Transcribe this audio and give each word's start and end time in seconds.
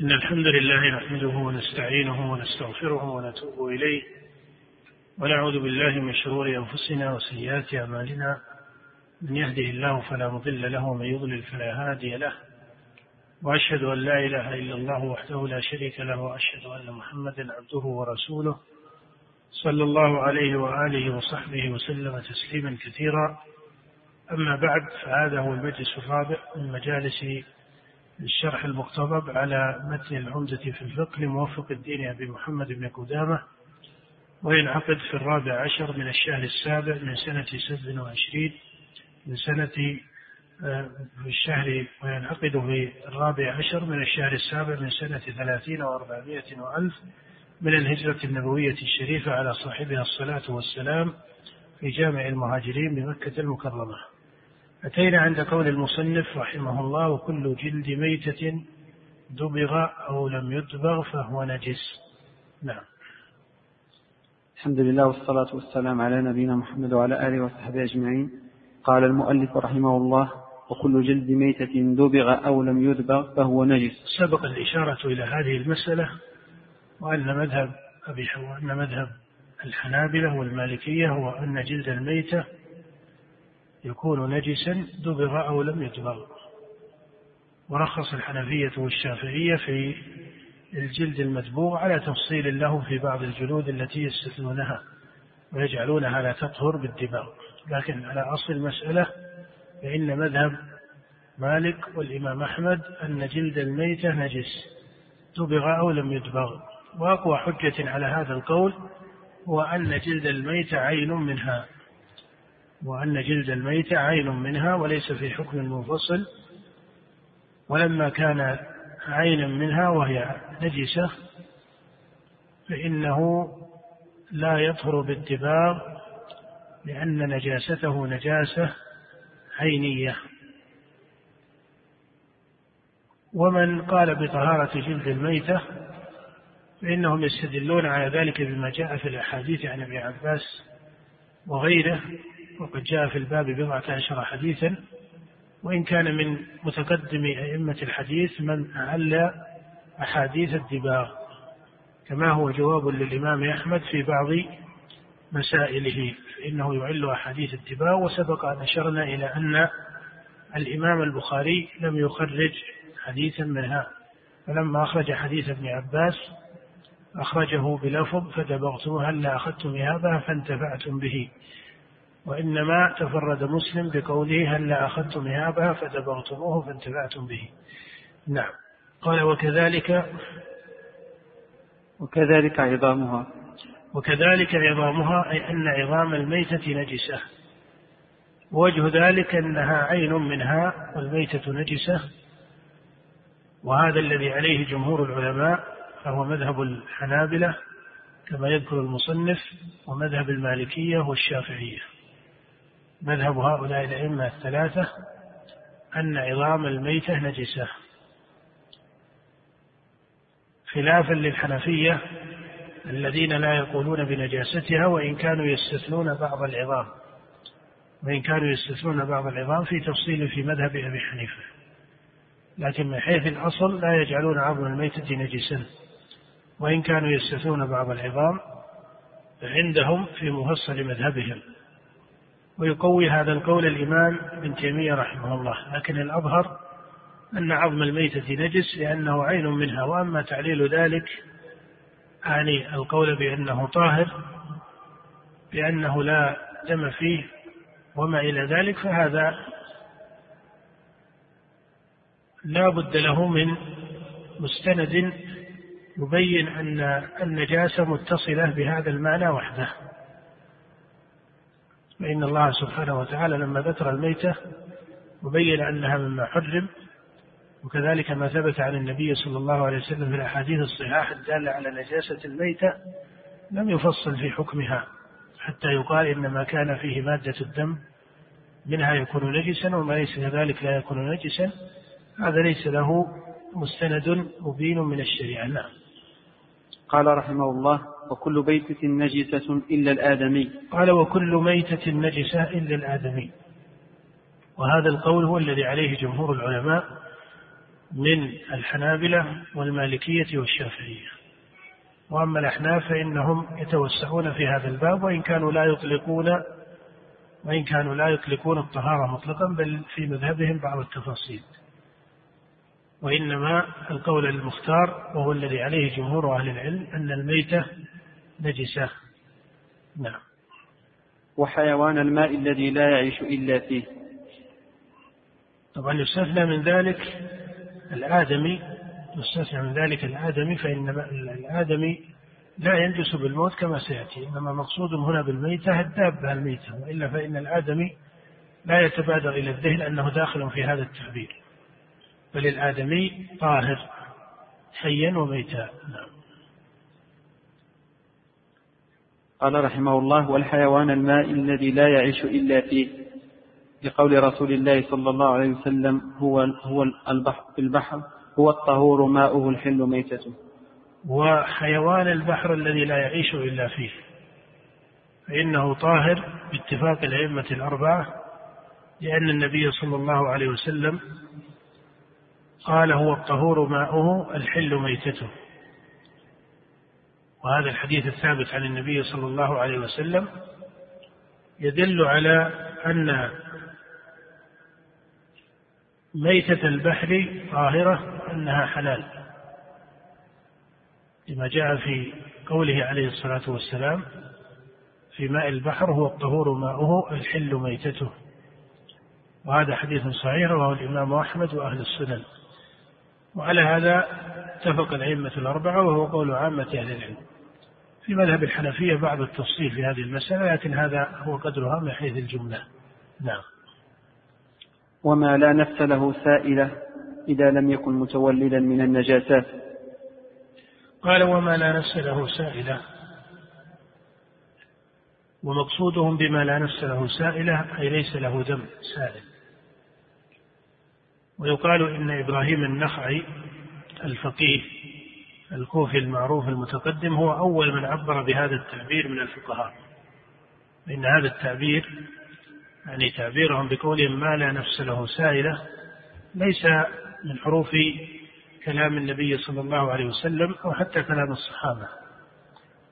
إن 0.00 0.12
الحمد 0.12 0.46
لله 0.46 0.96
نحمده 0.96 1.28
ونستعينه 1.28 2.32
ونستغفره 2.32 3.04
ونتوب 3.04 3.68
إليه 3.68 4.02
ونعوذ 5.18 5.58
بالله 5.58 6.00
من 6.00 6.14
شرور 6.14 6.56
أنفسنا 6.56 7.14
وسيئات 7.14 7.74
أعمالنا. 7.74 8.40
من 9.22 9.36
يهده 9.36 9.62
الله 9.62 10.00
فلا 10.10 10.28
مضل 10.28 10.72
له 10.72 10.84
ومن 10.84 11.06
يضلل 11.06 11.42
فلا 11.42 11.90
هادي 11.90 12.16
له. 12.16 12.32
وأشهد 13.42 13.82
أن 13.82 13.98
لا 13.98 14.18
إله 14.18 14.54
إلا 14.54 14.74
الله 14.74 15.04
وحده 15.04 15.48
لا 15.48 15.60
شريك 15.60 16.00
له 16.00 16.20
وأشهد 16.20 16.66
أن 16.66 16.92
محمدا 16.92 17.52
عبده 17.52 17.86
ورسوله. 17.86 18.56
صلى 19.50 19.82
الله 19.84 20.22
عليه 20.22 20.56
وآله 20.56 21.16
وصحبه 21.16 21.70
وسلم 21.70 22.18
تسليما 22.18 22.76
كثيرا. 22.86 23.38
أما 24.32 24.56
بعد 24.56 24.82
فهذا 25.04 25.40
هو 25.40 25.52
المجلس 25.52 25.98
الرابع 25.98 26.38
من 26.56 26.72
مجالس 26.72 27.24
الشرح 28.20 28.64
المقتضب 28.64 29.30
على 29.30 29.80
متن 29.84 30.16
العمدة 30.16 30.56
في 30.56 30.82
الفقه 30.82 31.20
لموفق 31.20 31.70
الدين 31.70 32.08
أبي 32.08 32.26
محمد 32.26 32.66
بن 32.66 32.88
قدامة 32.88 33.42
وينعقد 34.42 34.98
في 35.10 35.14
الرابع 35.14 35.60
عشر 35.60 35.96
من 35.98 36.08
الشهر 36.08 36.42
السابع 36.42 36.94
من 36.94 37.14
سنة 37.16 37.46
سبع 37.68 38.02
وعشرين 38.02 38.52
من 39.26 39.36
سنة 39.36 39.98
آه، 40.64 40.90
في 41.22 41.28
الشهر 41.28 41.86
وينعقد 42.02 42.50
في 42.50 42.92
الرابع 43.08 43.54
عشر 43.54 43.84
من 43.84 44.02
الشهر 44.02 44.32
السابع 44.32 44.80
من 44.80 44.90
سنة 44.90 45.18
ثلاثين 45.18 45.82
وأربعمائة 45.82 46.60
وألف 46.60 46.94
من 47.60 47.74
الهجرة 47.74 48.24
النبوية 48.24 48.72
الشريفة 48.72 49.32
على 49.32 49.54
صاحبها 49.54 50.02
الصلاة 50.02 50.42
والسلام 50.48 51.14
في 51.80 51.90
جامع 51.90 52.28
المهاجرين 52.28 52.94
بمكة 52.94 53.40
المكرمة. 53.40 53.96
أتينا 54.84 55.18
عند 55.18 55.40
قول 55.40 55.68
المصنف 55.68 56.36
رحمه 56.36 56.80
الله 56.80 57.08
وكل 57.08 57.54
جلد 57.54 57.90
ميتة 57.90 58.62
دبغ 59.30 59.86
أو 60.08 60.28
لم 60.28 60.52
يدبغ 60.52 61.02
فهو 61.02 61.44
نجس. 61.44 62.00
نعم. 62.62 62.82
الحمد 64.56 64.80
لله 64.80 65.06
والصلاة 65.06 65.54
والسلام 65.54 66.00
على 66.00 66.22
نبينا 66.22 66.56
محمد 66.56 66.92
وعلى 66.92 67.28
آله 67.28 67.44
وصحبه 67.44 67.82
أجمعين. 67.82 68.30
قال 68.84 69.04
المؤلف 69.04 69.56
رحمه 69.56 69.96
الله 69.96 70.32
وكل 70.70 71.02
جلد 71.02 71.30
ميتة 71.30 71.94
دبغ 71.94 72.46
أو 72.46 72.62
لم 72.62 72.90
يدبغ 72.90 73.34
فهو 73.34 73.64
نجس. 73.64 74.04
سبق 74.18 74.44
الإشارة 74.44 75.06
إلى 75.06 75.22
هذه 75.22 75.56
المسألة 75.56 76.10
وأن 77.00 77.38
مذهب 77.38 77.70
أبي 78.06 78.26
حواء 78.26 78.58
أن 78.58 78.76
مذهب 78.76 79.08
الحنابلة 79.64 80.38
والمالكية 80.38 81.08
هو 81.08 81.30
أن 81.30 81.64
جلد 81.64 81.88
الميتة 81.88 82.44
يكون 83.84 84.34
نجسا 84.34 84.86
دبغ 85.04 85.46
أو 85.46 85.62
لم 85.62 85.82
يدبغ 85.82 86.24
ورخص 87.68 88.14
الحنفية 88.14 88.72
والشافعية 88.78 89.56
في 89.56 89.94
الجلد 90.74 91.20
المدبوغ 91.20 91.76
على 91.76 92.00
تفصيل 92.00 92.60
له 92.60 92.80
في 92.80 92.98
بعض 92.98 93.22
الجلود 93.22 93.68
التي 93.68 94.02
يستثنونها 94.02 94.82
ويجعلونها 95.52 96.22
لا 96.22 96.32
تطهر 96.32 96.76
بالدباغ 96.76 97.26
لكن 97.70 98.04
على 98.04 98.20
أصل 98.20 98.52
المسألة 98.52 99.06
فإن 99.82 100.18
مذهب 100.18 100.58
مالك 101.38 101.96
والإمام 101.96 102.42
أحمد 102.42 102.80
أن 103.02 103.26
جلد 103.26 103.58
الميتة 103.58 104.08
نجس 104.08 104.78
دبغ 105.36 105.78
أو 105.78 105.90
لم 105.90 106.12
يدبغ 106.12 106.60
وأقوى 106.98 107.38
حجة 107.38 107.90
على 107.90 108.06
هذا 108.06 108.34
القول 108.34 108.74
هو 109.48 109.60
أن 109.60 109.98
جلد 109.98 110.26
الميتة 110.26 110.78
عين 110.78 111.12
منها. 111.12 111.66
وأن 112.84 113.22
جلد 113.22 113.50
الميتة 113.50 113.96
عين 113.96 114.28
منها 114.30 114.74
وليس 114.74 115.12
في 115.12 115.30
حكم 115.30 115.58
منفصل 115.58 116.26
ولما 117.68 118.08
كان 118.08 118.58
عينا 119.06 119.46
منها 119.46 119.88
وهي 119.88 120.36
نجسة 120.62 121.10
فإنه 122.68 123.48
لا 124.32 124.58
يطهر 124.58 125.00
بالدباغ 125.00 125.98
لأن 126.84 127.28
نجاسته 127.28 128.06
نجاسة 128.06 128.74
عينية. 129.58 130.16
ومن 133.34 133.82
قال 133.82 134.14
بطهارة 134.14 134.80
جلد 134.80 135.06
الميتة 135.06 135.60
فإنهم 136.82 137.24
يستدلون 137.24 137.86
على 137.86 138.18
ذلك 138.18 138.42
بما 138.42 138.70
جاء 138.70 138.96
في 138.96 139.08
الأحاديث 139.08 139.64
عن 139.64 139.82
ابن 139.82 139.96
عباس 139.96 140.62
وغيره 141.46 142.00
وقد 142.60 142.82
جاء 142.82 143.08
في 143.08 143.18
الباب 143.18 143.46
بضعة 143.46 143.82
عشر 143.88 144.24
حديثا 144.24 144.76
وإن 145.62 145.84
كان 145.84 146.16
من 146.16 146.38
متقدم 146.64 147.24
أئمة 147.24 147.76
الحديث 147.82 148.40
من 148.40 148.76
أعل 148.76 149.30
أحاديث 150.00 150.54
الدباغ. 150.54 151.08
كما 152.08 152.30
هو 152.30 152.50
جواب 152.50 152.88
للإمام 152.88 153.44
أحمد 153.44 153.80
في 153.80 154.02
بعض 154.02 154.26
مسائله 155.32 156.14
فإنه 156.36 156.74
يعل 156.74 157.10
أحاديث 157.10 157.54
الدباغ 157.54 157.94
وسبق 158.04 158.44
أن 158.44 158.62
أشرنا 158.62 159.04
إلى 159.04 159.26
أن 159.26 159.68
الإمام 160.56 161.02
البخاري 161.02 161.68
لم 161.80 161.96
يخرج 161.96 162.52
حديثا 163.04 163.44
منها. 163.44 163.88
فلما 164.46 164.82
أخرج 164.82 165.12
حديث 165.12 165.48
ابن 165.48 165.66
عباس 165.66 166.16
أخرجه 167.16 167.76
بلفظ 167.76 168.30
فدبغتم 168.30 168.96
هل 168.96 169.26
أخذتم 169.26 169.76
إهابها 169.76 170.18
فانتفعتم 170.18 170.98
به. 170.98 171.30
وإنما 172.28 172.94
تفرد 172.98 173.42
مسلم 173.42 173.90
بقوله 173.90 174.56
هل 174.56 174.72
أخذتم 174.72 175.26
إهابها 175.26 175.72
فدبغتموه 175.72 176.66
فانتفعتم 176.66 177.26
به. 177.26 177.48
نعم. 178.26 178.50
قال 179.02 179.22
وكذلك 179.22 180.04
وكذلك 182.00 182.60
عظامها. 182.60 183.26
وكذلك 183.94 184.54
عظامها 184.54 185.30
أي 185.30 185.50
أن 185.50 185.68
عظام 185.68 186.14
الميتة 186.14 186.70
نجسة. 186.72 187.20
ووجه 188.52 189.08
ذلك 189.08 189.34
أنها 189.34 189.76
عين 189.76 190.12
منها 190.12 190.92
والميتة 190.96 191.52
نجسة. 191.52 192.00
وهذا 193.64 194.00
الذي 194.00 194.32
عليه 194.32 194.66
جمهور 194.66 195.04
العلماء 195.04 195.64
فهو 196.04 196.24
مذهب 196.24 196.62
الحنابلة 196.62 197.56
كما 198.28 198.48
يذكر 198.48 198.80
المصنف 198.80 199.38
ومذهب 199.86 200.30
المالكية 200.30 200.98
والشافعية. 200.98 201.97
مذهب 203.02 203.38
هؤلاء 203.38 203.84
الأئمة 203.84 204.26
الثلاثة 204.26 204.88
أن 205.96 206.16
عظام 206.16 206.66
الميتة 206.66 207.14
نجسة. 207.14 207.68
خلافا 210.72 211.12
للحنفية 211.12 212.00
الذين 212.86 213.32
لا 213.32 213.54
يقولون 213.54 214.04
بنجاستها 214.04 214.86
وإن 214.86 215.16
كانوا 215.16 215.46
يستثنون 215.46 216.14
بعض 216.14 216.42
العظام. 216.42 216.86
وإن 218.06 218.22
كانوا 218.22 218.48
يستثنون 218.48 219.04
بعض 219.04 219.26
العظام 219.26 219.64
في 219.64 219.80
تفصيل 219.80 220.28
في 220.28 220.42
مذهب 220.42 220.76
أبي 220.76 221.00
حنيفة. 221.00 221.42
لكن 222.58 222.86
من 222.86 223.00
حيث 223.00 223.26
الأصل 223.26 223.80
لا 223.80 224.02
يجعلون 224.02 224.38
عظم 224.38 224.66
الميتة 224.66 225.16
نجسا. 225.16 225.62
وإن 226.60 226.82
كانوا 226.82 227.10
يستثنون 227.10 227.66
بعض 227.66 227.90
العظام 227.90 228.40
عندهم 229.42 230.06
في 230.06 230.30
مفصل 230.30 230.84
مذهبهم. 230.84 231.42
ويقوي 232.58 233.10
هذا 233.10 233.32
القول 233.32 233.66
الإمام 233.66 234.18
ابن 234.32 234.54
تيمية 234.54 234.94
رحمه 234.94 235.34
الله 235.34 235.76
لكن 235.76 236.00
الأظهر 236.00 236.58
أن 237.36 237.52
عظم 237.52 237.82
الميتة 237.82 238.34
نجس 238.34 238.78
لأنه 238.78 239.24
عين 239.24 239.46
منها 239.46 239.84
وأما 239.84 240.22
تعليل 240.22 240.74
ذلك 240.74 241.08
أعني 242.26 242.74
القول 242.74 243.16
بأنه 243.16 243.66
طاهر 243.66 244.24
بأنه 245.52 246.02
لا 246.02 246.36
دم 246.68 246.90
فيه 246.90 247.24
وما 247.96 248.20
إلى 248.20 248.44
ذلك 248.44 248.78
فهذا 248.78 249.38
لا 252.44 252.68
بد 252.68 252.96
له 252.96 253.28
من 253.28 253.56
مستند 254.40 255.12
يبين 255.98 256.48
أن 256.48 256.80
النجاسة 257.22 257.84
متصلة 257.84 258.50
بهذا 258.50 258.90
المعنى 258.90 259.28
وحده. 259.28 259.68
فإن 262.00 262.24
الله 262.24 262.50
سبحانه 262.50 263.00
وتعالى 263.00 263.38
لما 263.38 263.60
ذكر 263.60 263.90
الميتة 263.90 264.34
وبين 265.22 265.60
أنها 265.60 265.98
مما 265.98 266.26
حرم 266.26 266.68
وكذلك 267.64 268.10
ما 268.10 268.28
ثبت 268.28 268.60
عن 268.60 268.74
النبي 268.74 269.14
صلى 269.14 269.36
الله 269.36 269.66
عليه 269.66 269.76
وسلم 269.76 270.08
في 270.10 270.16
الأحاديث 270.16 270.60
الصحاح 270.60 271.10
الدالة 271.10 271.50
على 271.50 271.70
نجاسة 271.70 272.18
الميتة 272.24 272.72
لم 273.50 273.70
يفصل 273.70 274.16
في 274.16 274.30
حكمها 274.30 274.86
حتى 275.38 275.68
يقال 275.68 276.06
إن 276.06 276.26
ما 276.26 276.44
كان 276.44 276.76
فيه 276.76 277.02
مادة 277.02 277.34
الدم 277.40 277.76
منها 278.66 278.94
يكون 278.94 279.32
نجسا 279.32 279.76
وما 279.76 279.94
ليس 279.94 280.16
كذلك 280.16 280.62
لا 280.62 280.76
يكون 280.76 281.10
نجسا 281.10 281.50
هذا 282.18 282.42
ليس 282.42 282.66
له 282.66 283.06
مستند 283.54 284.28
مبين 284.40 284.78
من 284.78 285.00
الشريعة. 285.00 285.46
نعم. 285.46 285.70
قال 286.88 287.06
رحمه 287.06 287.50
الله 287.50 287.82
وكل 288.10 288.44
ميتة 288.46 288.86
نجسة 288.86 289.62
إلا 289.70 289.90
الآدمي. 289.92 290.50
قال 290.70 290.90
وكل 290.90 291.34
ميتة 291.34 291.90
نجسة 291.90 292.42
إلا 292.42 292.74
الآدمي. 292.74 293.30
وهذا 294.58 294.88
القول 294.88 295.24
هو 295.24 295.38
الذي 295.38 295.64
عليه 295.64 295.96
جمهور 295.96 296.32
العلماء 296.32 296.84
من 297.92 298.32
الحنابلة 298.52 299.42
والمالكية 299.54 300.38
والشافعية. 300.38 301.08
وأما 302.10 302.40
الأحناف 302.40 302.88
فإنهم 302.88 303.46
يتوسعون 303.58 304.32
في 304.32 304.46
هذا 304.46 304.68
الباب 304.68 305.02
وإن 305.02 305.22
كانوا 305.22 305.52
لا 305.52 305.64
يطلقون 305.64 306.42
وإن 307.44 307.64
كانوا 307.64 307.94
لا 307.94 308.08
يطلقون 308.08 308.58
الطهارة 308.58 309.06
مطلقا 309.06 309.54
بل 309.58 309.80
في 309.94 310.06
مذهبهم 310.06 310.58
بعض 310.58 310.78
التفاصيل. 310.78 311.40
وإنما 313.02 313.66
القول 313.90 314.26
المختار 314.26 315.12
وهو 315.14 315.32
الذي 315.32 315.62
عليه 315.62 315.96
جمهور 315.96 316.36
أهل 316.36 316.48
العلم 316.48 316.86
أن 316.94 317.12
الميتة 317.12 317.64
نجسة. 318.40 318.90
نعم. 319.96 320.20
وحيوان 321.36 321.98
الماء 321.98 322.34
الذي 322.34 322.70
لا 322.70 322.90
يعيش 322.90 323.20
إلا 323.20 323.58
فيه. 323.58 323.82
طبعا 325.74 325.94
يستثنى 325.94 326.46
من 326.46 326.62
ذلك 326.62 327.00
الآدمي. 327.92 328.60
يستثنى 329.16 329.62
من 329.62 329.72
ذلك 329.72 330.04
الآدمي 330.04 330.56
فإن 330.56 330.88
الآدمي 330.88 332.00
لا 332.58 332.74
ينجس 332.74 333.16
بالموت 333.16 333.54
كما 333.54 333.78
سيأتي. 333.78 334.26
إنما 334.26 334.52
مقصود 334.52 334.94
هنا 334.94 335.22
بالميتة 335.22 335.80
الدابة 335.80 336.32
الميتة. 336.32 336.74
وإلا 336.82 337.08
فإن 337.08 337.36
الآدمي 337.36 337.96
لا 338.64 338.80
يتبادر 338.80 339.30
إلى 339.30 339.50
الذهن 339.50 339.82
أنه 339.82 340.10
داخل 340.10 340.50
في 340.50 340.64
هذا 340.64 340.82
التعبير. 340.82 341.42
بل 342.34 342.46
الآدمي 342.46 343.26
طاهر 343.40 343.90
حيا 344.74 345.18
وميتا. 345.18 345.70
نعم. 345.88 346.17
قال 349.40 349.64
رحمه 349.64 349.98
الله 349.98 350.30
والحيوان 350.30 350.90
الماء 350.90 351.30
الذي 351.30 351.70
لا 351.70 351.88
يعيش 351.88 352.24
إلا 352.24 352.60
فيه. 352.60 352.88
لقول 353.82 354.24
رسول 354.24 354.52
الله 354.52 354.82
صلى 354.90 355.10
الله 355.10 355.34
عليه 355.34 355.48
وسلم 355.48 356.00
هو 356.18 356.40
هو 356.40 356.82
البحر 357.08 357.44
البحر 357.58 358.02
هو 358.38 358.50
الطهور 358.50 359.04
ماؤه 359.06 359.48
الحل 359.48 359.78
ميتته. 359.78 360.32
وحيوان 361.08 362.08
البحر 362.08 362.54
الذي 362.54 362.84
لا 362.84 362.96
يعيش 362.96 363.34
إلا 363.34 363.68
فيه. 363.68 363.90
فإنه 365.28 365.74
طاهر 365.74 366.24
باتفاق 366.52 367.04
الأئمة 367.04 367.46
الأربعة 367.50 368.06
لأن 369.00 369.30
النبي 369.30 369.70
صلى 369.70 369.96
الله 369.96 370.28
عليه 370.28 370.48
وسلم 370.48 371.00
قال 372.64 372.92
هو 372.92 373.12
الطهور 373.12 373.68
ماؤه 373.68 374.36
الحل 374.36 374.74
ميتته. 374.74 375.28
وهذا 377.44 377.70
الحديث 377.70 378.06
الثابت 378.06 378.54
عن 378.54 378.64
النبي 378.64 379.02
صلى 379.02 379.26
الله 379.26 379.58
عليه 379.58 379.78
وسلم 379.78 380.28
يدل 381.60 382.04
على 382.04 382.52
أن 382.86 383.30
ميتة 386.14 386.68
البحر 386.68 387.42
طاهرة 387.52 388.22
أنها 388.32 388.66
حلال. 388.66 389.04
لما 391.28 391.48
جاء 391.48 391.76
في 391.76 392.12
قوله 392.46 392.84
عليه 392.84 393.08
الصلاة 393.08 393.50
والسلام 393.50 394.04
في 395.16 395.28
ماء 395.28 395.48
البحر 395.48 395.92
هو 395.92 396.06
الطهور 396.06 396.52
ماؤه 396.52 397.12
الحل 397.12 397.54
ميتته. 397.54 398.10
وهذا 399.44 399.76
حديث 399.76 400.02
صحيح 400.06 400.50
رواه 400.50 400.72
الإمام 400.72 401.14
أحمد 401.14 401.54
وأهل 401.54 401.80
السنن. 401.80 402.22
وعلى 403.38 403.60
هذا 403.60 404.06
اتفق 404.56 404.94
الأئمة 404.94 405.32
الأربعة 405.36 405.82
وهو 405.82 406.06
قول 406.06 406.32
عامة 406.32 406.62
أهل 406.62 406.92
العلم. 406.92 407.16
في 408.04 408.14
مذهب 408.14 408.42
الحنفية 408.42 408.96
بعض 408.96 409.20
التفصيل 409.20 409.70
في 409.70 409.84
هذه 409.84 410.00
المسألة 410.00 410.52
لكن 410.52 410.74
هذا 410.74 411.08
هو 411.22 411.36
قدرها 411.36 411.80
من 411.80 411.90
حيث 411.90 412.16
الجملة. 412.16 412.62
نعم. 413.20 413.42
وما 415.04 415.36
لا 415.36 415.52
نفس 415.52 415.80
له 415.80 416.12
سائلة 416.24 416.70
إذا 417.28 417.50
لم 417.50 417.70
يكن 417.70 417.92
متولدا 417.92 418.60
من 418.60 418.80
النجاسات. 418.80 419.46
قال 421.02 421.22
وما 421.22 421.56
لا 421.56 421.72
نفس 421.72 421.96
له 421.96 422.26
سائلة. 422.26 422.80
ومقصودهم 425.44 426.16
بما 426.16 426.44
لا 426.44 426.58
نفس 426.58 426.84
له 426.84 427.06
سائلة 427.06 427.78
أي 427.78 427.88
ليس 427.88 428.16
له 428.16 428.42
دم 428.42 428.62
سائل. 428.94 429.27
ويقال 431.38 431.94
إن 431.94 432.10
إبراهيم 432.10 432.64
النخعي 432.64 433.22
الفقيه 434.04 434.60
الكوفي 435.52 435.98
المعروف 435.98 436.48
المتقدم 436.48 437.14
هو 437.14 437.32
أول 437.32 437.74
من 437.74 437.84
عبر 437.84 438.22
بهذا 438.22 438.54
التعبير 438.54 439.08
من 439.08 439.20
الفقهاء. 439.20 439.74
إن 440.90 441.04
هذا 441.04 441.26
التعبير 441.26 441.88
يعني 442.86 443.10
تعبيرهم 443.10 443.68
بقولهم 443.68 444.20
ما 444.20 444.36
لا 444.36 444.52
نفس 444.52 444.80
له 444.80 445.06
سائلة 445.06 445.62
ليس 446.34 446.64
من 447.24 447.38
حروف 447.38 447.70
كلام 448.64 448.96
النبي 448.96 449.38
صلى 449.38 449.60
الله 449.60 449.92
عليه 449.92 450.04
وسلم 450.04 450.54
أو 450.64 450.72
حتى 450.72 451.02
كلام 451.02 451.32
الصحابة 451.32 451.88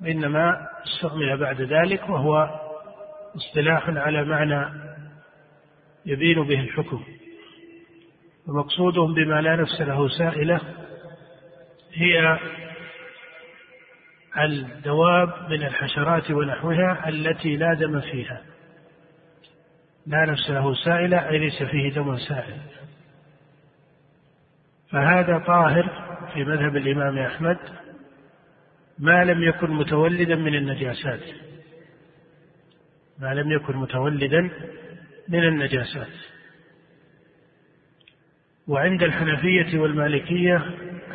وإنما 0.00 0.68
استعمل 0.86 1.36
بعد 1.36 1.60
ذلك 1.60 2.08
وهو 2.08 2.60
اصطلاح 3.36 3.88
على 3.88 4.24
معنى 4.24 4.68
يبين 6.06 6.42
به 6.42 6.60
الحكم. 6.60 7.04
ومقصودهم 8.48 9.14
بما 9.14 9.40
لا 9.40 9.56
نفس 9.56 9.80
له 9.80 10.08
سائلة 10.08 10.60
هي 11.92 12.38
الدواب 14.44 15.50
من 15.50 15.62
الحشرات 15.62 16.30
ونحوها 16.30 17.08
التي 17.08 17.56
لا 17.56 17.74
دم 17.74 18.00
فيها. 18.00 18.42
لا 20.06 20.24
نفس 20.24 20.50
له 20.50 20.74
سائلة 20.74 21.28
أي 21.28 21.38
ليس 21.38 21.62
فيه 21.62 21.92
دم 21.92 22.16
سائل. 22.16 22.60
فهذا 24.90 25.38
طاهر 25.38 26.16
في 26.34 26.44
مذهب 26.44 26.76
الإمام 26.76 27.18
أحمد 27.18 27.58
ما 28.98 29.24
لم 29.24 29.42
يكن 29.42 29.70
متولدا 29.70 30.34
من 30.34 30.54
النجاسات. 30.54 31.22
ما 33.18 33.34
لم 33.34 33.52
يكن 33.52 33.76
متولدا 33.76 34.50
من 35.28 35.44
النجاسات. 35.44 36.35
وعند 38.68 39.02
الحنفية 39.02 39.78
والمالكية 39.78 40.64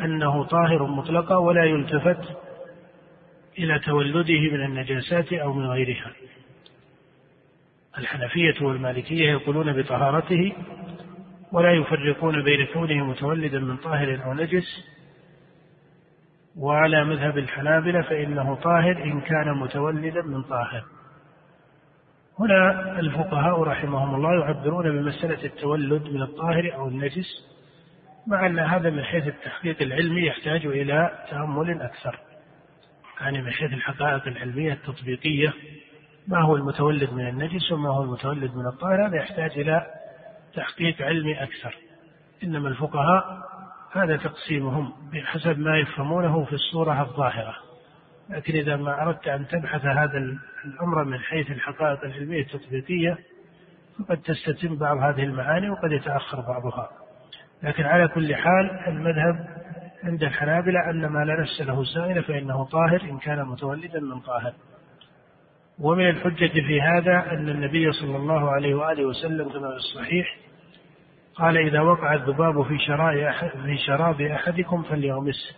أنه 0.04 0.44
طاهر 0.44 0.86
مطلقا 0.86 1.36
ولا 1.36 1.64
يلتفت 1.64 2.36
إلى 3.58 3.78
تولده 3.78 4.40
من 4.52 4.64
النجاسات 4.64 5.32
أو 5.32 5.52
من 5.52 5.66
غيرها. 5.66 6.12
الحنفية 7.98 8.66
والمالكية 8.66 9.30
يقولون 9.30 9.72
بطهارته 9.72 10.52
ولا 11.52 11.72
يفرقون 11.72 12.42
بين 12.42 12.66
كونه 12.66 13.04
متولدا 13.04 13.58
من 13.58 13.76
طاهر 13.76 14.24
أو 14.24 14.34
نجس 14.34 14.84
وعلى 16.56 17.04
مذهب 17.04 17.38
الحنابلة 17.38 18.02
فإنه 18.02 18.54
طاهر 18.54 19.02
إن 19.04 19.20
كان 19.20 19.56
متولدا 19.56 20.22
من 20.22 20.42
طاهر. 20.42 20.84
هنا 22.38 22.98
الفقهاء 23.00 23.62
رحمهم 23.62 24.14
الله 24.14 24.40
يعبرون 24.40 24.90
بمسألة 24.90 25.44
التولد 25.44 26.02
من 26.02 26.22
الطاهر 26.22 26.74
أو 26.74 26.88
النجس 26.88 27.51
مع 28.26 28.46
أن 28.46 28.58
هذا 28.58 28.90
من 28.90 29.04
حيث 29.04 29.26
التحقيق 29.26 29.82
العلمي 29.82 30.26
يحتاج 30.26 30.66
إلى 30.66 31.26
تأمل 31.30 31.82
أكثر. 31.82 32.18
يعني 33.20 33.42
من 33.42 33.50
حيث 33.50 33.72
الحقائق 33.72 34.26
العلمية 34.26 34.72
التطبيقية 34.72 35.52
ما 36.28 36.40
هو 36.42 36.56
المتولد 36.56 37.12
من 37.12 37.28
النجس 37.28 37.72
وما 37.72 37.90
هو 37.90 38.02
المتولد 38.02 38.56
من 38.56 38.66
الطاهر 38.66 39.06
هذا 39.06 39.16
يحتاج 39.16 39.58
إلى 39.58 39.86
تحقيق 40.54 41.02
علمي 41.02 41.42
أكثر. 41.42 41.76
إنما 42.44 42.68
الفقهاء 42.68 43.42
هذا 43.92 44.16
تقسيمهم 44.16 44.92
بحسب 45.12 45.58
ما 45.58 45.78
يفهمونه 45.78 46.44
في 46.44 46.52
الصورة 46.52 47.02
الظاهرة. 47.02 47.54
لكن 48.30 48.54
إذا 48.54 48.76
ما 48.76 49.02
أردت 49.02 49.28
أن 49.28 49.48
تبحث 49.48 49.84
هذا 49.84 50.18
الأمر 50.64 51.04
من 51.04 51.18
حيث 51.18 51.50
الحقائق 51.50 52.04
العلمية 52.04 52.42
التطبيقية 52.42 53.18
فقد 53.98 54.16
تستتم 54.16 54.76
بعض 54.76 54.96
هذه 54.96 55.22
المعاني 55.22 55.70
وقد 55.70 55.92
يتأخر 55.92 56.40
بعضها. 56.40 57.01
لكن 57.62 57.84
على 57.84 58.08
كل 58.08 58.34
حال 58.34 58.70
المذهب 58.88 59.46
عند 60.04 60.22
الحنابلة 60.22 60.90
أن 60.90 61.06
ما 61.06 61.24
لا 61.24 61.40
نفس 61.40 61.60
له 61.60 61.84
سائل 61.84 62.22
فإنه 62.22 62.64
طاهر 62.64 63.00
إن 63.02 63.18
كان 63.18 63.44
متولدا 63.44 64.00
من 64.00 64.20
طاهر. 64.20 64.52
ومن 65.78 66.08
الحجة 66.08 66.60
في 66.60 66.82
هذا 66.82 67.32
أن 67.32 67.48
النبي 67.48 67.92
صلى 67.92 68.16
الله 68.16 68.50
عليه 68.50 68.74
وآله 68.74 69.04
وسلم 69.04 69.48
كما 69.48 69.70
في 69.70 69.76
الصحيح 69.76 70.36
قال 71.34 71.56
إذا 71.56 71.80
وقع 71.80 72.14
الذباب 72.14 72.62
في 72.62 72.78
في 73.62 73.76
شراب 73.86 74.20
أحدكم 74.20 74.82
فليغمسه 74.82 75.54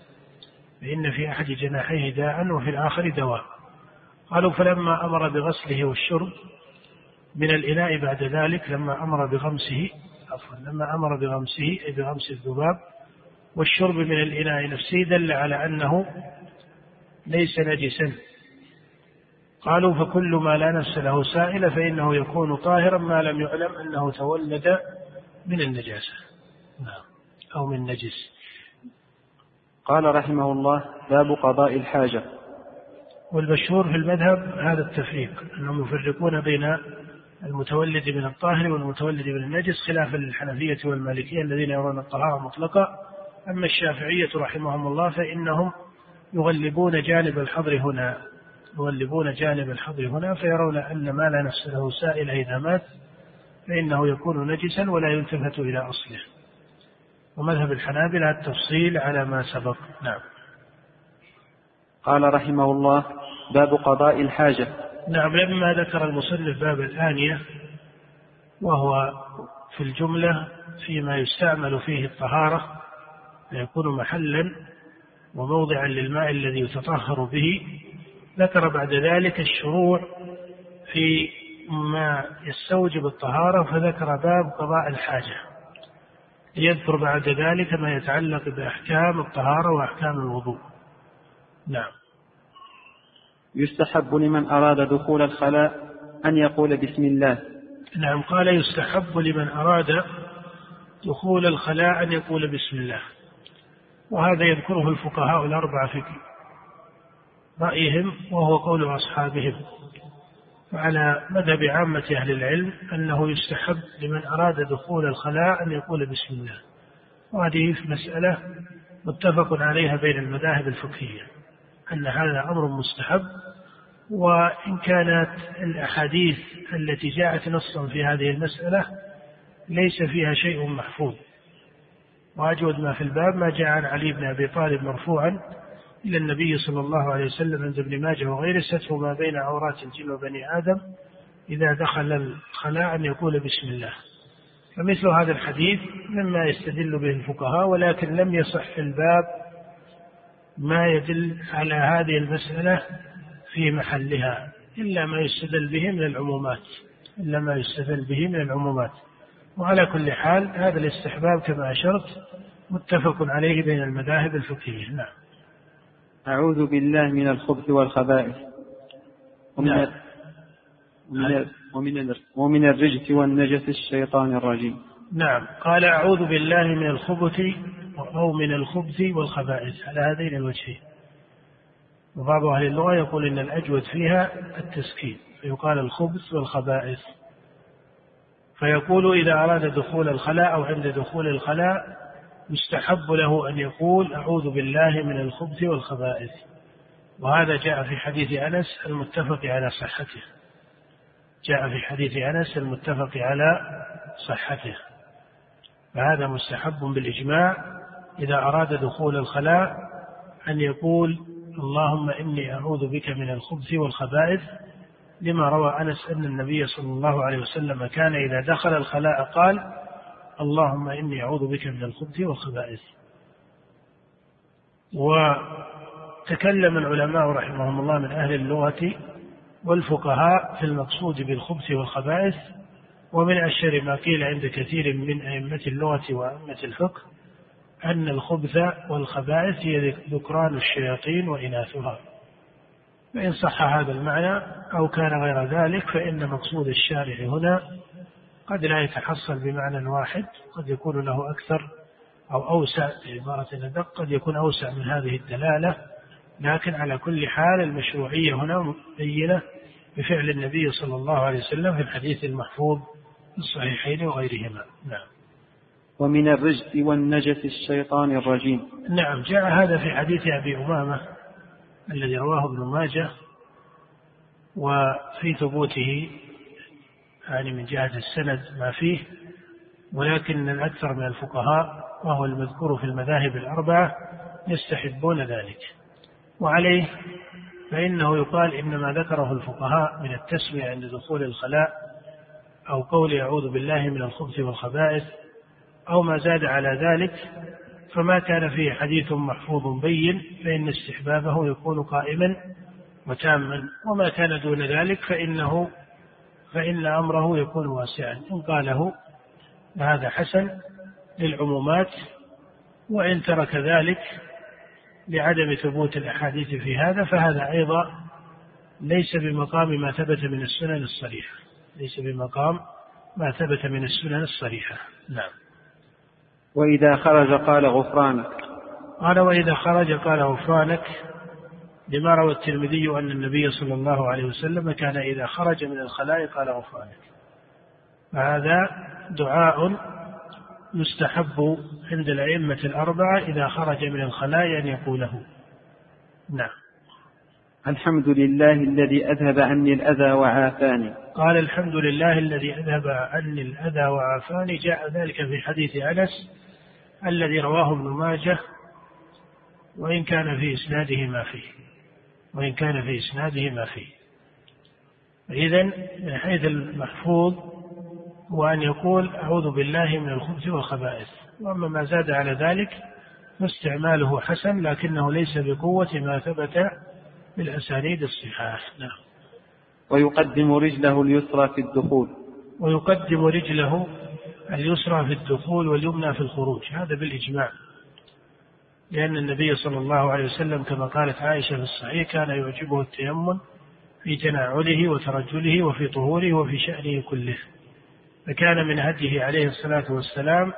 فإن 0.81 1.11
في 1.11 1.29
أحد 1.29 1.45
جناحيه 1.45 2.15
داء 2.15 2.47
وفي 2.47 2.71
الآخر 2.71 3.09
دواء. 3.09 3.45
قالوا 4.31 4.51
فلما 4.53 5.05
أمر 5.05 5.29
بغسله 5.29 5.85
والشرب 5.85 6.29
من 7.37 7.51
الإناء 7.51 7.99
بعد 7.99 8.23
ذلك 8.23 8.71
لما 8.71 9.03
أمر 9.03 9.27
بغمسه 9.27 9.91
عفوا 10.35 10.57
لما 10.57 10.95
أمر 10.95 11.17
بغمسه 11.17 11.79
أي 11.87 11.93
بغمس 11.93 12.31
الذباب 12.31 12.81
والشرب 13.57 13.95
من 13.95 14.23
الإناء 14.23 14.69
نفسه 14.69 15.03
دل 15.03 15.33
على 15.33 15.67
أنه 15.67 16.07
ليس 17.27 17.59
نجسا. 17.59 18.13
قالوا 19.63 20.05
فكل 20.05 20.41
ما 20.43 20.57
لا 20.57 20.73
نفس 20.73 20.99
له 20.99 21.23
سائل 21.23 21.71
فإنه 21.71 22.17
يكون 22.17 22.57
طاهرا 22.57 22.99
ما 22.99 23.23
لم 23.23 23.41
يعلم 23.41 23.75
أنه 23.75 24.11
تولد 24.11 24.79
من 25.47 25.61
النجاسة. 25.61 26.15
نعم 26.81 27.03
أو 27.57 27.67
من 27.67 27.81
نجس. 27.81 28.35
قال 29.85 30.15
رحمه 30.15 30.53
الله 30.53 30.85
باب 31.11 31.33
قضاء 31.33 31.77
الحاجة. 31.77 32.23
والمشهور 33.33 33.85
في 33.85 33.95
المذهب 33.95 34.59
هذا 34.59 34.83
التفريق 34.83 35.45
أنهم 35.59 35.85
يفرقون 35.85 36.41
بين 36.41 36.77
المتولد 37.43 38.09
من 38.09 38.25
الطاهر 38.25 38.71
والمتولد 38.73 39.27
من 39.27 39.45
النجس 39.45 39.75
خلافا 39.87 40.17
للحنفية 40.17 40.79
والمالكية 40.85 41.43
الذين 41.43 41.71
يرون 41.71 41.99
الطهارة 41.99 42.39
مطلقة 42.39 42.89
أما 43.49 43.67
الشافعية 43.67 44.29
رحمهم 44.37 44.87
الله 44.87 45.11
فإنهم 45.11 45.73
يغلبون 46.33 47.03
جانب 47.03 47.39
الحظر 47.39 47.77
هنا 47.77 48.19
يغلبون 48.79 49.35
جانب 49.35 49.71
الحظر 49.71 50.07
هنا 50.07 50.35
فيرون 50.35 50.77
أن 50.77 51.11
ما 51.11 51.23
لا 51.23 51.43
نفس 51.43 51.67
له 51.67 51.91
سائل 51.91 52.31
إذا 52.31 52.59
مات 52.59 52.83
فإنه 53.69 54.09
يكون 54.09 54.51
نجسا 54.53 54.91
ولا 54.91 55.09
يلتفت 55.09 55.59
إلى 55.59 55.79
أصله. 55.79 56.21
ومذهب 57.37 57.73
الحنابلة 57.73 58.31
التفصيل 58.31 58.99
على 58.99 59.25
ما 59.25 59.43
سبق. 59.43 59.77
نعم. 60.03 60.21
قال 62.05 62.35
رحمه 62.35 62.65
الله 62.65 63.05
باب 63.55 63.75
قضاء 63.75 64.21
الحاجة. 64.21 64.84
نعم 65.09 65.37
لما 65.37 65.73
ذكر 65.73 66.05
المصنف 66.05 66.59
باب 66.61 66.81
الآنية 66.81 67.41
وهو 68.63 69.13
في 69.77 69.83
الجملة 69.83 70.49
فيما 70.87 71.19
يستعمل 71.19 71.81
فيه 71.81 72.07
الطهارة 72.07 72.83
فيكون 73.51 73.97
محلا 73.97 74.55
وموضعا 75.35 75.87
للماء 75.87 76.31
الذي 76.31 76.61
يتطهر 76.61 77.25
به 77.25 77.67
ذكر 78.39 78.69
بعد 78.69 78.95
ذلك 78.95 79.41
الشروع 79.41 80.01
في 80.93 81.29
ما 81.71 82.25
يستوجب 82.45 83.07
الطهارة 83.07 83.63
فذكر 83.63 84.17
باب 84.17 84.53
قضاء 84.59 84.89
الحاجة. 84.89 85.37
ليذكر 86.57 86.97
بعد 86.97 87.29
ذلك 87.29 87.73
ما 87.73 87.97
يتعلق 87.97 88.49
بأحكام 88.49 89.21
الطهارة 89.21 89.71
وأحكام 89.71 90.19
الوضوء. 90.21 90.59
نعم. 91.69 91.91
يستحب 93.57 94.15
لمن 94.15 94.47
أراد 94.47 94.89
دخول 94.89 95.23
الخلاء 95.23 95.73
أن 96.25 96.37
يقول 96.37 96.77
بسم 96.77 97.05
الله. 97.05 97.39
نعم 97.97 98.23
قال 98.23 98.49
يستحب 98.49 99.19
لمن 99.19 99.49
أراد 99.49 100.05
دخول 101.05 101.47
الخلاء 101.47 102.03
أن 102.03 102.13
يقول 102.13 102.47
بسم 102.47 102.77
الله. 102.77 103.01
وهذا 104.11 104.45
يذكره 104.45 104.89
الفقهاء 104.89 105.47
الأربعة 105.47 105.93
في 105.93 106.03
رأيهم 107.61 108.13
وهو 108.33 108.57
قول 108.57 108.95
أصحابهم. 108.97 109.55
وعلى 110.73 111.23
مذهب 111.31 111.63
عامة 111.63 112.05
أهل 112.17 112.31
العلم 112.31 112.73
أنه 112.93 113.31
يستحب 113.31 113.79
لمن 114.03 114.27
أراد 114.27 114.69
دخول 114.71 115.07
الخلاء 115.07 115.63
أن 115.63 115.73
يقول 115.73 116.07
بسم 116.07 116.35
الله. 116.35 116.59
وهذه 117.33 117.77
مسألة 117.85 118.39
متفق 119.05 119.63
عليها 119.63 119.97
بين 119.97 120.19
المذاهب 120.19 120.69
الفقهية. 120.69 121.34
أن 121.93 122.07
هذا 122.07 122.45
أمر 122.51 122.69
مستحب 122.69 123.23
وإن 124.11 124.79
كانت 124.85 125.31
الأحاديث 125.61 126.39
التي 126.73 127.09
جاءت 127.09 127.49
نصا 127.49 127.87
في 127.87 128.05
هذه 128.05 128.31
المسألة 128.31 128.87
ليس 129.69 130.03
فيها 130.03 130.35
شيء 130.35 130.67
محفوظ. 130.67 131.15
وأجود 132.37 132.81
ما 132.81 132.93
في 132.93 133.01
الباب 133.01 133.37
ما 133.37 133.51
جاء 133.51 133.69
عن 133.69 133.85
علي 133.85 134.13
بن 134.13 134.25
أبي 134.25 134.49
طالب 134.49 134.83
مرفوعا 134.83 135.41
إلى 136.05 136.17
النبي 136.17 136.59
صلى 136.59 136.81
الله 136.81 137.13
عليه 137.13 137.25
وسلم 137.25 137.63
عند 137.63 137.79
ابن 137.79 138.01
ماجه 138.01 138.25
وغيره 138.25 138.61
ستر 138.61 138.97
ما 138.97 139.13
بين 139.13 139.37
عورات 139.37 139.83
الجن 139.83 140.11
وبني 140.11 140.59
آدم 140.59 140.81
إذا 141.51 141.73
دخل 141.73 142.13
الخلاء 142.13 142.95
أن 142.95 143.05
يقول 143.05 143.41
بسم 143.41 143.69
الله. 143.69 143.93
فمثل 144.77 145.09
هذا 145.09 145.33
الحديث 145.33 145.81
مما 146.09 146.45
يستدل 146.45 146.99
به 146.99 147.11
الفقهاء 147.11 147.69
ولكن 147.69 148.17
لم 148.17 148.35
يصح 148.35 148.75
في 148.75 148.81
الباب 148.81 149.44
ما 150.59 150.87
يدل 150.87 151.37
على 151.53 151.75
هذه 151.75 152.19
المسألة 152.19 152.83
في 153.53 153.71
محلها 153.71 154.53
إلا 154.79 155.07
ما 155.07 155.21
يستدل 155.21 155.69
به 155.69 155.91
من 155.91 156.03
العمومات 156.03 156.63
إلا 157.21 157.41
ما 157.41 157.55
يستدل 157.55 158.05
به 158.05 158.29
من 158.29 158.41
العمومات. 158.41 158.91
وعلى 159.59 159.87
كل 159.87 160.13
حال 160.13 160.49
هذا 160.49 160.79
الاستحباب 160.79 161.41
كما 161.41 161.73
أشرت 161.73 162.05
متفق 162.71 163.17
عليه 163.21 163.63
بين 163.63 163.83
المذاهب 163.83 164.35
الفقهية. 164.35 164.91
نعم. 164.91 165.13
أعوذ 166.29 166.67
بالله 166.67 167.03
من 167.03 167.29
الخبث 167.29 167.71
والخبائث 167.71 168.37
ومن 169.57 169.69
نعم. 169.69 169.89
ومن, 171.11 171.47
ومن, 171.75 172.15
ومن 172.37 172.65
الرجس 172.69 173.11
والنجس 173.11 173.69
الشيطان 173.69 174.37
الرجيم. 174.37 174.79
نعم. 175.13 175.47
قال 175.61 175.85
أعوذ 175.85 176.19
بالله 176.19 176.65
من 176.65 176.87
الخبث 176.87 177.41
أو 177.99 178.33
من 178.33 178.53
الخبث 178.53 179.01
والخبائث. 179.01 179.89
على 179.89 180.01
هذين 180.01 180.35
الوجهين. 180.35 180.81
وبعض 182.17 182.45
أهل 182.45 182.67
اللغة 182.67 182.95
يقول 182.95 183.27
إن 183.27 183.39
الأجود 183.39 183.83
فيها 183.83 184.31
التسكين 184.59 185.19
فيقال 185.41 185.79
الخبث 185.79 186.33
والخبائث. 186.33 187.01
فيقول 188.59 189.21
إذا 189.21 189.33
أراد 189.33 189.75
دخول 189.75 190.09
الخلاء 190.09 190.55
أو 190.55 190.65
عند 190.65 190.87
دخول 190.87 191.29
الخلاء 191.29 191.97
يستحب 192.51 193.11
له 193.11 193.49
أن 193.49 193.59
يقول 193.59 194.15
أعوذ 194.15 194.51
بالله 194.51 195.03
من 195.03 195.21
الخبث 195.21 195.63
والخبائث. 195.63 196.31
وهذا 197.21 197.57
جاء 197.57 197.83
في 197.83 197.97
حديث 197.97 198.33
أنس 198.33 198.67
المتفق 198.87 199.45
على 199.45 199.71
صحته. 199.71 200.23
جاء 201.45 201.69
في 201.69 201.79
حديث 201.79 202.17
أنس 202.17 202.57
المتفق 202.57 203.17
على 203.17 203.61
صحته. 204.29 204.77
فهذا 205.95 206.27
مستحب 206.27 206.81
بالإجماع 206.81 207.57
إذا 208.19 208.35
أراد 208.35 208.75
دخول 208.75 209.17
الخلاء 209.17 209.77
أن 210.49 210.61
يقول 210.61 211.19
اللهم 211.59 212.11
إني 212.11 212.55
أعوذ 212.55 212.89
بك 212.89 213.09
من 213.09 213.31
الخبث 213.31 213.73
والخبائث 213.73 214.41
لما 215.21 215.49
روى 215.49 215.81
أنس 215.81 216.11
أن 216.11 216.25
النبي 216.25 216.67
صلى 216.67 216.87
الله 216.87 217.25
عليه 217.25 217.39
وسلم 217.39 217.87
كان 217.87 218.15
إذا 218.15 218.41
دخل 218.41 218.77
الخلاء 218.77 219.23
قال 219.23 219.73
اللهم 220.41 220.89
إني 220.89 221.23
أعوذ 221.23 221.47
بك 221.47 221.67
من 221.67 221.83
الخبث 221.83 222.21
والخبائث. 222.21 222.81
وتكلم 224.95 226.79
العلماء 226.79 227.27
رحمهم 227.27 227.81
الله 227.81 227.99
من 227.99 228.13
أهل 228.13 228.35
اللغة 228.35 228.95
والفقهاء 229.65 230.55
في 230.61 230.67
المقصود 230.67 231.23
بالخبث 231.23 231.71
والخبائث 231.71 232.35
ومن 233.13 233.45
أشهر 233.45 233.81
ما 233.83 233.95
قيل 233.95 234.25
عند 234.25 234.47
كثير 234.47 234.97
من 234.97 235.23
أئمة 235.23 235.61
اللغة 235.67 236.15
وأئمة 236.15 236.59
الفقه 236.65 237.01
أن 237.85 238.09
الخبث 238.09 238.57
والخبائث 238.91 239.57
هي 239.59 239.91
ذكران 240.11 240.57
الشياطين 240.57 241.29
وإناثها. 241.29 241.99
فإن 243.15 243.33
صح 243.33 243.63
هذا 243.63 243.93
المعنى 243.93 244.43
أو 244.75 244.89
كان 244.89 245.23
غير 245.23 245.45
ذلك 245.45 245.91
فإن 245.91 246.27
مقصود 246.27 246.69
الشارع 246.69 247.15
هنا 247.15 247.63
قد 248.47 248.65
لا 248.65 248.81
يتحصل 248.81 249.39
بمعنى 249.39 249.89
واحد 249.89 250.25
قد 250.57 250.69
يكون 250.69 251.05
له 251.05 251.31
أكثر 251.31 251.71
أو 252.33 252.49
أوسع 252.51 252.91
بعبارة 253.07 253.49
أدق 253.53 253.93
قد 253.95 254.11
يكون 254.11 254.37
أوسع 254.37 254.71
من 254.71 254.83
هذه 254.83 255.17
الدلالة. 255.17 255.77
لكن 256.41 256.75
على 256.75 256.99
كل 256.99 257.29
حال 257.29 257.61
المشروعية 257.61 258.35
هنا 258.35 258.59
مبينة 258.59 259.43
بفعل 259.97 260.31
النبي 260.31 260.71
صلى 260.71 260.97
الله 260.97 261.19
عليه 261.19 261.39
وسلم 261.39 261.77
في 261.77 261.83
الحديث 261.83 262.25
المحفوظ 262.25 262.79
في 263.33 263.39
الصحيحين 263.39 264.07
وغيرهما. 264.07 264.65
نعم. 264.87 265.14
ومن 265.99 266.29
الرجس 266.29 266.77
والنجس 266.77 267.45
الشيطان 267.45 268.17
الرجيم. 268.17 268.61
نعم 268.89 269.23
جاء 269.23 269.49
هذا 269.49 269.79
في 269.79 269.91
حديث 269.91 270.23
أبي 270.27 270.57
أمامة 270.57 271.01
الذي 271.91 272.17
رواه 272.17 272.45
ابن 272.45 272.65
ماجه 272.65 273.11
وفي 274.57 275.35
ثبوته 275.41 276.11
يعني 277.29 277.53
من 277.53 277.65
جهة 277.65 277.91
السند 277.97 278.41
ما 278.59 278.71
فيه 278.71 278.99
ولكن 279.93 280.49
الأكثر 280.49 280.95
من 280.95 281.07
الفقهاء 281.07 281.85
وهو 282.05 282.25
المذكور 282.25 282.77
في 282.79 282.85
المذاهب 282.85 283.37
الأربعة 283.37 283.97
يستحبون 284.49 285.23
ذلك. 285.23 285.59
وعليه 286.41 286.85
فإنه 287.71 288.17
يقال 288.17 288.55
إن 288.55 288.77
ما 288.77 288.93
ذكره 288.93 289.33
الفقهاء 289.33 290.03
من 290.03 290.15
التسمية 290.15 290.65
عند 290.65 290.85
دخول 290.85 291.23
الخلاء 291.23 291.73
أو 292.71 292.83
قول 292.83 293.21
أعوذ 293.21 293.51
بالله 293.51 293.89
من 293.89 294.03
الخبث 294.03 294.39
والخبائث 294.39 295.05
أو 295.89 296.03
ما 296.03 296.19
زاد 296.19 296.45
على 296.45 296.69
ذلك 296.69 297.15
فما 297.95 298.19
كان 298.19 298.51
فيه 298.51 298.73
حديث 298.73 299.13
محفوظ 299.13 299.81
بين 299.81 300.23
فإن 300.45 300.69
استحبابه 300.69 301.47
يكون 301.47 301.83
قائما 301.83 302.37
وتاما. 303.07 303.69
وما 303.93 304.09
كان 304.09 304.41
دون 304.41 304.63
ذلك 304.63 305.01
فإنه 305.01 305.71
فإن 306.53 306.87
أمره 306.87 307.39
يكون 307.39 307.67
واسعا. 307.67 308.13
إن 308.13 308.43
قاله 308.43 308.95
فهذا 309.79 310.09
حسن 310.09 310.51
للعمومات. 311.19 311.91
وإن 312.91 313.23
ترك 313.23 313.57
ذلك 313.57 313.99
لعدم 315.09 315.55
ثبوت 315.55 315.97
الأحاديث 315.97 316.49
في 316.49 316.79
هذا 316.79 317.05
فهذا 317.05 317.51
أيضا 317.51 317.95
ليس 318.81 319.17
بمقام 319.17 319.81
ما 319.81 319.93
ثبت 319.93 320.25
من 320.25 320.43
السنن 320.43 320.83
الصريحة. 320.83 321.35
ليس 321.77 322.01
بمقام 322.01 322.61
ما 323.17 323.31
ثبت 323.31 323.67
من 323.67 323.85
السنن 323.85 324.23
الصريحة. 324.23 324.77
نعم. 325.09 325.44
وإذا 326.55 326.97
خرج 326.97 327.33
قال 327.33 327.67
غفرانك. 327.67 328.31
قال 329.01 329.19
وإذا 329.19 329.55
خرج 329.55 329.93
قال 329.93 330.23
غفرانك. 330.23 330.85
لما 331.89 332.15
روى 332.15 332.33
الترمذي 332.33 332.91
أن 332.91 333.11
النبي 333.11 333.51
صلى 333.51 333.75
الله 333.75 334.09
عليه 334.09 334.25
وسلم 334.25 334.73
كان 334.73 334.97
إذا 334.97 335.27
خرج 335.27 335.65
من 335.65 335.81
الخلاء 335.81 336.27
قال 336.27 336.49
غفرانك. 336.49 337.05
فهذا 338.13 338.69
دعاء 339.11 339.77
يستحب 340.75 341.59
عند 341.93 342.09
الأئمة 342.09 342.59
الأربعة 342.65 343.19
إذا 343.19 343.49
خرج 343.49 343.85
من 343.85 344.01
الخلاء 344.01 344.61
أن 344.61 344.67
يقوله. 344.67 345.23
نعم. 346.31 346.51
الحمد 347.67 348.09
لله 348.09 348.53
الذي 348.53 349.11
أذهب 349.11 349.39
عني 349.41 349.73
الأذى 349.73 350.13
وعافاني. 350.13 350.95
قال 351.15 351.37
الحمد 351.37 351.75
لله 351.75 352.19
الذي 352.19 352.55
أذهب 352.55 352.89
عني 352.89 353.43
الأذى 353.43 353.87
وعافاني. 353.87 354.57
جاء 354.57 354.91
ذلك 354.91 355.15
في 355.15 355.39
حديث 355.39 355.77
أنس 355.77 356.44
الذي 357.07 357.41
رواه 357.41 357.73
ابن 357.73 357.89
ماجه 357.89 358.39
وإن 359.79 360.05
كان 360.05 360.39
في 360.39 360.55
إسناده 360.55 361.07
ما 361.07 361.23
فيه. 361.23 361.49
وإن 362.35 362.53
كان 362.53 362.83
في 362.83 362.99
إسناده 362.99 363.51
ما 363.51 363.65
فيه. 363.65 363.87
إذا 365.31 365.63
من 366.03 366.19
حيث 366.19 366.45
المحفوظ 366.45 367.35
هو 368.31 368.47
أن 368.47 368.63
يقول 368.63 369.09
أعوذ 369.17 369.51
بالله 369.51 369.99
من 369.99 370.09
الخبث 370.09 370.49
والخبائث. 370.49 371.09
وأما 371.41 371.69
ما 371.69 371.85
زاد 371.85 372.11
على 372.11 372.33
ذلك 372.33 372.71
فاستعماله 373.41 374.21
حسن 374.21 374.61
لكنه 374.61 375.13
ليس 375.13 375.39
بقوة 375.39 375.95
ما 375.95 376.19
ثبت 376.19 376.71
بالأسانيد 377.37 378.03
الصحاح. 378.03 378.73
نعم. 378.79 378.99
ويقدم 379.91 380.53
رجله 380.53 381.03
اليسرى 381.03 381.49
في 381.49 381.61
الدخول. 381.61 382.09
ويقدم 382.61 383.25
رجله 383.25 383.87
اليسرى 384.53 385.07
في 385.07 385.13
الدخول 385.13 385.69
واليمنى 385.69 386.15
في 386.15 386.21
الخروج 386.21 386.63
هذا 386.71 386.95
بالإجماع. 386.95 387.51
لأن 388.91 389.17
النبي 389.17 389.55
صلى 389.55 389.79
الله 389.79 390.13
عليه 390.13 390.25
وسلم 390.25 390.63
كما 390.63 390.87
قالت 390.87 391.23
عائشة 391.23 391.57
في 391.57 391.63
الصحيح 391.63 392.13
كان 392.13 392.31
يعجبه 392.31 392.81
التيمم 392.81 393.39
في 394.03 394.17
تناعله 394.17 394.89
وترجله 394.89 395.63
وفي 395.63 395.89
طهوره 395.89 396.33
وفي 396.33 396.59
شأنه 396.59 397.03
كله. 397.03 397.37
فكان 398.27 398.67
من 398.67 398.79
هديه 398.79 399.25
عليه 399.25 399.49
الصلاة 399.49 399.93
والسلام 399.93 400.53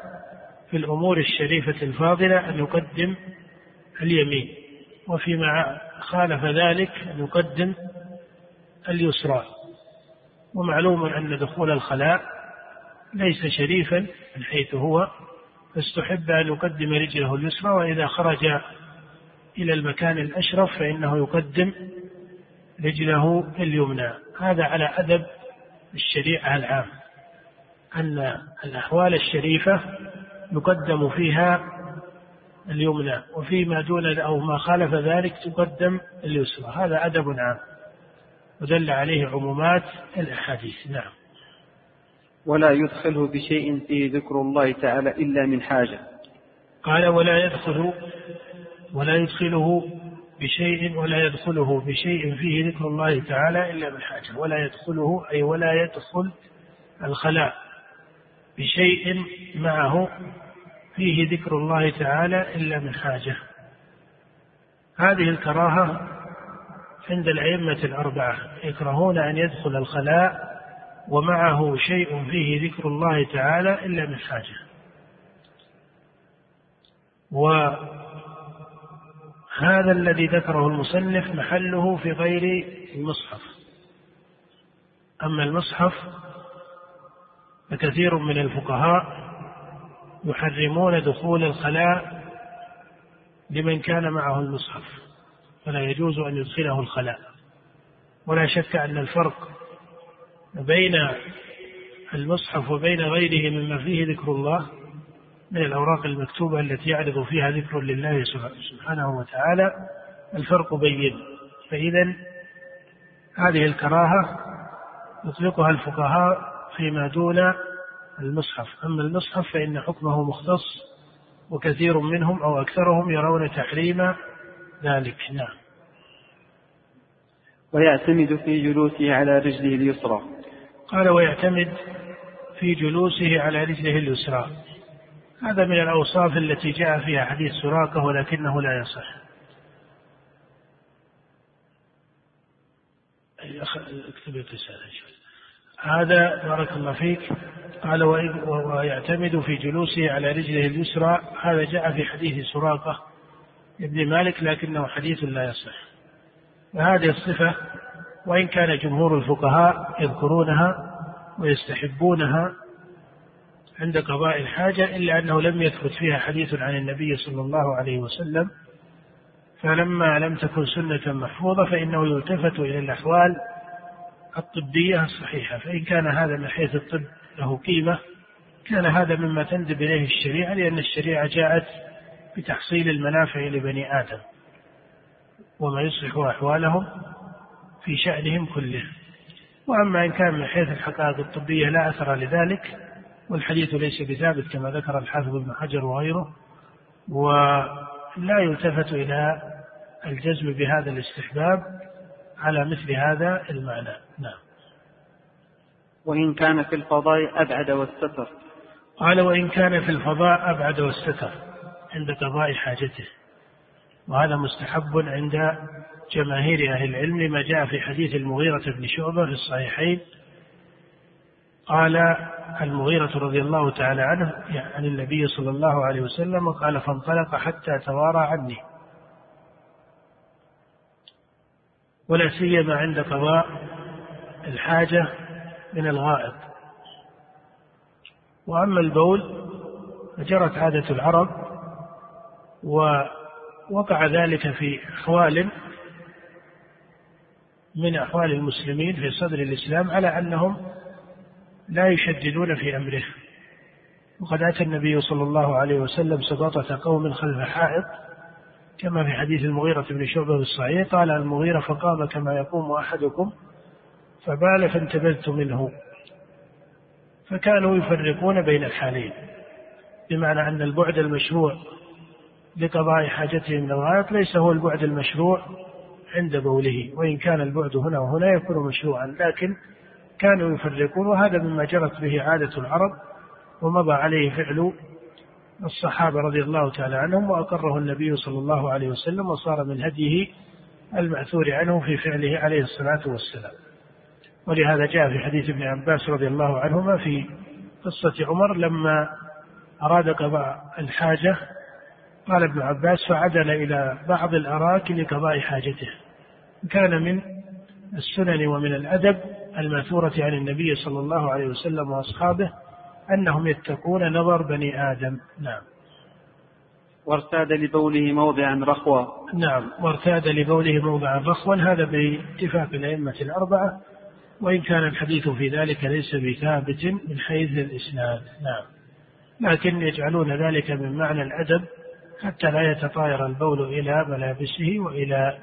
في 0.70 0.76
الأمور 0.76 1.18
الشريفة 1.18 1.82
الفاضلة 1.82 2.48
أن 2.48 2.58
يقدم 2.58 3.14
اليمين 4.02 4.48
وفيما 5.08 5.80
خالف 6.00 6.44
ذلك 6.44 6.90
أن 6.90 7.18
يقدم 7.18 7.74
اليسرى. 8.88 9.44
ومعلوم 10.54 11.06
أن 11.06 11.38
دخول 11.38 11.70
الخلاء 11.70 12.35
ليس 13.16 13.46
شريفا 13.46 14.06
من 14.36 14.44
حيث 14.44 14.74
هو 14.74 15.10
فاستحب 15.74 16.30
أن 16.30 16.46
يقدم 16.46 16.94
رجله 16.94 17.34
اليسرى 17.34 17.70
وإذا 17.70 18.06
خرج 18.06 18.44
إلى 19.58 19.72
المكان 19.72 20.18
الأشرف 20.18 20.78
فإنه 20.78 21.16
يقدم 21.16 21.72
رجله 22.84 23.52
اليمنى. 23.58 24.12
هذا 24.40 24.64
على 24.64 24.84
أدب 24.84 25.26
الشريعة 25.94 26.56
العام 26.56 26.86
أن 27.96 28.38
الأحوال 28.64 29.14
الشريفة 29.14 29.80
يقدم 30.52 31.08
فيها 31.08 31.64
اليمنى 32.70 33.22
وفيما 33.36 33.80
دون 33.80 34.18
أو 34.18 34.38
ما 34.38 34.58
خالف 34.58 34.94
ذلك 34.94 35.34
تقدم 35.44 36.00
اليسرى. 36.24 36.72
هذا 36.76 37.06
أدب 37.06 37.24
عام 37.28 37.58
ودل 38.60 38.90
عليه 38.90 39.26
عمومات 39.26 39.84
الأحاديث. 40.16 40.86
نعم. 40.90 41.12
ولا 42.46 42.70
يدخله 42.70 43.26
بشيء 43.26 43.86
فيه 43.86 44.12
ذكر 44.12 44.40
الله 44.40 44.72
تعالى 44.72 45.10
إلا 45.10 45.46
من 45.46 45.62
حاجة. 45.62 45.98
قال 46.82 47.06
ولا 47.06 47.44
يدخل 47.44 47.92
ولا 48.94 49.16
يدخله 49.16 49.90
بشيء 50.40 50.96
ولا 50.96 51.24
يدخله 51.24 51.80
بشيء 51.80 52.34
فيه 52.34 52.68
ذكر 52.68 52.86
الله 52.86 53.20
تعالى 53.20 53.70
إلا 53.70 53.90
من 53.90 54.00
حاجة. 54.00 54.38
ولا 54.38 54.58
يدخله 54.64 55.26
أي 55.30 55.42
ولا 55.42 55.72
يدخل 55.72 56.30
الخلاء 57.04 57.54
بشيء 58.58 59.24
معه 59.54 60.08
فيه 60.96 61.30
ذكر 61.30 61.56
الله 61.56 61.90
تعالى 61.90 62.54
إلا 62.54 62.78
من 62.78 62.94
حاجة. 62.94 63.36
هذه 64.96 65.28
الكراهة 65.28 66.16
عند 67.10 67.28
الأئمة 67.28 67.84
الأربعة 67.84 68.36
يكرهون 68.64 69.18
أن 69.18 69.36
يدخل 69.36 69.76
الخلاء 69.76 70.55
ومعه 71.08 71.76
شيء 71.76 72.24
فيه 72.30 72.70
ذكر 72.70 72.88
الله 72.88 73.24
تعالى 73.32 73.86
إلا 73.86 74.06
من 74.06 74.16
حاجة 74.16 74.56
وهذا 77.32 77.92
الذي 79.92 80.26
ذكره 80.26 80.66
المصنف 80.66 81.34
محله 81.34 81.96
في 81.96 82.12
غير 82.12 82.66
المصحف. 82.94 83.40
أما 85.22 85.42
المصحف 85.42 85.92
فكثير 87.70 88.18
من 88.18 88.38
الفقهاء 88.38 89.26
يحرمون 90.24 91.02
دخول 91.02 91.44
الخلاء 91.44 92.24
لمن 93.50 93.80
كان 93.80 94.10
معه 94.10 94.40
المصحف 94.40 94.84
فلا 95.64 95.80
يجوز 95.80 96.18
أن 96.18 96.36
يدخله 96.36 96.80
الخلاء. 96.80 97.18
ولا 98.26 98.46
شك 98.46 98.76
أن 98.76 98.98
الفرق 98.98 99.48
بين 100.56 100.94
المصحف 102.14 102.70
وبين 102.70 103.00
غيره 103.00 103.50
مما 103.50 103.78
فيه 103.78 104.06
ذكر 104.06 104.32
الله 104.32 104.66
من 105.50 105.62
الأوراق 105.62 106.06
المكتوبة 106.06 106.60
التي 106.60 106.90
يعرض 106.90 107.22
فيها 107.22 107.50
ذكر 107.50 107.80
لله 107.80 108.24
سبحانه 108.70 109.18
وتعالى 109.18 109.72
الفرق 110.34 110.74
بين. 110.74 111.18
فإذا 111.70 112.14
هذه 113.34 113.64
الكراهة 113.64 114.38
يطلقها 115.24 115.70
الفقهاء 115.70 116.38
فيما 116.76 117.08
دون 117.08 117.38
المصحف. 118.20 118.84
أما 118.84 119.02
المصحف 119.02 119.52
فإن 119.52 119.80
حكمه 119.80 120.22
مختص 120.22 120.64
وكثير 121.50 121.98
منهم 121.98 122.42
أو 122.42 122.60
أكثرهم 122.60 123.10
يرون 123.10 123.50
تحريم 123.50 124.14
ذلك. 124.82 125.16
نعم. 125.32 125.56
ويعتمد 127.72 128.36
في 128.44 128.72
جلوسه 128.72 129.14
على 129.14 129.38
رجله 129.38 129.74
اليسرى. 129.74 130.35
قال 130.88 131.08
ويعتمد 131.08 131.76
في 132.60 132.74
جلوسه 132.74 133.40
على 133.40 133.64
رجله 133.64 133.98
اليسرى. 133.98 134.50
هذا 135.42 135.64
من 135.64 135.80
الأوصاف 135.80 136.36
التي 136.36 136.70
جاء 136.70 136.98
فيها 136.98 137.24
حديث 137.24 137.52
سراقة 137.52 138.04
ولكنه 138.04 138.62
لا 138.62 138.78
يصح. 138.80 139.16
اكتب 144.08 144.36
الرسالة 144.36 144.78
هذا 145.80 146.48
بارك 146.48 146.72
الله 146.72 146.92
فيك. 146.92 147.20
قال 147.82 148.02
ويعتمد 148.02 149.40
في 149.40 149.56
جلوسه 149.56 150.12
على 150.12 150.32
رجله 150.32 150.66
اليسرى. 150.66 151.20
هذا 151.42 151.64
جاء 151.64 151.92
في 151.92 152.04
حديث 152.04 152.46
سراقة 152.46 153.06
ابن 153.80 154.08
مالك 154.08 154.42
لكنه 154.42 154.86
حديث 154.86 155.24
لا 155.24 155.44
يصح. 155.44 155.86
وهذه 156.74 157.10
الصفة 157.10 157.54
وإن 158.26 158.46
كان 158.46 158.78
جمهور 158.78 159.18
الفقهاء 159.18 160.02
يذكرونها 160.02 160.96
ويستحبونها 161.38 162.52
عند 163.80 163.98
قضاء 163.98 164.40
الحاجة 164.40 164.96
إلا 164.96 165.18
أنه 165.18 165.40
لم 165.40 165.62
يثبت 165.62 165.92
فيها 165.92 166.18
حديث 166.18 166.54
عن 166.54 166.76
النبي 166.76 167.16
صلى 167.16 167.40
الله 167.40 167.76
عليه 167.76 167.98
وسلم 167.98 168.50
فلما 169.60 170.18
لم 170.18 170.34
تكن 170.34 170.66
سنة 170.66 171.12
محفوظة 171.12 171.64
فإنه 171.64 172.06
يلتفت 172.06 172.58
إلى 172.58 172.78
الأحوال 172.78 173.36
الطبية 174.38 175.04
الصحيحة 175.04 175.58
فإن 175.58 175.84
كان 175.84 176.06
هذا 176.06 176.36
من 176.36 176.48
حيث 176.48 176.74
الطب 176.74 177.02
له 177.38 177.56
قيمة 177.56 177.98
كان 178.64 178.86
هذا 178.86 179.16
مما 179.16 179.42
تندب 179.42 179.82
إليه 179.82 180.04
الشريعة 180.04 180.54
لأن 180.54 180.78
الشريعة 180.78 181.26
جاءت 181.26 181.66
بتحصيل 182.36 182.88
المنافع 182.88 183.40
لبني 183.40 184.00
آدم 184.00 184.18
وما 185.60 185.82
يصلح 185.82 186.16
أحوالهم 186.16 186.86
في 187.86 187.96
شأنهم 187.96 188.46
كله. 188.46 188.82
وأما 189.66 190.04
إن 190.04 190.12
كان 190.12 190.34
من 190.34 190.46
حيث 190.46 190.68
الحقائق 190.68 191.18
الطبية 191.18 191.68
لا 191.68 191.88
أثر 191.88 192.14
لذلك 192.14 192.76
والحديث 193.30 193.74
ليس 193.74 194.02
بثابت 194.02 194.52
كما 194.52 194.70
ذكر 194.70 194.98
الحافظ 194.98 195.36
ابن 195.36 195.54
حجر 195.54 195.84
وغيره 195.84 196.34
ولا 197.08 198.38
يلتفت 198.40 198.92
إلى 198.92 199.42
الجزم 200.06 200.52
بهذا 200.52 200.90
الاستحباب 200.90 201.62
على 202.38 202.64
مثل 202.64 202.92
هذا 202.92 203.42
المعنى. 203.50 203.96
نعم. 204.18 204.38
وإن 206.04 206.34
كان 206.34 206.62
في 206.64 206.74
الفضاء 206.76 207.42
أبعد 207.42 207.70
والستر. 207.70 208.28
قال 208.96 209.20
وإن 209.20 209.48
كان 209.48 209.80
في 209.80 209.90
الفضاء 209.90 210.50
أبعد 210.50 210.80
والستر 210.80 211.30
عند 211.92 212.10
قضاء 212.10 212.52
حاجته. 212.52 213.06
وهذا 214.08 214.36
مستحب 214.36 214.98
عند 214.98 215.58
جماهير 216.12 216.74
أهل 216.74 216.84
العلم 216.84 217.20
لما 217.20 217.42
جاء 217.42 217.66
في 217.66 217.80
حديث 217.80 218.14
المغيرة 218.14 218.62
بن 218.66 218.86
شعبة 218.86 219.26
في 219.26 219.32
الصحيحين 219.32 220.00
قال 221.66 221.96
المغيرة 222.60 223.18
رضي 223.18 223.40
الله 223.40 223.70
تعالى 223.70 224.02
عنه 224.02 224.32
عن 224.74 224.84
النبي 224.84 225.26
صلى 225.26 225.50
الله 225.50 225.84
عليه 225.84 226.00
وسلم 226.00 226.52
قال 226.52 226.80
فانطلق 226.80 227.36
حتى 227.36 227.78
توارى 227.78 228.18
عني. 228.18 228.56
ولا 232.08 232.28
سيما 232.28 232.76
عند 232.76 233.00
قضاء 233.00 233.46
الحاجة 234.44 235.08
من 235.72 235.86
الغائط. 235.86 236.34
وأما 238.46 238.80
البول 238.80 239.48
فجرت 240.16 240.58
عادة 240.58 240.90
العرب 240.90 241.28
ووقع 243.70 244.06
ذلك 244.06 244.50
في 244.50 244.80
أحوال 244.88 245.48
من 247.76 247.96
أحوال 247.96 248.32
المسلمين 248.32 248.96
في 248.96 249.10
صدر 249.10 249.38
الإسلام 249.38 249.90
على 249.90 250.18
أنهم 250.18 250.56
لا 251.68 251.88
يشددون 251.88 252.54
في 252.54 252.76
أمره. 252.76 253.02
وقد 254.20 254.42
أتى 254.42 254.62
النبي 254.62 255.00
صلى 255.00 255.22
الله 255.22 255.56
عليه 255.56 255.78
وسلم 255.78 256.22
سباطة 256.22 256.80
قوم 256.82 257.12
خلف 257.12 257.48
حائط 257.48 257.84
كما 258.78 259.04
في 259.04 259.10
حديث 259.10 259.42
المغيرة 259.42 259.86
بن 259.90 260.06
شعبة 260.06 260.36
الصحيح 260.36 260.88
قال 260.88 261.10
المغيرة 261.10 261.60
فقام 261.60 262.06
كما 262.06 262.34
يقوم 262.36 262.72
أحدكم 262.72 263.32
فبال 264.24 264.70
فانتبذت 264.70 265.28
منه. 265.28 265.70
فكانوا 267.28 267.76
يفرقون 267.76 268.42
بين 268.42 268.64
الحالين 268.64 269.12
بمعنى 270.10 270.48
أن 270.48 270.62
البعد 270.62 270.98
المشروع 270.98 271.56
لقضاء 272.60 273.06
حاجته 273.06 273.60
من 273.60 273.70
الغائط 273.70 274.12
ليس 274.12 274.36
هو 274.36 274.52
البعد 274.52 274.82
المشروع 274.82 275.42
عند 276.14 276.36
بوله. 276.36 276.90
وإن 276.94 277.16
كان 277.16 277.40
البعد 277.40 277.76
هنا 277.76 277.98
وهنا 277.98 278.32
يكون 278.32 278.66
مشروعا. 278.66 279.06
لكن 279.06 279.56
كانوا 280.18 280.54
يفرقون 280.54 281.06
وهذا 281.06 281.38
مما 281.38 281.64
جرت 281.64 282.00
به 282.00 282.22
عادة 282.22 282.58
العرب 282.58 282.90
ومضى 283.62 283.92
عليه 283.92 284.30
فعل 284.30 284.72
الصحابة 285.64 286.20
رضي 286.20 286.42
الله 286.42 286.70
تعالى 286.70 286.96
عنهم 286.96 287.30
وأقره 287.30 287.78
النبي 287.78 288.16
صلى 288.16 288.38
الله 288.38 288.72
عليه 288.72 288.88
وسلم 288.88 289.26
وصار 289.26 289.64
من 289.64 289.82
هديه 289.82 290.28
المأثور 290.96 291.52
عنه 291.52 291.80
في 291.80 291.96
فعله 291.96 292.38
عليه 292.38 292.62
الصلاة 292.62 293.00
والسلام. 293.06 293.52
ولهذا 294.46 294.86
جاء 294.86 295.08
في 295.08 295.18
حديث 295.18 295.50
ابن 295.50 295.62
عباس 295.62 296.08
رضي 296.08 296.26
الله 296.26 296.58
عنهما 296.58 296.96
في 296.96 297.24
قصة 297.84 298.26
عمر 298.26 298.56
لما 298.56 299.08
أراد 299.82 300.08
قضاء 300.08 300.58
الحاجة 300.78 301.36
قال 302.28 302.42
ابن 302.42 302.62
عباس 302.62 302.98
فعدل 303.08 303.50
إلى 303.50 303.98
بعض 304.08 304.34
الأراك 304.34 304.90
لقضاء 304.90 305.38
حاجته. 305.40 305.88
كان 306.70 307.02
من 307.02 307.20
السنن 307.94 308.46
ومن 308.46 308.74
الأدب 308.74 309.16
المأثورة 309.58 310.12
عن 310.18 310.34
النبي 310.34 310.74
صلى 310.74 311.00
الله 311.00 311.32
عليه 311.32 311.46
وسلم 311.46 311.90
وأصحابه 311.90 312.52
أنهم 313.14 313.46
يتقون 313.46 314.12
نظر 314.12 314.42
بني 314.42 314.92
آدم. 314.92 315.18
نعم. 315.40 315.62
وارتاد 317.06 317.52
لبوله 317.52 318.12
موضعا 318.12 318.60
رخوا 318.64 319.06
نعم. 319.34 319.70
وارتاد 319.80 320.28
لبوله 320.28 320.82
موضعا 320.82 321.18
رخوا 321.18 321.54
هذا 321.54 321.84
باتفاق 321.84 322.68
الأئمة 322.74 323.14
الأربعة 323.20 323.80
وإن 324.40 324.60
كان 324.60 324.84
الحديث 324.84 325.28
في 325.28 325.48
ذلك 325.48 325.84
ليس 325.84 326.14
بثابت 326.14 326.84
من 326.84 327.18
حيث 327.18 327.50
الإسناد. 327.50 328.20
نعم. 328.42 328.64
لكن 329.40 329.80
يجعلون 329.80 330.32
ذلك 330.46 330.70
من 330.70 330.92
معنى 330.92 331.22
الأدب 331.22 331.64
حتى 332.22 332.50
لا 332.50 332.70
يتطاير 332.72 333.26
البول 333.26 333.62
إلى 333.62 334.04
ملابسه 334.04 334.78
وإلى 334.78 335.38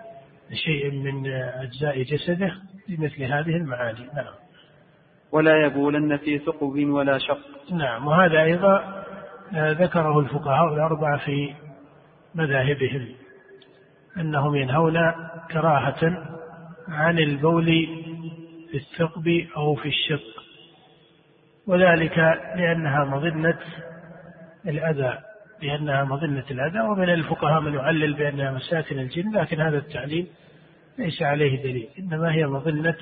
شيء 0.53 0.91
من 0.91 1.27
أجزاء 1.33 2.03
جسده 2.03 2.53
بمثل 2.87 3.23
هذه 3.23 3.57
المعاني. 3.57 4.05
نعم. 4.15 4.33
ولا 5.31 5.65
يبولن 5.65 6.17
في 6.17 6.39
ثقب 6.39 6.89
ولا 6.89 7.17
شق. 7.17 7.71
نعم. 7.71 8.07
وهذا 8.07 8.43
أيضا 8.43 9.03
ذكره 9.53 10.19
الفقهاء 10.19 10.73
الأربعة 10.73 11.17
في 11.17 11.53
مذاهبهم 12.35 13.07
أنهم 14.17 14.55
ينهون 14.55 15.11
كراهة 15.51 16.23
عن 16.87 17.19
البول 17.19 17.65
في 18.71 18.77
الثقب 18.77 19.47
أو 19.57 19.75
في 19.75 19.87
الشق 19.87 20.43
وذلك 21.67 22.17
لأنها 22.55 23.05
مظنة 23.05 23.59
الأذى. 24.67 25.32
لأنها 25.63 26.03
مظنة 26.03 26.43
الأذى 26.51 26.79
ومن 26.79 27.09
الفقهاء 27.09 27.61
من 27.61 27.73
يعلل 27.73 28.13
بأنها 28.13 28.51
مساكن 28.51 28.99
الجن 28.99 29.31
لكن 29.35 29.61
هذا 29.61 29.77
التعليل 29.77 30.27
ليس 30.97 31.21
عليه 31.21 31.63
دليل 31.63 31.87
إنما 31.99 32.33
هي 32.33 32.47
مظنة 32.47 32.97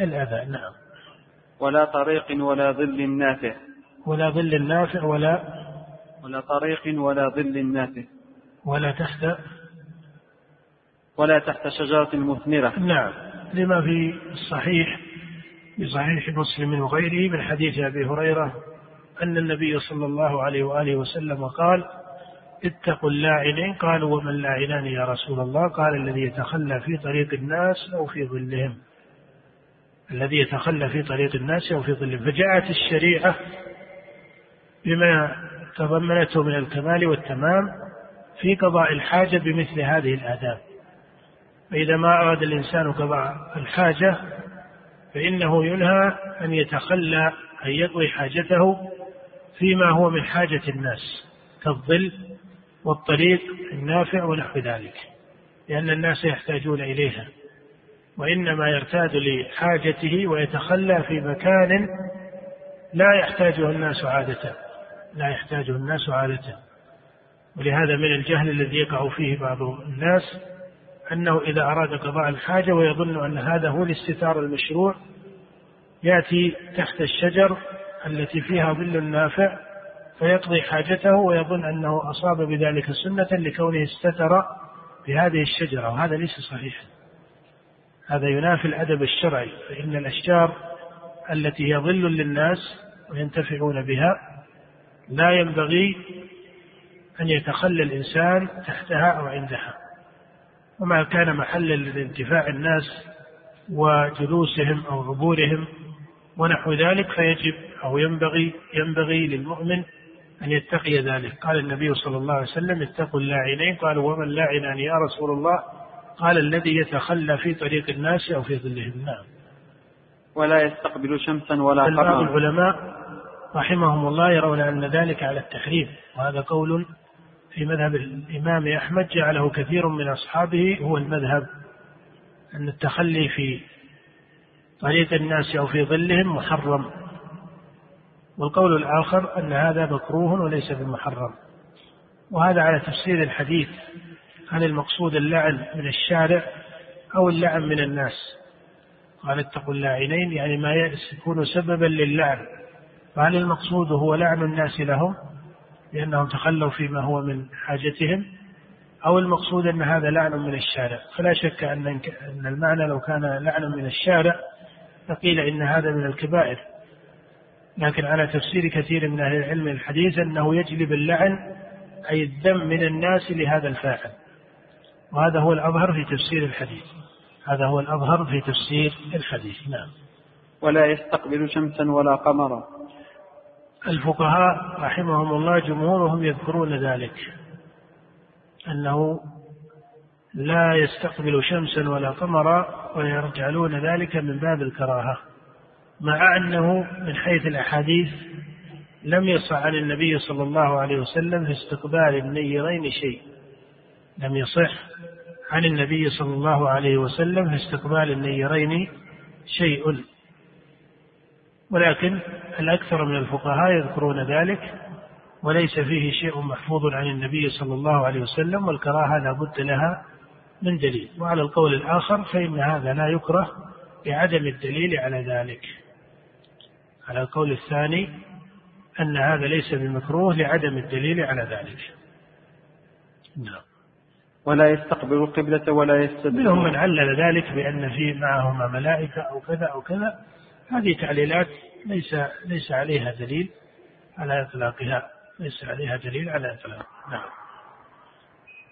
الأذى. 0.00 0.50
نعم. 0.50 0.72
ولا 1.60 1.84
طريق 1.84 2.44
ولا 2.44 2.72
ظل 2.72 3.10
نافع. 3.18 3.54
ولا 4.06 4.30
ظل 4.30 4.62
نافع 4.62 5.04
ولا 5.04 5.42
ولا 6.24 6.40
طريق 6.40 7.00
ولا 7.00 7.28
ظل 7.28 7.72
نافع. 7.72 8.02
ولا 8.64 8.92
تحت 8.92 9.26
ولا 11.16 11.38
تحت 11.38 11.68
شجرة 11.68 12.10
مثمرة. 12.14 12.78
نعم. 12.78 13.12
لما 13.54 13.80
في 13.80 14.14
الصحيح 14.32 15.00
في 15.76 15.86
صحيح 15.86 16.28
مسلم 16.28 16.80
وغيره 16.80 17.32
من 17.32 17.42
حديث 17.42 17.78
أبي 17.78 18.04
هريرة 18.04 18.54
أن 19.22 19.36
النبي 19.36 19.78
صلى 19.78 20.06
الله 20.06 20.42
عليه 20.42 20.62
وآله 20.62 20.96
وسلم 20.96 21.46
قال 21.46 21.84
اتقوا 22.64 23.10
اللاعنين. 23.10 23.74
قالوا 23.74 24.16
ومن 24.16 24.32
لاعنان 24.32 24.86
يا 24.86 25.04
رسول 25.04 25.40
الله؟ 25.40 25.68
قال 25.68 25.94
الذي 25.94 26.20
يتخلى 26.20 26.80
في 26.80 26.96
طريق 26.96 27.32
الناس 27.32 27.76
أو 27.94 28.06
في 28.06 28.26
ظلهم. 28.26 28.74
الذي 30.10 30.36
يتخلى 30.36 30.88
في 30.88 31.02
طريق 31.02 31.34
الناس 31.34 31.72
أو 31.72 31.82
في 31.82 31.92
ظلهم. 31.92 32.18
فجاءت 32.18 32.70
الشريعة 32.70 33.34
بما 34.84 35.36
تضمنته 35.76 36.42
من 36.42 36.54
الكمال 36.54 37.06
والتمام 37.06 37.68
في 38.40 38.54
قضاء 38.54 38.92
الحاجة 38.92 39.38
بمثل 39.38 39.80
هذه 39.80 40.14
الآداب. 40.14 40.58
فإذا 41.70 41.96
ما 41.96 42.08
أراد 42.08 42.42
الإنسان 42.42 42.92
قضاء 42.92 43.52
الحاجة 43.56 44.16
فإنه 45.14 45.66
ينهى 45.66 46.12
أن 46.40 46.54
يتخلى 46.54 47.32
أن 47.66 47.70
يقضي 47.70 48.08
حاجته 48.08 48.90
فيما 49.58 49.90
هو 49.90 50.10
من 50.10 50.24
حاجة 50.24 50.62
الناس 50.68 51.26
كالظل 51.62 52.12
والطريق 52.84 53.40
النافع 53.72 54.24
ونحو 54.24 54.58
ذلك 54.58 54.96
لأن 55.68 55.90
الناس 55.90 56.24
يحتاجون 56.24 56.80
إليها 56.80 57.28
وإنما 58.18 58.68
يرتاد 58.68 59.10
لحاجته 59.16 60.26
ويتخلى 60.26 61.02
في 61.02 61.20
مكان 61.20 61.88
لا 62.94 63.14
يحتاجه 63.14 63.70
الناس 63.70 64.04
عادة 64.04 64.56
لا 65.14 65.28
يحتاجه 65.28 65.70
الناس 65.70 66.08
عادة. 66.08 66.58
ولهذا 67.56 67.96
من 67.96 68.14
الجهل 68.14 68.50
الذي 68.50 68.76
يقع 68.76 69.08
فيه 69.08 69.38
بعض 69.38 69.62
الناس 69.62 70.22
أنه 71.12 71.40
إذا 71.40 71.62
أراد 71.62 71.88
قضاء 71.88 72.28
الحاجة 72.28 72.72
ويظن 72.72 73.24
أن 73.24 73.38
هذا 73.38 73.68
هو 73.68 73.82
الاستتار 73.82 74.40
المشروع 74.40 74.94
يأتي 76.02 76.54
تحت 76.76 77.00
الشجر 77.00 77.58
التي 78.06 78.40
فيها 78.40 78.72
ظل 78.72 79.02
نافع 79.04 79.58
فيقضي 80.18 80.62
حاجته 80.62 81.16
ويظن 81.16 81.64
أنه 81.64 82.10
أصاب 82.10 82.42
بذلك 82.42 82.92
سنة 83.04 83.28
لكونه 83.32 83.82
استتر 83.82 84.42
بهذه 85.06 85.42
الشجرة 85.42 85.88
وهذا 85.92 86.16
ليس 86.16 86.40
صحيحا 86.50 86.84
هذا 88.06 88.28
ينافي 88.28 88.64
الأدب 88.64 89.02
الشرعي 89.02 89.50
فإن 89.68 89.96
الأشجار 89.96 90.56
التي 91.30 91.74
هي 91.74 91.78
ظل 91.78 92.16
للناس 92.16 92.58
وينتفعون 93.10 93.82
بها 93.82 94.36
لا 95.08 95.30
ينبغي 95.30 95.96
أن 97.20 97.28
يتخلى 97.28 97.82
الإنسان 97.82 98.48
تحتها 98.66 99.10
أو 99.10 99.26
عندها. 99.26 99.74
وما 100.80 101.02
كان 101.02 101.36
محلا 101.36 101.74
لانتفاع 101.74 102.46
الناس 102.46 103.06
وجلوسهم 103.72 104.84
أو 104.86 105.02
عبورهم 105.02 105.66
ونحو 106.38 106.72
ذلك 106.72 107.10
فيجب 107.10 107.54
أو 107.84 107.98
ينبغي 107.98 108.54
ينبغي 108.74 109.26
للمؤمن 109.26 109.82
أن 110.42 110.50
يتقي 110.52 110.98
ذلك. 110.98 111.38
قال 111.40 111.58
النبي 111.58 111.94
صلى 111.94 112.16
الله 112.16 112.34
عليه 112.34 112.46
وسلم 112.46 112.82
اتقوا 112.82 113.20
اللاعنين. 113.20 113.76
قالوا 113.76 114.12
ومن 114.12 114.28
لاعنان 114.28 114.78
يا 114.78 114.94
رسول 114.94 115.30
الله؟ 115.30 115.58
قال 116.18 116.38
الذي 116.38 116.76
يتخلى 116.76 117.38
في 117.38 117.54
طريق 117.54 117.90
الناس 117.90 118.30
أو 118.30 118.42
في 118.42 118.58
ظلهم. 118.58 119.04
نعم. 119.04 119.24
ولا 120.36 120.62
يستقبل 120.62 121.20
شمسا 121.20 121.62
ولا 121.62 121.84
قمرا 121.84 122.02
بعض 122.02 122.22
العلماء 122.22 122.96
رحمهم 123.56 124.08
الله 124.08 124.32
يرون 124.32 124.60
أن 124.60 124.84
ذلك 124.84 125.22
على 125.22 125.40
التحريم 125.40 125.88
وهذا 126.16 126.40
قول 126.40 126.86
في 127.54 127.64
مذهب 127.64 127.94
الإمام 127.94 128.68
أحمد 128.68 129.08
جعله 129.08 129.50
كثير 129.50 129.88
من 129.88 130.08
أصحابه 130.08 130.78
هو 130.82 130.96
المذهب 130.96 131.46
أن 132.54 132.68
التخلي 132.68 133.28
في 133.28 133.60
طريق 134.80 135.12
الناس 135.12 135.56
أو 135.56 135.66
في 135.66 135.84
ظلهم 135.84 136.36
محرم. 136.36 136.90
والقول 138.38 138.76
الآخر 138.76 139.38
أن 139.38 139.52
هذا 139.52 139.86
مكروه 139.86 140.42
وليس 140.42 140.72
بمحرم. 140.72 141.34
وهذا 142.30 142.60
على 142.60 142.80
تفسير 142.80 143.22
الحديث 143.22 143.68
هل 144.50 144.64
المقصود 144.64 145.14
اللعن 145.14 145.66
من 145.74 145.88
الشارع 145.88 146.42
أو 147.16 147.28
اللعن 147.28 147.62
من 147.62 147.78
الناس. 147.80 148.36
قال 149.22 149.38
اتقوا 149.38 149.74
اللاعنين 149.74 150.32
يعني 150.32 150.56
ما 150.56 150.74
يكون 151.12 151.44
سببا 151.44 151.86
للعن. 151.86 152.46
فهل 153.14 153.36
المقصود 153.36 153.92
هو 153.92 154.14
لعن 154.14 154.42
الناس 154.42 154.80
لهم؟ 154.80 155.14
لأنهم 155.92 156.26
تخلوا 156.26 156.70
فيما 156.70 157.00
هو 157.00 157.22
من 157.22 157.44
حاجتهم؟ 157.54 158.24
أو 159.06 159.18
المقصود 159.18 159.66
أن 159.66 159.82
هذا 159.82 160.10
لعن 160.10 160.32
من 160.32 160.54
الشارع؟ 160.54 160.98
فلا 161.16 161.32
شك 161.32 161.64
أن 161.64 162.00
المعنى 162.46 162.86
لو 162.86 163.00
كان 163.00 163.24
لعن 163.24 163.62
من 163.62 163.86
الشارع 163.86 164.40
فقيل 165.08 165.40
إن 165.40 165.62
هذا 165.62 165.90
من 165.90 166.06
الكبائر. 166.06 166.58
لكن 167.78 168.04
على 168.04 168.26
تفسير 168.26 168.68
كثير 168.68 169.08
من 169.08 169.20
أهل 169.20 169.36
العلم 169.36 169.68
الحديث 169.68 170.18
أنه 170.18 170.54
يجلب 170.54 170.92
اللعن 170.92 171.38
أي 172.10 172.22
الذم 172.22 172.66
من 172.66 172.82
الناس 172.82 173.30
لهذا 173.30 173.68
الفاعل. 173.68 174.10
وهذا 175.12 175.40
هو 175.40 175.52
الأظهر 175.52 175.92
في 175.92 176.04
تفسير 176.04 176.44
الحديث. 176.44 176.84
هذا 177.44 177.66
هو 177.66 177.80
الأظهر 177.80 178.24
في 178.24 178.40
تفسير 178.40 178.92
الحديث. 179.14 179.68
نعم. 179.68 179.88
ولا 180.62 180.86
يستقبل 180.86 181.50
شمسا 181.50 181.90
ولا 181.90 182.14
قمرا. 182.14 182.64
الفقهاء 183.88 184.80
رحمهم 184.80 185.32
الله 185.32 185.58
جمهورهم 185.58 186.24
يذكرون 186.24 186.86
ذلك. 186.86 187.34
أنه 188.68 189.20
لا 190.34 190.74
يستقبل 190.74 191.44
شمسا 191.44 191.88
ولا 191.88 192.10
قمرا 192.10 192.90
ويجعلون 192.96 193.86
ذلك 193.86 194.16
من 194.16 194.38
باب 194.38 194.62
الكراهة. 194.62 195.18
مع 196.00 196.36
أنه 196.36 196.86
من 197.00 197.14
حيث 197.14 197.46
الأحاديث 197.46 198.08
لم 199.04 199.28
يصح 199.28 199.56
عن 199.56 199.74
النبي 199.74 200.18
صلى 200.18 200.42
الله 200.42 200.80
عليه 200.80 200.96
وسلم 200.96 201.46
في 201.46 201.52
استقبال 201.52 202.14
النيرين 202.14 202.90
شيء. 202.90 203.22
لم 204.18 204.36
يصح 204.36 204.72
عن 205.50 205.64
النبي 205.64 206.10
صلى 206.10 206.34
الله 206.34 206.68
عليه 206.70 206.96
وسلم 206.96 207.50
في 207.50 207.56
استقبال 207.56 208.10
النيرين 208.10 208.88
شيء. 209.58 210.04
ولكن 211.70 212.18
الأكثر 212.60 213.04
من 213.04 213.16
الفقهاء 213.16 213.72
يذكرون 213.72 214.26
ذلك 214.30 214.74
وليس 215.42 215.80
فيه 215.80 216.12
شيء 216.12 216.40
محفوظ 216.40 216.86
عن 216.86 217.06
النبي 217.06 217.48
صلى 217.48 217.74
الله 217.74 218.06
عليه 218.06 218.20
وسلم 218.20 218.68
والكراهة 218.68 219.18
لا 219.18 219.32
بد 219.32 219.60
لها 219.60 220.04
من 220.62 220.78
دليل. 220.78 221.08
وعلى 221.18 221.42
القول 221.42 221.74
الآخر 221.74 222.24
فإن 222.24 222.60
هذا 222.60 222.94
لا 222.94 223.08
يكره 223.08 223.50
لعدم 224.06 224.46
الدليل 224.46 224.98
على 224.98 225.22
ذلك. 225.22 225.60
على 227.08 227.20
القول 227.20 227.52
الثاني 227.52 228.08
أن 229.00 229.16
هذا 229.16 229.46
ليس 229.46 229.74
بمكروه 229.74 230.34
لعدم 230.34 230.78
الدليل 230.78 231.20
على 231.20 231.42
ذلك. 231.42 231.78
نعم. 233.36 233.62
ولا 234.44 234.70
يستقبل 234.70 235.16
القبلة 235.16 235.72
ولا 235.72 236.04
يستدبر 236.04 236.38
منهم 236.38 236.64
من 236.64 236.76
علل 236.76 237.20
ذلك 237.20 237.52
بأن 237.52 237.88
في 237.88 238.14
معهما 238.14 238.66
ملائكة 238.66 239.20
أو 239.20 239.40
كذا 239.40 239.66
أو 239.66 239.80
كذا. 239.80 240.18
هذه 240.68 240.96
تعليلات 241.00 241.48
ليس 241.86 242.16
ليس 242.44 242.72
عليها 242.72 243.12
دليل 243.12 243.50
على 244.18 244.42
إطلاقها. 244.42 245.10
ليس 245.38 245.64
عليها 245.64 245.96
دليل 245.96 246.28
على 246.30 246.52
إطلاقها. 246.52 247.10
نعم. 247.10 247.28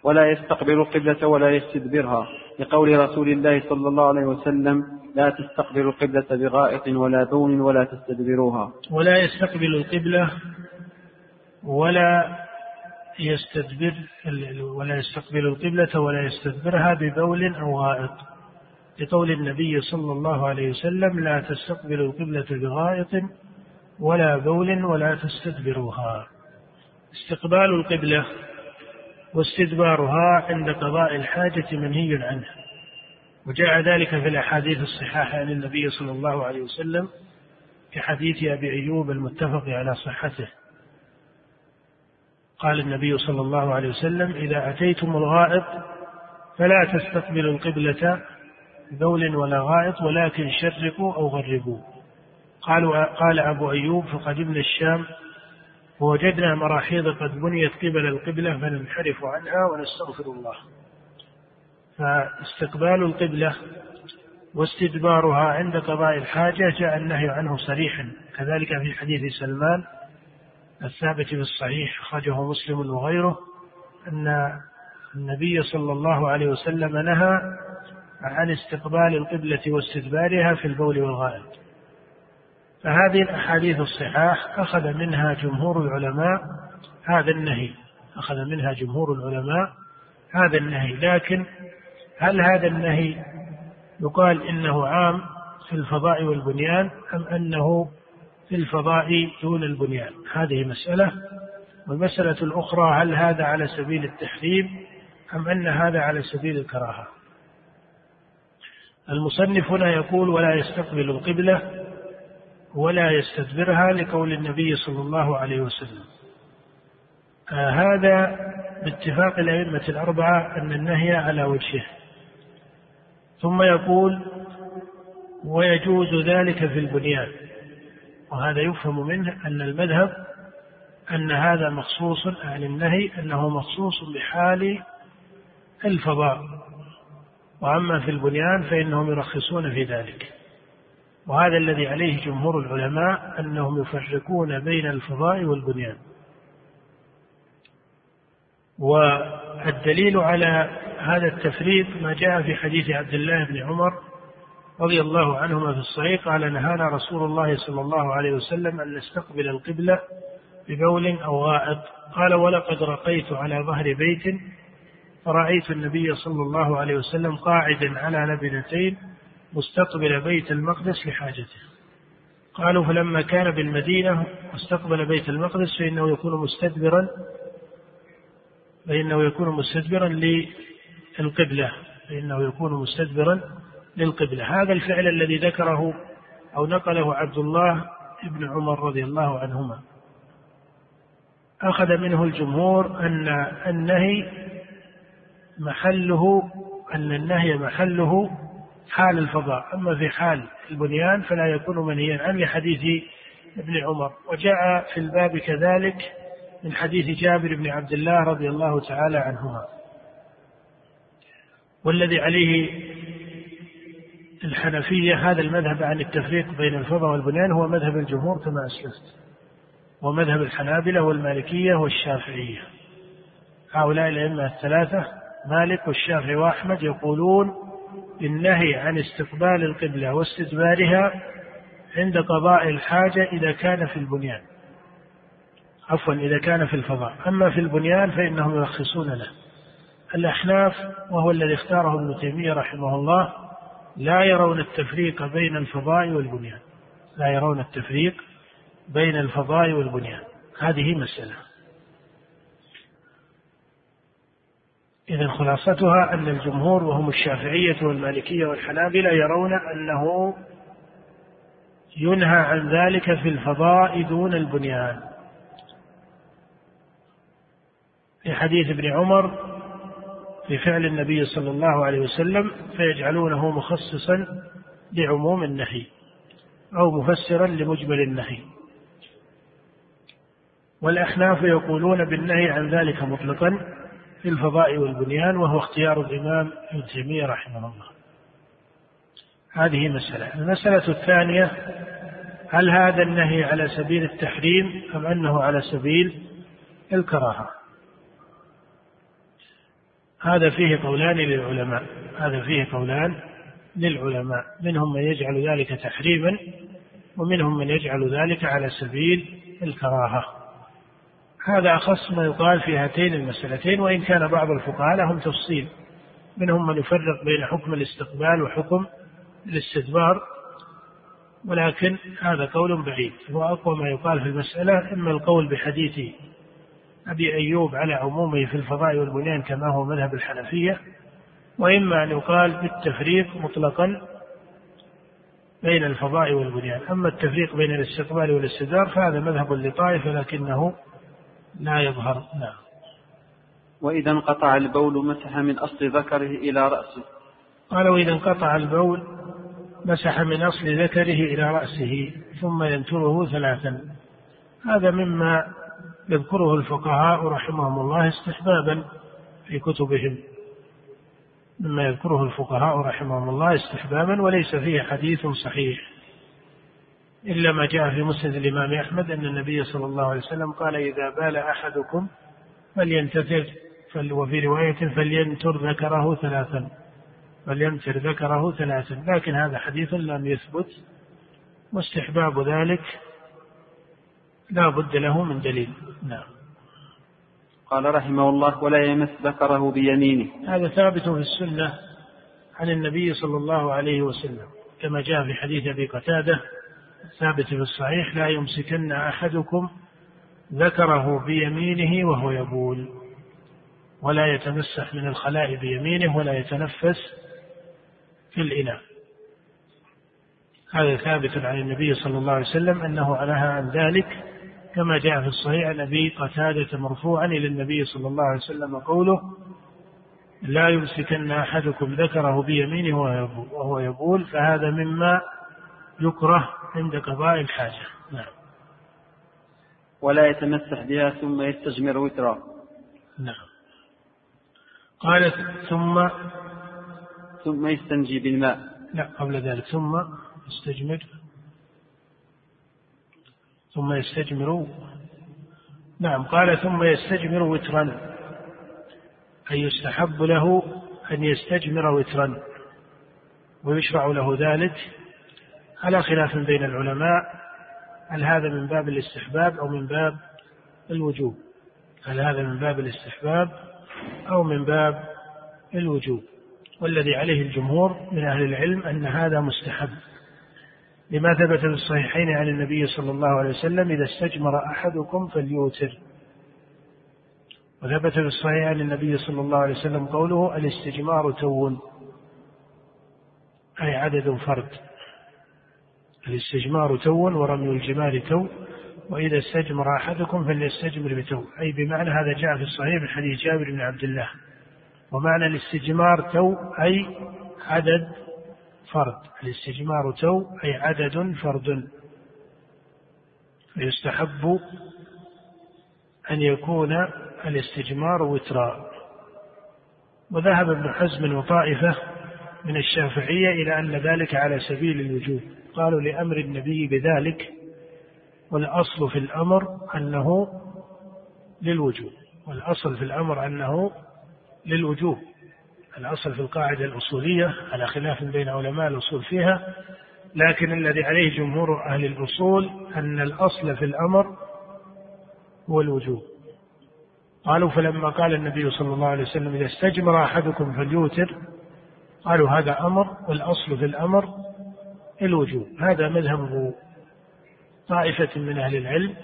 ولا 0.03 0.31
يستقبل 0.31 0.73
القبلة 0.73 1.27
ولا 1.27 1.51
يستدبرها. 1.51 2.29
لقول 2.59 2.99
رسول 2.99 3.29
الله 3.29 3.63
صلى 3.69 3.89
الله 3.89 4.09
عليه 4.09 4.27
وسلم 4.27 4.85
لا 5.15 5.31
تستقبل 5.31 5.81
القبلة 5.81 6.27
بغائط 6.31 6.89
ولا 6.89 7.25
بول 7.25 7.61
ولا 7.61 7.85
تستدبروها. 7.85 8.73
ولا 8.91 9.17
يستقبل 9.19 9.75
القبلة 9.75 10.31
ولا 11.65 12.39
يستدبر 13.21 13.95
ولا 14.63 14.97
يستقبل 14.97 15.47
القبلة 15.47 16.01
ولا 16.01 16.23
يستدبرها 16.23 16.95
ببول 16.95 17.55
أو 17.55 17.81
غائط. 17.81 18.11
لقول 19.01 19.31
النبي 19.31 19.81
صلى 19.81 20.13
الله 20.13 20.49
عليه 20.49 20.71
وسلم 20.71 21.21
لا 21.21 21.41
تستقبل 21.41 22.01
القبلة 22.01 22.47
بغائط 22.51 23.25
ولا 24.01 24.37
بول 24.37 24.85
ولا 24.85 25.15
تستدبروها. 25.15 26.27
استقبال 27.13 27.75
القبلة 27.75 28.27
واستدبارها 29.35 30.47
عند 30.49 30.71
قضاء 30.71 31.17
الحاجة 31.17 31.67
منهي 31.73 32.17
عنه 32.23 32.45
وجاء 33.47 33.81
ذلك 33.81 34.09
في 34.09 34.29
الأحاديث 34.29 34.81
الصحاحة 34.81 35.39
عن 35.39 35.51
النبي 35.51 35.91
صلى 35.91 36.11
الله 36.11 36.45
عليه 36.45 36.63
وسلم 36.63 37.09
في 37.93 38.01
حديث 38.01 38.45
أبي 38.45 38.71
أيوب 38.71 39.11
المتفق 39.11 39.65
على 39.67 39.95
صحته. 39.95 40.49
قال 42.59 42.81
النبي 42.81 43.19
صلى 43.19 43.41
الله 43.41 43.75
عليه 43.75 43.89
وسلم 43.89 44.31
إذا 44.31 44.71
أتيتم 44.71 45.17
الغائط 45.17 45.65
فلا 46.59 46.93
تستقبلوا 46.93 47.53
القبلة 47.53 48.21
بول 48.91 49.37
ولا 49.37 49.61
غائط 49.61 50.01
ولكن 50.03 50.51
شرقوا 50.51 51.15
أو 51.15 51.29
غربوا. 51.29 51.79
قالوا 52.63 53.05
قال 53.05 53.39
أبو 53.39 53.71
أيوب 53.71 54.05
فقدمنا 54.05 54.61
الشام 54.61 55.05
ووجدنا 56.01 56.55
مراحيض 56.55 57.09
قد 57.09 57.41
بنيت 57.41 57.73
قبل 57.77 58.07
القبلة 58.07 58.59
فننحرف 58.59 59.25
عنها 59.25 59.67
ونستغفر 59.73 60.33
الله. 60.33 60.55
فاستقبال 61.99 63.03
القبلة 63.03 63.57
واستدبارها 64.55 65.53
عند 65.53 65.77
قضاء 65.77 66.17
الحاجة 66.17 66.75
جاء 66.79 66.97
النهي 66.97 67.29
عنه 67.29 67.57
صريحا. 67.57 68.13
كذلك 68.37 68.69
في 68.69 68.95
حديث 68.95 69.33
سلمان 69.41 69.85
الثابت 70.85 71.27
في 71.27 71.41
الصحيح 71.41 72.01
أخرجه 72.01 72.43
مسلم 72.43 72.91
وغيره 72.91 73.39
أن 74.09 74.53
النبي 75.17 75.63
صلى 75.63 75.93
الله 75.93 76.29
عليه 76.29 76.47
وسلم 76.47 76.99
نهى 76.99 77.41
عن 78.23 78.51
استقبال 78.51 79.17
القبلة 79.17 79.61
واستدبارها 79.67 80.55
في 80.55 80.65
البول 80.65 80.99
والغائط. 81.03 81.64
فهذه 82.85 83.23
الأحاديث 83.23 83.81
الصحاح 83.81 84.59
أخذ 84.59 84.93
منها 84.93 85.35
جمهور 85.35 85.83
العلماء 85.83 86.41
هذا 87.05 87.31
النهي 87.31 87.71
أخذ 88.17 88.45
منها 88.45 88.73
جمهور 88.73 89.13
العلماء 89.13 89.73
هذا 90.31 90.59
النهي 90.59 90.95
لكن 90.95 91.47
هل 92.19 92.41
هذا 92.41 92.67
النهي 92.67 93.25
يقال 94.01 94.49
إنه 94.49 94.87
عام 94.87 95.21
في 95.69 95.77
الفضاء 95.77 96.25
والبنيان 96.25 96.91
أم 97.15 97.23
أنه 97.23 97.89
في 98.49 98.55
الفضاء 98.55 99.09
دون 99.43 99.63
البنيان؟ 99.63 100.13
هذه 100.33 100.65
مسألة. 100.65 101.13
والمسألة 101.89 102.37
الأخرى 102.43 103.03
هل 103.03 103.15
هذا 103.15 103.45
على 103.45 103.67
سبيل 103.67 104.05
التحريم 104.05 104.71
أم 105.35 105.49
أن 105.49 105.67
هذا 105.67 106.01
على 106.01 106.23
سبيل 106.23 106.59
الكراهة؟ 106.59 107.07
المصنف 109.09 109.71
هنا 109.71 109.91
يقول 109.91 110.29
ولا 110.29 110.55
يستقبل 110.55 111.11
القبلة 111.11 111.84
ولا 112.77 113.11
يستدبرها 113.11 113.93
لقول 113.93 114.33
النبي 114.33 114.77
صلى 114.77 115.01
الله 115.01 115.39
عليه 115.39 115.61
وسلم. 115.61 116.05
آه 117.53 117.71
هذا 117.71 118.37
باتفاق 118.85 119.39
الأئمة 119.39 119.83
الأربعة 119.89 120.57
أن 120.57 120.73
النهي 120.73 121.13
على 121.13 121.45
وجهه. 121.45 121.85
ثم 123.41 123.63
يقول 123.63 124.21
ويجوز 125.45 126.27
ذلك 126.27 126.59
في 126.59 126.79
البنيان. 126.79 127.29
وهذا 128.33 128.61
يفهم 128.61 129.07
منه 129.07 129.47
أن 129.47 129.63
المذهب 129.63 130.27
أن 131.11 131.33
هذا 131.33 131.71
مخصوص 131.71 132.27
عن 132.27 132.63
النهي 132.63 133.11
أنه 133.19 133.49
مخصوص 133.49 133.95
بحال 134.15 134.83
الفضاء. 135.85 136.41
وأما 137.61 138.01
في 138.01 138.11
البنيان 138.11 138.63
فإنهم 138.63 139.11
يرخصون 139.11 139.71
في 139.71 139.85
ذلك. 139.85 140.33
وهذا 141.27 141.57
الذي 141.57 141.89
عليه 141.89 142.25
جمهور 142.25 142.59
العلماء 142.59 143.41
أنهم 143.41 143.83
يفرقون 143.83 144.61
بين 144.61 144.87
الفضاء 144.87 145.45
والبنيان. 145.45 145.97
والدليل 148.79 150.19
على 150.19 150.71
هذا 150.99 151.27
التفريق 151.27 151.87
ما 152.03 152.13
جاء 152.13 152.43
في 152.43 152.55
حديث 152.55 152.91
عبد 152.91 153.15
الله 153.15 153.45
بن 153.45 153.63
عمر 153.63 153.93
رضي 154.81 155.01
الله 155.01 155.39
عنهما 155.39 155.73
في 155.73 155.79
الصحيح 155.79 156.25
قال 156.25 156.53
نهانا 156.53 156.89
رسول 156.89 157.25
الله 157.25 157.57
صلى 157.57 157.81
الله 157.81 158.15
عليه 158.15 158.33
وسلم 158.33 158.81
أن 158.81 158.95
نستقبل 158.95 159.49
القبلة 159.49 160.01
ببول 160.69 161.19
أو 161.19 161.45
غائط. 161.45 161.79
قال 162.15 162.35
ولقد 162.35 162.83
رقيت 162.83 163.33
على 163.33 163.65
ظهر 163.67 163.93
بيت 163.95 164.41
فرأيت 165.25 165.71
النبي 165.71 166.15
صلى 166.15 166.43
الله 166.43 166.79
عليه 166.79 166.97
وسلم 166.97 167.37
قاعدا 167.37 167.99
على 167.99 168.19
لبنتين 168.19 168.97
مستقبل 169.55 170.21
بيت 170.21 170.51
المقدس 170.51 171.07
لحاجته. 171.07 171.59
قالوا 172.55 172.85
فلما 172.85 173.23
كان 173.23 173.51
بالمدينة 173.51 174.27
واستقبل 174.53 175.07
بيت 175.07 175.29
المقدس 175.29 175.79
فإنه 175.79 176.13
يكون 176.13 176.41
مستدبرا 176.41 177.09
فإنه 178.87 179.25
يكون 179.25 179.49
مستدبرا 179.49 180.09
للقبلة. 181.19 181.73
فإنه 182.09 182.43
يكون 182.43 182.73
مستدبرا 182.73 183.41
للقبلة. 183.97 184.63
هذا 184.63 184.73
الفعل 184.73 185.09
الذي 185.09 185.37
ذكره 185.37 185.95
أو 186.57 186.67
نقله 186.67 187.15
عبد 187.15 187.39
الله 187.39 187.91
بن 188.25 188.49
عمر 188.49 188.81
رضي 188.81 189.05
الله 189.05 189.39
عنهما. 189.39 189.81
أخذ 191.63 191.97
منه 191.97 192.25
الجمهور 192.25 193.01
أن 193.01 193.29
النهي 193.67 194.31
محله 195.59 196.51
أن 196.95 197.13
النهي 197.13 197.57
محله 197.57 198.31
حال 198.91 199.19
الفضاء. 199.19 199.75
أما 199.75 199.95
في 199.99 200.09
حال 200.09 200.43
البنيان 200.71 201.23
فلا 201.23 201.47
يكون 201.47 201.87
منهيا 201.87 202.23
عنه 202.23 202.39
لحديث 202.39 203.05
ابن 203.59 203.77
عمر. 203.77 204.13
وجاء 204.33 204.85
في 204.95 205.01
الباب 205.01 205.39
كذلك 205.39 206.13
من 206.65 206.73
حديث 206.73 207.21
جابر 207.21 207.55
بن 207.55 207.71
عبد 207.71 207.93
الله 207.93 208.21
رضي 208.21 208.49
الله 208.49 208.81
تعالى 208.81 209.19
عنهما. 209.19 209.65
والذي 211.85 212.21
عليه 212.21 212.71
الحنفية 214.45 215.31
هذا 215.31 215.41
المذهب 215.41 215.83
عن 215.83 216.01
التفريق 216.01 216.47
بين 216.59 216.75
الفضاء 216.75 217.11
والبنيان 217.11 217.53
هو 217.53 217.69
مذهب 217.69 217.97
الجمهور 217.97 218.39
كما 218.39 218.67
أسلفت. 218.67 219.25
ومذهب 220.03 220.43
الحنابلة 220.43 221.03
والمالكية 221.03 221.75
والشافعية. 221.75 222.63
هؤلاء 223.73 224.09
الأئمة 224.09 224.47
الثلاثة 224.47 225.07
مالك 225.47 225.89
والشافعي 225.89 226.37
وأحمد 226.37 226.83
يقولون 226.83 227.64
بالنهي 228.21 228.75
عن 228.75 228.99
استقبال 228.99 229.65
القبلة 229.65 230.15
واستدبارها 230.15 231.23
عند 231.97 232.19
قضاء 232.19 232.69
الحاجة 232.69 233.29
إذا 233.33 233.53
كان 233.53 233.87
في 233.87 233.97
البنيان. 233.97 234.41
عفوا 235.89 236.15
إذا 236.15 236.39
كان 236.39 236.67
في 236.67 236.75
الفضاء. 236.75 237.15
أما 237.27 237.51
في 237.51 237.61
البنيان 237.61 238.11
فإنهم 238.11 238.57
يرخصون 238.57 239.11
له. 239.11 239.29
الأحناف 240.15 240.75
وهو 241.11 241.31
الذي 241.31 241.55
اختاره 241.55 241.95
ابن 241.95 242.21
تيمية 242.21 242.53
رحمه 242.53 242.95
الله 242.95 243.33
لا 243.97 244.25
يرون 244.25 244.61
التفريق 244.61 245.23
بين 245.23 245.57
الفضاء 245.57 246.09
والبنيان. 246.09 246.59
لا 247.17 247.29
يرون 247.29 247.61
التفريق 247.61 248.15
بين 248.89 249.17
الفضاء 249.17 249.73
والبنيان. 249.73 250.21
هذه 250.61 250.95
مسألة. 250.95 251.35
إذا 255.11 255.29
خلاصتها 255.29 256.15
أن 256.15 256.29
الجمهور 256.29 256.85
وهم 256.85 257.09
الشافعية 257.09 257.83
والمالكية 257.83 258.47
والحنابلة 258.47 259.11
يرون 259.11 259.53
أنه 259.53 260.35
ينهى 261.97 262.37
عن 262.37 262.69
ذلك 262.69 263.05
في 263.05 263.29
الفضاء 263.29 264.03
دون 264.03 264.35
البنيان. 264.35 265.01
في 268.23 268.35
حديث 268.35 268.71
ابن 268.71 268.93
عمر 268.93 269.39
في 270.47 270.59
فعل 270.59 270.87
النبي 270.87 271.25
صلى 271.25 271.51
الله 271.51 271.85
عليه 271.85 271.99
وسلم 271.99 272.51
فيجعلونه 272.77 273.51
مخصصا 273.51 274.27
لعموم 274.93 275.45
النهي 275.45 275.87
أو 276.77 276.91
مفسرا 276.91 277.47
لمجمل 277.47 278.01
النهي. 278.01 278.39
والأحناف 280.83 281.43
يقولون 281.43 282.05
بالنهي 282.05 282.51
عن 282.51 282.71
ذلك 282.71 283.03
مطلقا 283.03 283.74
في 284.25 284.31
الفضاء 284.31 284.77
والبنيان 284.77 285.37
وهو 285.37 285.59
اختيار 285.59 286.01
الإمام 286.01 286.53
ابن 286.71 286.87
تيمية 286.87 287.27
رحمه 287.27 287.59
الله. 287.59 287.87
هذه 289.53 289.89
مسألة. 289.89 290.35
المسألة 290.35 290.89
الثانية 290.89 291.51
هل 292.51 292.71
هذا 292.71 293.03
النهي 293.03 293.45
على 293.45 293.69
سبيل 293.69 294.05
التحريم 294.05 294.83
أم 294.95 295.07
أنه 295.07 295.43
على 295.43 295.61
سبيل 295.61 296.23
الكراهة؟ 296.93 297.49
هذا 300.21 300.51
فيه 300.51 300.79
قولان 300.83 301.17
للعلماء. 301.17 301.83
هذا 302.19 302.41
فيه 302.41 302.67
قولان 302.73 303.21
للعلماء. 303.77 304.45
منهم 304.61 304.93
من 304.93 305.03
يجعل 305.03 305.49
ذلك 305.49 305.69
تحريما 305.69 306.39
ومنهم 307.17 307.59
من 307.59 307.69
يجعل 307.69 308.15
ذلك 308.15 308.45
على 308.45 308.69
سبيل 308.69 309.41
الكراهة. 309.63 310.44
هذا 311.45 311.77
أخص 311.77 312.11
ما 312.11 312.25
يقال 312.25 312.61
في 312.61 312.79
هاتين 312.79 313.15
المسألتين 313.15 313.81
وإن 313.81 314.03
كان 314.03 314.29
بعض 314.29 314.51
الفقهاء 314.51 314.97
لهم 314.97 315.19
تفصيل. 315.19 315.69
منهم 316.37 316.67
من 316.67 316.77
يفرق 316.79 317.25
بين 317.25 317.45
حكم 317.45 317.75
الاستقبال 317.75 318.43
وحكم 318.43 318.87
الاستدبار 319.47 320.23
ولكن 321.49 321.97
هذا 322.21 322.45
قول 322.45 322.83
بعيد. 322.83 323.13
هو 323.31 323.45
أقوى 323.45 323.77
ما 323.77 323.89
يقال 323.89 324.21
في 324.21 324.27
المسألة 324.27 324.93
إما 324.93 325.11
القول 325.11 325.49
بحديث 325.49 326.15
أبي 327.09 327.35
أيوب 327.35 327.75
على 327.75 327.95
عمومه 327.95 328.47
في 328.47 328.55
الفضاء 328.55 328.97
والبنيان 328.97 329.43
كما 329.43 329.73
هو 329.75 329.85
مذهب 329.85 330.15
الحنفية 330.15 330.81
وإما 331.59 332.05
أن 332.05 332.11
يقال 332.11 332.51
بالتفريق 332.51 333.37
مطلقا 333.37 334.03
بين 335.63 335.85
الفضاء 335.85 336.33
والبنيان. 336.33 336.81
أما 336.91 337.09
التفريق 337.09 337.57
بين 337.57 337.75
الاستقبال 337.75 338.31
والاستدار 338.31 338.87
فهذا 338.87 339.21
مذهب 339.21 339.53
لطائفة 339.53 340.13
لكنه 340.13 340.75
لا 341.61 341.81
يظهر 341.81 342.23
نعم 342.41 342.65
وإذا 343.83 344.11
انقطع 344.11 344.57
البول 344.57 345.07
مسح 345.07 345.37
من 345.37 345.59
أصل 345.59 345.89
ذكره 345.89 346.27
إلى 346.27 346.69
رأسه. 346.69 347.05
قال 347.71 347.89
وإذا 347.89 348.13
انقطع 348.13 348.57
البول 348.57 349.03
مسح 349.85 350.21
من 350.21 350.43
أصل 350.43 350.83
ذكره 350.83 351.03
إلى 351.03 351.43
رأسه 351.43 352.13
ثم 352.41 352.63
ينتره 352.63 353.27
ثلاثا. 353.27 353.81
هذا 354.67 354.91
مما 354.91 355.47
يذكره 356.09 356.55
الفقهاء 356.55 357.27
رحمهم 357.27 357.81
الله 357.81 358.09
استحبابا 358.09 358.85
في 359.47 359.59
كتبهم. 359.59 360.19
مما 361.61 361.83
يذكره 361.83 362.25
الفقهاء 362.25 362.79
رحمهم 362.79 363.29
الله 363.29 363.55
استحبابا 363.55 364.23
وليس 364.23 364.57
فيه 364.57 364.83
حديث 364.83 365.27
صحيح. 365.27 365.94
إلا 367.27 367.53
ما 367.53 367.67
جاء 367.67 367.91
في 367.91 368.03
مسند 368.03 368.35
الإمام 368.35 368.75
أحمد 368.75 369.11
أن 369.11 369.25
النبي 369.25 369.65
صلى 369.65 369.85
الله 369.85 370.07
عليه 370.07 370.21
وسلم 370.21 370.53
قال 370.53 370.77
إذا 370.77 371.11
بال 371.11 371.37
أحدكم 371.37 372.07
فلينتثر 372.77 373.47
وفي 374.11 374.41
رواية 374.41 374.95
فلينتر 374.97 375.71
ذكره 375.71 376.15
ثلاثا 376.15 376.69
فلينتر 377.47 377.99
ذكره 377.99 378.53
ثلاثا 378.53 379.05
لكن 379.07 379.35
هذا 379.35 379.59
حديث 379.59 379.95
لم 379.95 380.27
يثبت. 380.27 380.67
واستحباب 381.73 382.49
ذلك 382.49 383.01
لا 384.51 384.69
بد 384.69 384.97
له 384.97 385.23
من 385.23 385.41
دليل. 385.41 385.71
نعم. 386.03 386.25
قال 387.71 387.95
رحمه 387.95 388.29
الله 388.29 388.65
ولا 388.65 388.85
يمس 388.85 389.09
ذكره 389.23 389.71
بيمينه. 389.71 390.31
هذا 390.49 390.69
ثابت 390.69 391.03
في 391.03 391.21
السنة 391.21 391.75
عن 392.57 392.71
النبي 392.71 393.15
صلى 393.15 393.37
الله 393.37 393.73
عليه 393.73 394.03
وسلم 394.03 394.47
كما 394.81 395.01
جاء 395.01 395.25
في 395.25 395.35
حديث 395.35 395.67
أبي 395.67 395.87
قتادة 395.87 396.41
ثابت 397.19 397.47
في 397.47 397.55
الصحيح 397.55 398.17
لا 398.17 398.29
يمسكن 398.29 398.93
أحدكم 398.93 399.69
ذكره 400.55 401.25
بيمينه 401.25 402.09
وهو 402.09 402.31
يبول. 402.31 402.89
ولا 404.03 404.27
يتمسح 404.27 404.95
من 404.95 405.07
الخلاء 405.09 405.57
بيمينه 405.57 406.17
ولا 406.17 406.39
يتنفس 406.39 406.99
في 408.33 408.41
الإناء. 408.41 408.81
هذا 410.75 410.97
ثابت 410.97 411.37
عن 411.37 411.61
النبي 411.61 411.95
صلى 411.95 412.19
الله 412.19 412.33
عليه 412.33 412.47
وسلم 412.47 412.83
أنه 412.83 413.25
نهى 413.25 413.49
عن 413.49 413.71
ذلك 413.71 414.07
كما 414.75 414.99
جاء 414.99 415.21
في 415.21 415.27
الصحيح 415.27 415.69
عن 415.69 415.81
أبي 415.81 416.09
قتادة 416.09 416.79
مرفوعا 416.79 417.27
إلى 417.27 417.47
النبي 417.47 417.85
صلى 417.85 418.09
الله 418.09 418.25
عليه 418.25 418.41
وسلم 418.41 418.79
قوله 418.79 419.21
لا 420.43 420.69
يمسكن 420.69 421.31
أحدكم 421.31 421.95
ذكره 421.95 422.43
بيمينه 422.43 423.01
وهو 423.53 423.79
يبول 423.79 424.25
فهذا 424.25 424.71
مما 424.71 425.21
يكره 426.01 426.49
عند 426.75 426.97
قضاء 426.97 427.41
الحاجة. 427.41 427.87
نعم. 428.13 428.33
ولا 430.03 430.27
يتمسح 430.27 430.83
بها 430.83 431.11
ثم 431.11 431.43
يستجمر 431.43 431.99
وترا. 431.99 432.43
نعم. 433.19 433.47
قالت 435.01 435.35
ثم 435.69 436.09
ثم 437.45 437.67
يستنجي 437.67 438.19
بالماء. 438.19 438.59
لا 438.95 439.05
قبل 439.19 439.37
ذلك. 439.37 439.65
ثم 439.65 440.03
يستجمر. 440.47 441.07
ثم 443.75 443.93
يستجمر. 443.93 444.67
نعم 446.01 446.23
قال 446.23 446.59
ثم 446.63 446.83
يستجمر 446.83 447.43
وترا. 447.43 448.15
أي 449.51 449.61
يستحب 449.61 450.23
له 450.23 450.63
أن 451.11 451.25
يستجمر 451.25 451.87
وترا. 451.87 452.43
ويشرع 453.65 454.07
له 454.07 454.37
ذلك 454.39 455.04
على 455.83 456.03
خلاف 456.03 456.37
بين 456.37 456.65
العلماء 456.65 457.45
هل 458.09 458.25
هذا 458.25 458.49
من 458.49 458.67
باب 458.67 458.89
الاستحباب 458.89 459.59
أو 459.59 459.69
من 459.69 459.87
باب 459.87 460.17
الوجوب؟ 460.91 461.35
هل 462.05 462.21
هذا 462.21 462.43
من 462.43 462.59
باب 462.59 462.79
الاستحباب 462.79 463.51
أو 464.29 464.43
من 464.43 464.65
باب 464.65 465.05
الوجوب؟ 465.75 466.23
والذي 466.81 467.15
عليه 467.15 467.43
الجمهور 467.43 468.09
من 468.13 468.25
أهل 468.25 468.43
العلم 468.43 468.83
أن 468.83 469.07
هذا 469.07 469.41
مستحب. 469.41 469.89
لما 471.11 471.35
ثبت 471.35 471.61
في 471.61 471.67
الصحيحين 471.67 472.29
عن 472.29 472.49
النبي 472.49 472.87
صلى 472.87 473.11
الله 473.11 473.29
عليه 473.29 473.51
وسلم 473.51 473.91
إذا 473.91 474.05
استجمر 474.05 474.67
أحدكم 474.67 475.29
فليوتر. 475.29 475.99
وثبت 477.83 478.13
في 478.13 478.21
الصحيح 478.21 478.67
عن 478.67 478.81
النبي 478.81 479.19
صلى 479.19 479.41
الله 479.41 479.59
عليه 479.59 479.75
وسلم 479.75 480.07
قوله 480.07 480.57
الاستجمار 480.57 481.33
تو 481.33 481.71
أي 483.83 483.95
عدد 483.95 484.37
فرد. 484.47 484.69
الاستجمار 486.29 486.97
تو 486.97 487.15
ورمي 487.15 487.71
الجمار 487.71 488.19
تو 488.19 488.47
وإذا 489.11 489.39
استجمر 489.39 489.97
أحدكم 489.97 490.45
فليستجمر 490.45 491.15
بتو. 491.15 491.45
أي 491.61 491.73
بمعنى 491.73 492.11
هذا 492.11 492.33
جاء 492.33 492.57
في 492.57 492.63
الصحيح 492.63 493.03
من 493.03 493.09
حديث 493.09 493.41
جابر 493.41 493.71
بن 493.71 493.81
عبد 493.81 494.05
الله. 494.05 494.29
ومعنى 495.13 495.47
الاستجمار 495.47 496.21
تو 496.33 496.55
أي 496.83 497.07
عدد 497.67 498.09
فرد. 498.93 499.19
الاستجمار 499.43 500.13
تو 500.21 500.47
أي 500.65 500.75
عدد 500.75 501.35
فرد. 501.43 501.89
فيستحب 503.75 504.61
أن 506.31 506.41
يكون 506.43 506.93
الاستجمار 507.47 508.23
وترا. 508.23 508.91
وذهب 510.31 510.71
ابن 510.71 510.93
حزم 510.93 511.35
وطائفة 511.35 511.97
من 512.65 512.77
الشافعية 512.77 513.51
إلى 513.51 513.79
أن 513.79 513.97
ذلك 513.97 514.35
على 514.35 514.59
سبيل 514.59 515.01
الوجوب. 515.01 515.41
قالوا 515.77 516.01
لأمر 516.01 516.39
النبي 516.39 516.87
بذلك 516.87 517.53
والأصل 518.51 519.11
في 519.11 519.19
الأمر 519.19 519.79
أنه 519.95 520.49
للوجوب 521.63 522.13
والأصل 522.47 522.97
في 522.97 523.05
الأمر 523.05 523.47
أنه 523.47 523.91
للوجوب 524.67 525.19
الأصل 525.99 526.35
في 526.35 526.41
القاعدة 526.41 526.85
الأصولية 526.85 527.55
على 527.73 527.87
خلاف 527.87 528.25
بين 528.25 528.49
علماء 528.49 528.89
الأصول 528.89 529.23
فيها 529.23 529.75
لكن 530.35 530.73
الذي 530.73 531.05
عليه 531.05 531.37
جمهور 531.37 531.87
أهل 531.87 532.05
الأصول 532.05 532.71
أن 532.97 533.21
الأصل 533.21 533.77
في 533.77 533.85
الأمر 533.85 534.37
هو 535.71 535.81
الوجوب. 535.81 536.23
قالوا 537.45 537.71
فلما 537.71 538.09
قال 538.09 538.35
النبي 538.35 538.71
صلى 538.71 538.95
الله 538.95 539.07
عليه 539.07 539.23
وسلم 539.23 539.55
إذا 539.55 539.67
استجمر 539.67 540.25
أحدكم 540.25 540.73
فليوتر 540.73 541.37
قالوا 542.25 542.51
هذا 542.51 542.81
أمر 542.81 543.17
والأصل 543.29 543.79
في 543.79 543.85
الأمر 543.85 544.44
الوجوب. 545.25 545.67
هذا 545.81 546.09
مذهب 546.09 546.75
طائفة 547.89 548.41
من 548.41 548.59
أهل 548.59 548.77
العلم 548.77 549.15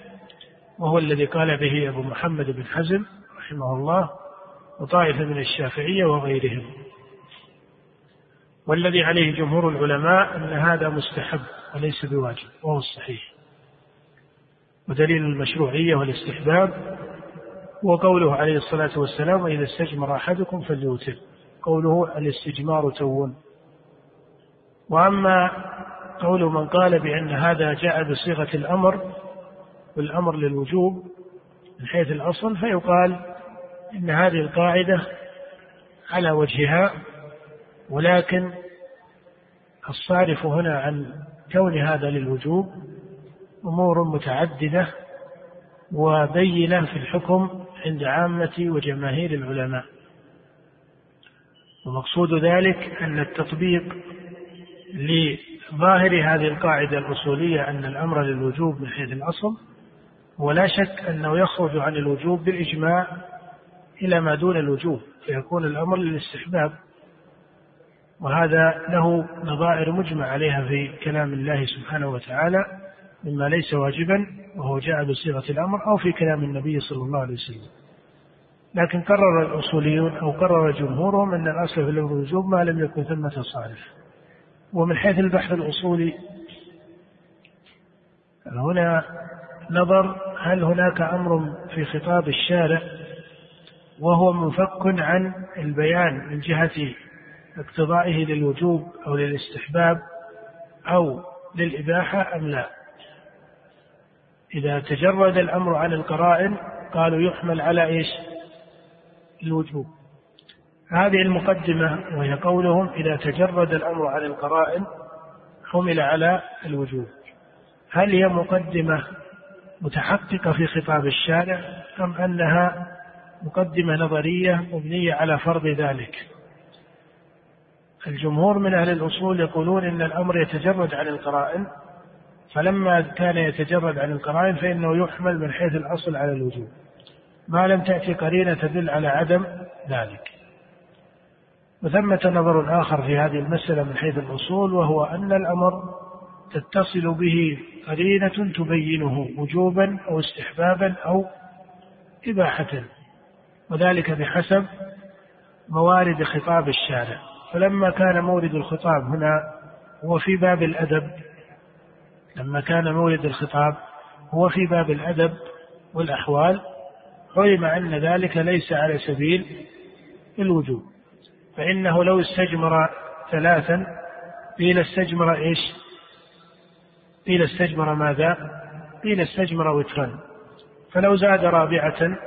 وهو 0.79 0.97
الذي 0.97 1.25
قال 1.25 1.57
به 1.57 1.89
أبو 1.89 2.01
محمد 2.01 2.51
بن 2.51 2.65
حزم 2.65 3.05
رحمه 3.37 3.75
الله 3.75 4.09
وطائفة 4.79 5.23
من 5.23 5.39
الشافعية 5.39 6.05
وغيرهم. 6.05 6.63
والذي 8.67 9.03
عليه 9.03 9.35
جمهور 9.35 9.69
العلماء 9.69 10.37
أن 10.37 10.53
هذا 10.53 10.89
مستحب 10.89 11.41
وليس 11.75 12.05
بواجب 12.05 12.47
وهو 12.63 12.77
الصحيح. 12.77 13.33
ودليل 14.89 15.25
المشروعية 15.25 15.95
والاستحباب 15.95 16.97
وقوله 17.83 18.35
عليه 18.35 18.57
الصلاة 18.57 18.99
والسلام 18.99 19.41
وإذا 19.41 19.63
استجمر 19.63 20.15
أحدكم 20.15 20.61
فليوتر 20.61 21.15
قوله 21.61 22.17
الاستجمار 22.17 22.91
تون 22.91 23.35
وأما 24.89 25.70
قول 26.21 26.43
من 26.43 26.67
قال 26.67 26.99
بأن 26.99 27.29
هذا 27.29 27.73
جاء 27.73 28.03
بصيغة 28.03 28.49
الأمر 28.53 29.13
والأمر 29.97 30.35
للوجوب 30.35 31.03
من 31.79 31.87
حيث 31.87 32.11
الأصل 32.11 32.57
فيقال 32.57 33.19
إن 33.93 34.09
هذه 34.09 34.41
القاعدة 34.41 35.01
على 36.11 36.31
وجهها 36.31 36.93
ولكن 37.89 38.51
الصارف 39.89 40.45
هنا 40.45 40.79
عن 40.79 41.05
كون 41.51 41.77
هذا 41.77 42.09
للوجوب 42.09 42.65
أمور 43.65 44.03
متعددة 44.03 44.87
وبينة 45.93 46.85
في 46.85 46.95
الحكم 46.95 47.65
عند 47.85 48.03
عامة 48.03 48.53
وجماهير 48.59 49.33
العلماء. 49.33 49.85
ومقصود 51.85 52.33
ذلك 52.33 53.01
أن 53.01 53.19
التطبيق 53.19 53.83
لظاهر 55.73 56.35
هذه 56.35 56.47
القاعدة 56.47 56.97
الأصولية 56.97 57.69
أن 57.69 57.85
الأمر 57.85 58.21
للوجوب 58.21 58.81
من 58.81 58.87
حيث 58.87 59.11
الأصل 59.11 59.57
ولا 60.39 60.67
شك 60.67 61.09
أنه 61.09 61.39
يخرج 61.39 61.77
عن 61.77 61.95
الوجوب 61.95 62.43
بالإجماع 62.43 63.07
إلى 64.01 64.21
ما 64.21 64.35
دون 64.35 64.57
الوجوب 64.57 65.01
فيكون 65.25 65.65
الأمر 65.65 65.97
للاستحباب. 65.97 66.71
وهذا 68.21 68.81
له 68.89 69.25
نظائر 69.43 69.91
مجمع 69.91 70.25
عليها 70.27 70.67
في 70.67 70.91
كلام 71.03 71.33
الله 71.33 71.65
سبحانه 71.65 72.09
وتعالى 72.09 72.65
مما 73.23 73.49
ليس 73.49 73.73
واجبا 73.73 74.27
وهو 74.55 74.79
جاء 74.79 75.03
بصيغة 75.03 75.51
الأمر 75.51 75.87
أو 75.87 75.97
في 75.97 76.11
كلام 76.11 76.43
النبي 76.43 76.79
صلى 76.79 77.03
الله 77.03 77.19
عليه 77.19 77.33
وسلم. 77.33 77.69
لكن 78.75 79.01
قرر 79.01 79.45
الأصوليون 79.45 80.17
أو 80.17 80.31
قرر 80.31 80.71
جمهورهم 80.71 81.33
أن 81.33 81.47
الأصل 81.47 81.75
في 81.75 81.89
الوجوب 81.89 82.45
ما 82.45 82.63
لم 82.63 82.83
يكن 82.83 83.03
ثمة 83.03 83.29
صارف. 83.29 84.00
ومن 84.73 84.97
حيث 84.97 85.19
البحث 85.19 85.51
الأصولي 85.51 86.13
هنا 88.45 89.03
نظر 89.71 90.35
هل 90.39 90.63
هناك 90.63 91.01
أمر 91.01 91.55
في 91.75 91.85
خطاب 91.85 92.27
الشارع 92.27 92.81
وهو 93.99 94.33
منفك 94.33 94.99
عن 95.01 95.33
البيان 95.57 96.27
من 96.27 96.39
جهة 96.39 96.93
اقتضائه 97.57 98.25
للوجوب 98.25 98.87
أو 99.07 99.15
للاستحباب 99.15 100.01
أو 100.87 101.23
للإباحة 101.55 102.35
أم 102.35 102.47
لا. 102.47 102.69
إذا 104.55 104.79
تجرد 104.79 105.37
الأمر 105.37 105.75
عن 105.75 105.93
القرائن 105.93 106.57
قالوا 106.93 107.21
يحمل 107.21 107.61
على 107.61 107.85
إيش؟ 107.85 108.07
الوجوب. 109.43 109.87
هذه 110.91 111.21
المقدمة 111.21 112.03
وهي 112.17 112.33
قولهم 112.33 112.89
إذا 112.89 113.15
تجرد 113.15 113.73
الأمر 113.73 114.07
عن 114.07 114.21
القرائن 114.21 114.85
حمل 115.65 115.99
على 115.99 116.41
الوجوب 116.65 117.07
هل 117.91 118.11
هي 118.11 118.27
مقدمة 118.27 119.03
متحققة 119.81 120.51
في 120.51 120.67
خطاب 120.67 121.05
الشارع 121.05 121.59
أم 121.99 122.13
أنها 122.13 122.87
مقدمة 123.43 123.95
نظرية 123.95 124.65
مبنية 124.71 125.13
على 125.13 125.39
فرض 125.39 125.67
ذلك؟ 125.67 126.15
الجمهور 128.07 128.59
من 128.59 128.73
أهل 128.73 128.89
الأصول 128.89 129.39
يقولون 129.39 129.85
إن 129.85 130.01
الأمر 130.01 130.41
يتجرد 130.41 130.93
عن 130.93 131.07
القرائن 131.07 131.67
فلما 132.53 133.01
كان 133.01 133.37
يتجرد 133.37 133.99
عن 133.99 134.11
القرائن 134.11 134.55
فإنه 134.55 135.03
يحمل 135.03 135.39
من 135.39 135.51
حيث 135.51 135.75
الأصل 135.75 136.15
على 136.15 136.31
الوجوب 136.31 136.67
ما 137.47 137.67
لم 137.67 137.81
تأتي 137.81 138.13
قرينة 138.13 138.53
تدل 138.53 138.89
على 138.89 139.07
عدم 139.07 139.45
ذلك. 139.89 140.40
وثمة 141.83 142.19
نظر 142.25 142.81
آخر 142.81 143.01
في 143.01 143.17
هذه 143.17 143.39
المسألة 143.39 143.83
من 143.83 143.97
حيث 143.97 144.17
الأصول 144.17 144.73
وهو 144.73 145.03
أن 145.03 145.33
الأمر 145.33 145.83
تتصل 146.51 147.13
به 147.13 147.57
قرينة 147.87 148.53
تبينه 148.53 149.29
وجوبا 149.37 149.99
أو 150.07 150.19
استحبابا 150.19 150.95
أو 151.05 151.25
إباحة 152.27 152.83
وذلك 153.69 154.11
بحسب 154.11 154.65
موارد 155.69 156.23
خطاب 156.23 156.69
الشارع. 156.69 157.19
فلما 157.53 157.89
كان 157.89 158.19
مورد 158.19 158.55
الخطاب 158.55 159.03
هنا 159.03 159.41
هو 160.05 160.19
في 160.19 160.35
باب 160.35 160.63
الأدب 160.63 161.11
لما 162.35 162.61
كان 162.61 162.93
مورد 162.93 163.25
الخطاب 163.25 163.75
هو 164.31 164.49
في 164.49 164.65
باب 164.65 164.91
الأدب 164.91 165.33
والأحوال 165.93 166.61
علم 167.37 167.65
أن 167.65 167.95
ذلك 167.95 168.37
ليس 168.37 168.73
على 168.73 168.97
سبيل 168.97 169.65
الوجوب. 170.39 170.83
فإنه 171.57 172.03
لو 172.03 172.21
استجمر 172.21 172.89
ثلاثا 173.31 173.85
قيل 174.59 174.79
استجمر 174.79 175.35
إيش؟ 175.35 175.59
قيل 177.27 177.43
استجمر 177.43 177.93
ماذا؟ 177.93 178.37
قيل 179.03 179.21
استجمر 179.21 179.67
وترا 179.67 180.19
فلو 180.91 181.15
زاد 181.15 181.45
رابعة 181.45 182.17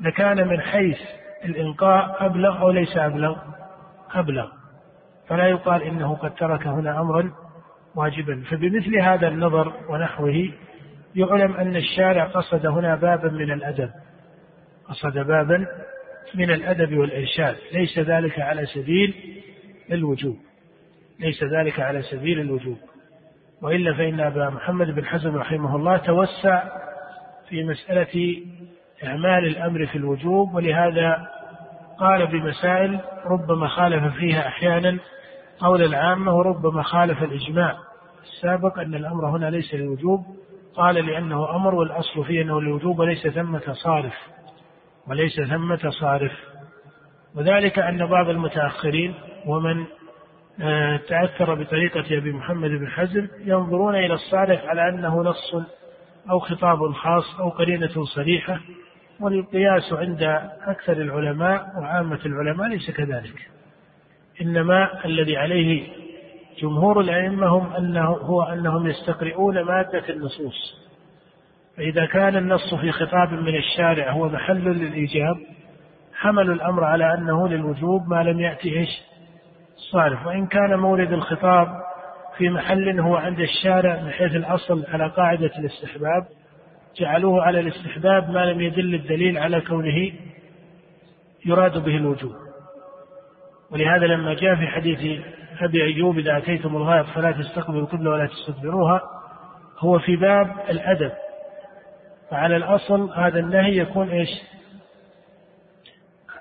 لكان 0.00 0.48
من 0.48 0.60
حيث 0.60 0.98
الإلقاء 1.44 2.26
أبلغ 2.26 2.60
أو 2.60 2.70
ليس 2.70 2.96
أبلغ؟ 2.96 3.36
أبلغ 4.14 4.48
فلا 5.28 5.46
يقال 5.46 5.82
إنه 5.82 6.16
قد 6.16 6.34
ترك 6.34 6.66
هنا 6.66 7.00
أمرا 7.00 7.32
واجبا 7.94 8.42
فبمثل 8.50 8.96
هذا 8.96 9.28
النظر 9.28 9.72
ونحوه 9.88 10.52
يعلم 11.14 11.56
أن 11.56 11.76
الشارع 11.76 12.24
قصد 12.24 12.66
هنا 12.66 12.94
بابا 12.94 13.28
من 13.28 13.52
الأدب 13.52 13.90
قصد 14.88 15.18
بابا 15.18 15.66
من 16.34 16.50
الأدب 16.50 16.96
والإرشاد. 16.96 17.56
ليس 17.72 17.98
ذلك 17.98 18.40
على 18.40 18.66
سبيل 18.66 19.14
الوجوب. 19.92 20.36
ليس 21.20 21.44
ذلك 21.44 21.80
على 21.80 22.02
سبيل 22.02 22.40
الوجوب. 22.40 22.78
وإلا 23.62 23.94
فإن 23.94 24.20
أبا 24.20 24.50
محمد 24.50 24.86
بن 24.86 25.04
حزم 25.04 25.36
رحمه 25.36 25.76
الله 25.76 25.96
توسع 25.96 26.62
في 27.48 27.64
مسألة 27.64 28.42
إعمال 29.04 29.46
الأمر 29.46 29.86
في 29.86 29.98
الوجوب 29.98 30.54
ولهذا 30.54 31.28
قال 31.98 32.26
بمسائل 32.26 33.00
ربما 33.24 33.68
خالف 33.68 34.14
فيها 34.14 34.48
أحيانا 34.48 34.98
قول 35.58 35.82
العامة 35.82 36.36
وربما 36.36 36.82
خالف 36.82 37.22
الإجماع. 37.22 37.76
السابق 38.22 38.78
أن 38.78 38.94
الأمر 38.94 39.36
هنا 39.36 39.50
ليس 39.50 39.74
للوجوب 39.74 40.26
قال 40.74 40.94
لأنه 40.94 41.56
أمر 41.56 41.74
والأصل 41.74 42.24
فيه 42.24 42.42
أنه 42.42 42.60
للوجوب 42.60 42.98
وليس 42.98 43.26
ثمة 43.26 43.72
صارف. 43.72 44.14
وليس 45.08 45.40
ثمة 45.40 45.90
صارف 46.00 46.32
وذلك 47.34 47.78
أن 47.78 48.06
بعض 48.06 48.28
المتأخرين 48.28 49.14
ومن 49.46 49.84
آه، 50.60 50.96
تأثر 50.96 51.54
بطريقة 51.54 52.18
أبي 52.18 52.32
محمد 52.32 52.70
بن 52.70 52.88
حزم 52.88 53.28
ينظرون 53.44 53.94
إلى 53.94 54.14
الصارف 54.14 54.64
على 54.64 54.88
أنه 54.88 55.22
نص 55.22 55.54
أو 56.30 56.38
خطاب 56.38 56.92
خاص 56.92 57.40
أو 57.40 57.48
قرينة 57.48 58.04
صريحة 58.14 58.60
والقياس 59.20 59.92
عند 59.92 60.22
أكثر 60.66 60.92
العلماء 60.92 61.66
وعامة 61.78 62.20
العلماء 62.26 62.68
ليس 62.68 62.90
كذلك. 62.90 63.50
إنما 64.42 65.04
الذي 65.04 65.36
عليه 65.36 65.88
جمهور 66.62 67.00
الأئمة 67.00 67.46
هم 67.46 67.72
أنه 67.72 68.06
هو 68.06 68.42
أنهم 68.42 68.86
يستقرئون 68.86 69.62
مادة 69.62 70.08
النصوص. 70.08 70.85
فإذا 71.76 72.06
كان 72.06 72.36
النص 72.36 72.74
في 72.74 72.92
خطاب 72.92 73.32
من 73.32 73.56
الشارع 73.56 74.10
هو 74.10 74.28
محل 74.28 74.64
للإيجاب 74.64 75.36
حملوا 76.14 76.54
الأمر 76.54 76.84
على 76.84 77.14
أنه 77.14 77.48
للوجوب 77.48 78.08
ما 78.08 78.22
لم 78.22 78.40
يأتي 78.40 78.78
إيش؟ 78.78 78.88
صارف. 79.92 80.26
وإن 80.26 80.46
كان 80.46 80.78
مورد 80.78 81.12
الخطاب 81.12 81.68
في 82.38 82.48
محل 82.48 83.00
هو 83.00 83.16
عند 83.16 83.40
الشارع 83.40 84.02
من 84.02 84.10
حيث 84.10 84.36
الأصل 84.36 84.84
على 84.88 85.08
قاعدة 85.08 85.50
الاستحباب 85.58 86.26
جعلوه 87.00 87.42
على 87.42 87.60
الاستحباب 87.60 88.30
ما 88.30 88.44
لم 88.44 88.60
يدل 88.60 88.94
الدليل 88.94 89.38
على 89.38 89.60
كونه 89.60 90.12
يراد 91.46 91.84
به 91.84 91.96
الوجوب. 91.96 92.32
ولهذا 93.70 94.06
لما 94.06 94.34
جاء 94.34 94.54
في 94.54 94.66
حديث 94.66 95.22
أبي 95.60 95.82
أيوب 95.82 96.18
إذا 96.18 96.36
أتيتم 96.36 96.76
الغائط 96.76 97.06
فلا 97.06 97.32
تستقبلوا 97.32 97.80
القبلة 97.80 98.10
ولا 98.10 98.26
تستدبروها. 98.26 99.00
هو 99.78 99.98
في 99.98 100.16
باب 100.16 100.52
الأدب. 100.70 101.12
فعلى 102.30 102.56
الأصل 102.56 103.10
هذا 103.14 103.38
النهي 103.38 103.76
يكون 103.76 104.10
إيش؟ 104.10 104.28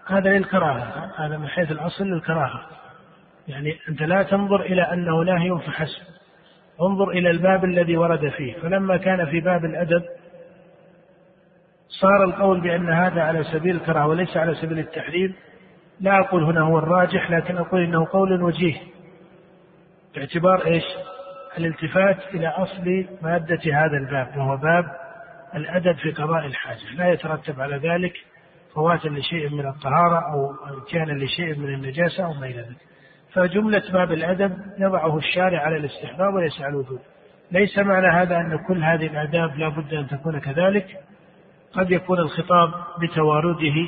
هذا 0.08 0.30
للكراهة 0.30 1.12
هذا 1.18 1.38
من 1.38 1.48
حيث 1.48 1.72
الأصل 1.72 2.04
للكراهة. 2.04 2.62
يعني 3.48 3.78
أنت 3.90 4.02
لا 4.02 4.24
تنظر 4.24 4.62
إلى 4.62 4.82
أنه 4.82 5.24
نهي 5.24 5.60
فحسب. 5.60 6.02
انظر 6.82 7.10
إلى 7.10 7.30
الباب 7.32 7.66
الذي 7.66 7.98
ورد 7.98 8.30
فيه. 8.30 8.54
فلما 8.54 8.98
كان 8.98 9.26
في 9.26 9.40
باب 9.40 9.66
الأدب 9.66 10.04
صار 11.90 12.24
القول 12.24 12.62
بأن 12.62 12.90
هذا 12.90 13.22
على 13.22 13.44
سبيل 13.44 13.76
الكراهة 13.76 14.08
وليس 14.08 14.38
على 14.38 14.56
سبيل 14.56 14.80
التحريم 14.80 15.36
لا 16.00 16.20
أقول 16.20 16.44
هنا 16.44 16.62
هو 16.62 16.78
الراجح 16.78 17.32
لكن 17.32 17.58
أقول 17.58 17.84
إنه 17.84 18.08
قول 18.12 18.44
وجيه. 18.44 18.76
باعتبار 20.16 20.66
إيش؟ 20.66 20.84
الالتفات 21.58 22.18
إلى 22.34 22.48
أصل 22.48 23.06
مادة 23.22 23.60
هذا 23.74 23.98
الباب 23.98 24.38
وهو 24.38 24.58
باب 24.58 25.05
الأدب 25.56 25.96
في 25.96 26.12
قضاء 26.12 26.46
الحاجة 26.46 26.96
لا 26.98 27.14
يترتب 27.14 27.62
على 27.62 27.78
ذلك 27.78 28.14
فواتا 28.76 29.08
لشيء 29.08 29.50
من 29.50 29.68
الطهارة 29.68 30.20
أو 30.34 30.54
كان 30.92 31.20
لشيء 31.20 31.56
من 31.56 31.74
النجاسة 31.74 32.26
أو 32.26 32.34
ما 32.34 32.46
إلى 32.46 32.62
ذلك. 32.62 32.78
فجملة 33.34 33.84
باب 33.94 34.12
الأدب 34.12 34.58
يضعه 34.80 35.18
الشارع 35.18 35.62
على 35.62 35.78
الاستحباب 35.78 36.34
وليس 36.34 36.62
على 36.62 36.70
الوجوب 36.70 37.00
ليس 37.52 37.78
معنى 37.78 38.08
هذا 38.08 38.38
أن 38.38 38.60
كل 38.68 38.84
هذه 38.84 39.08
الآداب 39.08 39.58
لا 39.58 39.70
بد 39.70 39.94
أن 39.94 40.08
تكون 40.08 40.40
كذلك؟ 40.40 40.88
قد 41.74 41.92
يكون 41.92 42.20
الخطاب 42.20 42.74
بتوارده 43.02 43.88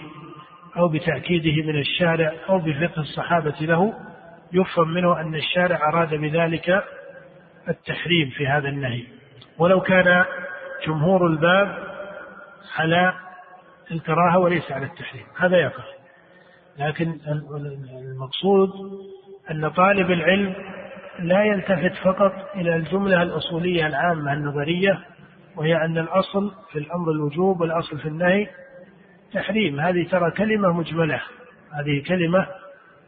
أو 0.77 0.87
بتأكيده 0.87 1.67
من 1.67 1.79
الشارع 1.79 2.33
أو 2.49 2.59
بفقه 2.59 3.01
الصحابة 3.01 3.55
له 3.61 3.93
يفهم 4.53 4.93
منه 4.93 5.19
أن 5.21 5.35
الشارع 5.35 5.89
أراد 5.89 6.15
بذلك 6.15 6.83
التحريم 7.69 8.29
في 8.29 8.47
هذا 8.47 8.69
النهي. 8.69 9.03
ولو 9.57 9.81
كان 9.81 10.25
جمهور 10.87 11.27
الباب 11.27 11.77
على 12.77 13.13
الكراهة 13.91 14.37
وليس 14.37 14.71
على 14.71 14.85
التحريم. 14.85 15.25
هذا 15.37 15.57
يقع. 15.57 15.83
لكن 16.79 17.19
المقصود 18.11 18.69
أن 19.51 19.69
طالب 19.69 20.11
العلم 20.11 20.55
لا 21.19 21.43
يلتفت 21.43 21.93
فقط 22.03 22.33
إلى 22.55 22.75
الجملة 22.75 23.21
الأصولية 23.21 23.87
العامة 23.87 24.33
النظرية 24.33 24.99
وهي 25.55 25.75
أن 25.85 25.97
الأصل 25.97 26.51
في 26.71 26.79
الأمر 26.79 27.11
الوجوب 27.11 27.61
والأصل 27.61 27.97
في 27.97 28.07
النهي 28.07 28.47
تحريم. 29.33 29.79
هذه 29.79 30.07
ترى 30.07 30.31
كلمة 30.31 30.73
مجملة. 30.73 31.21
هذه 31.71 32.03
كلمة 32.07 32.47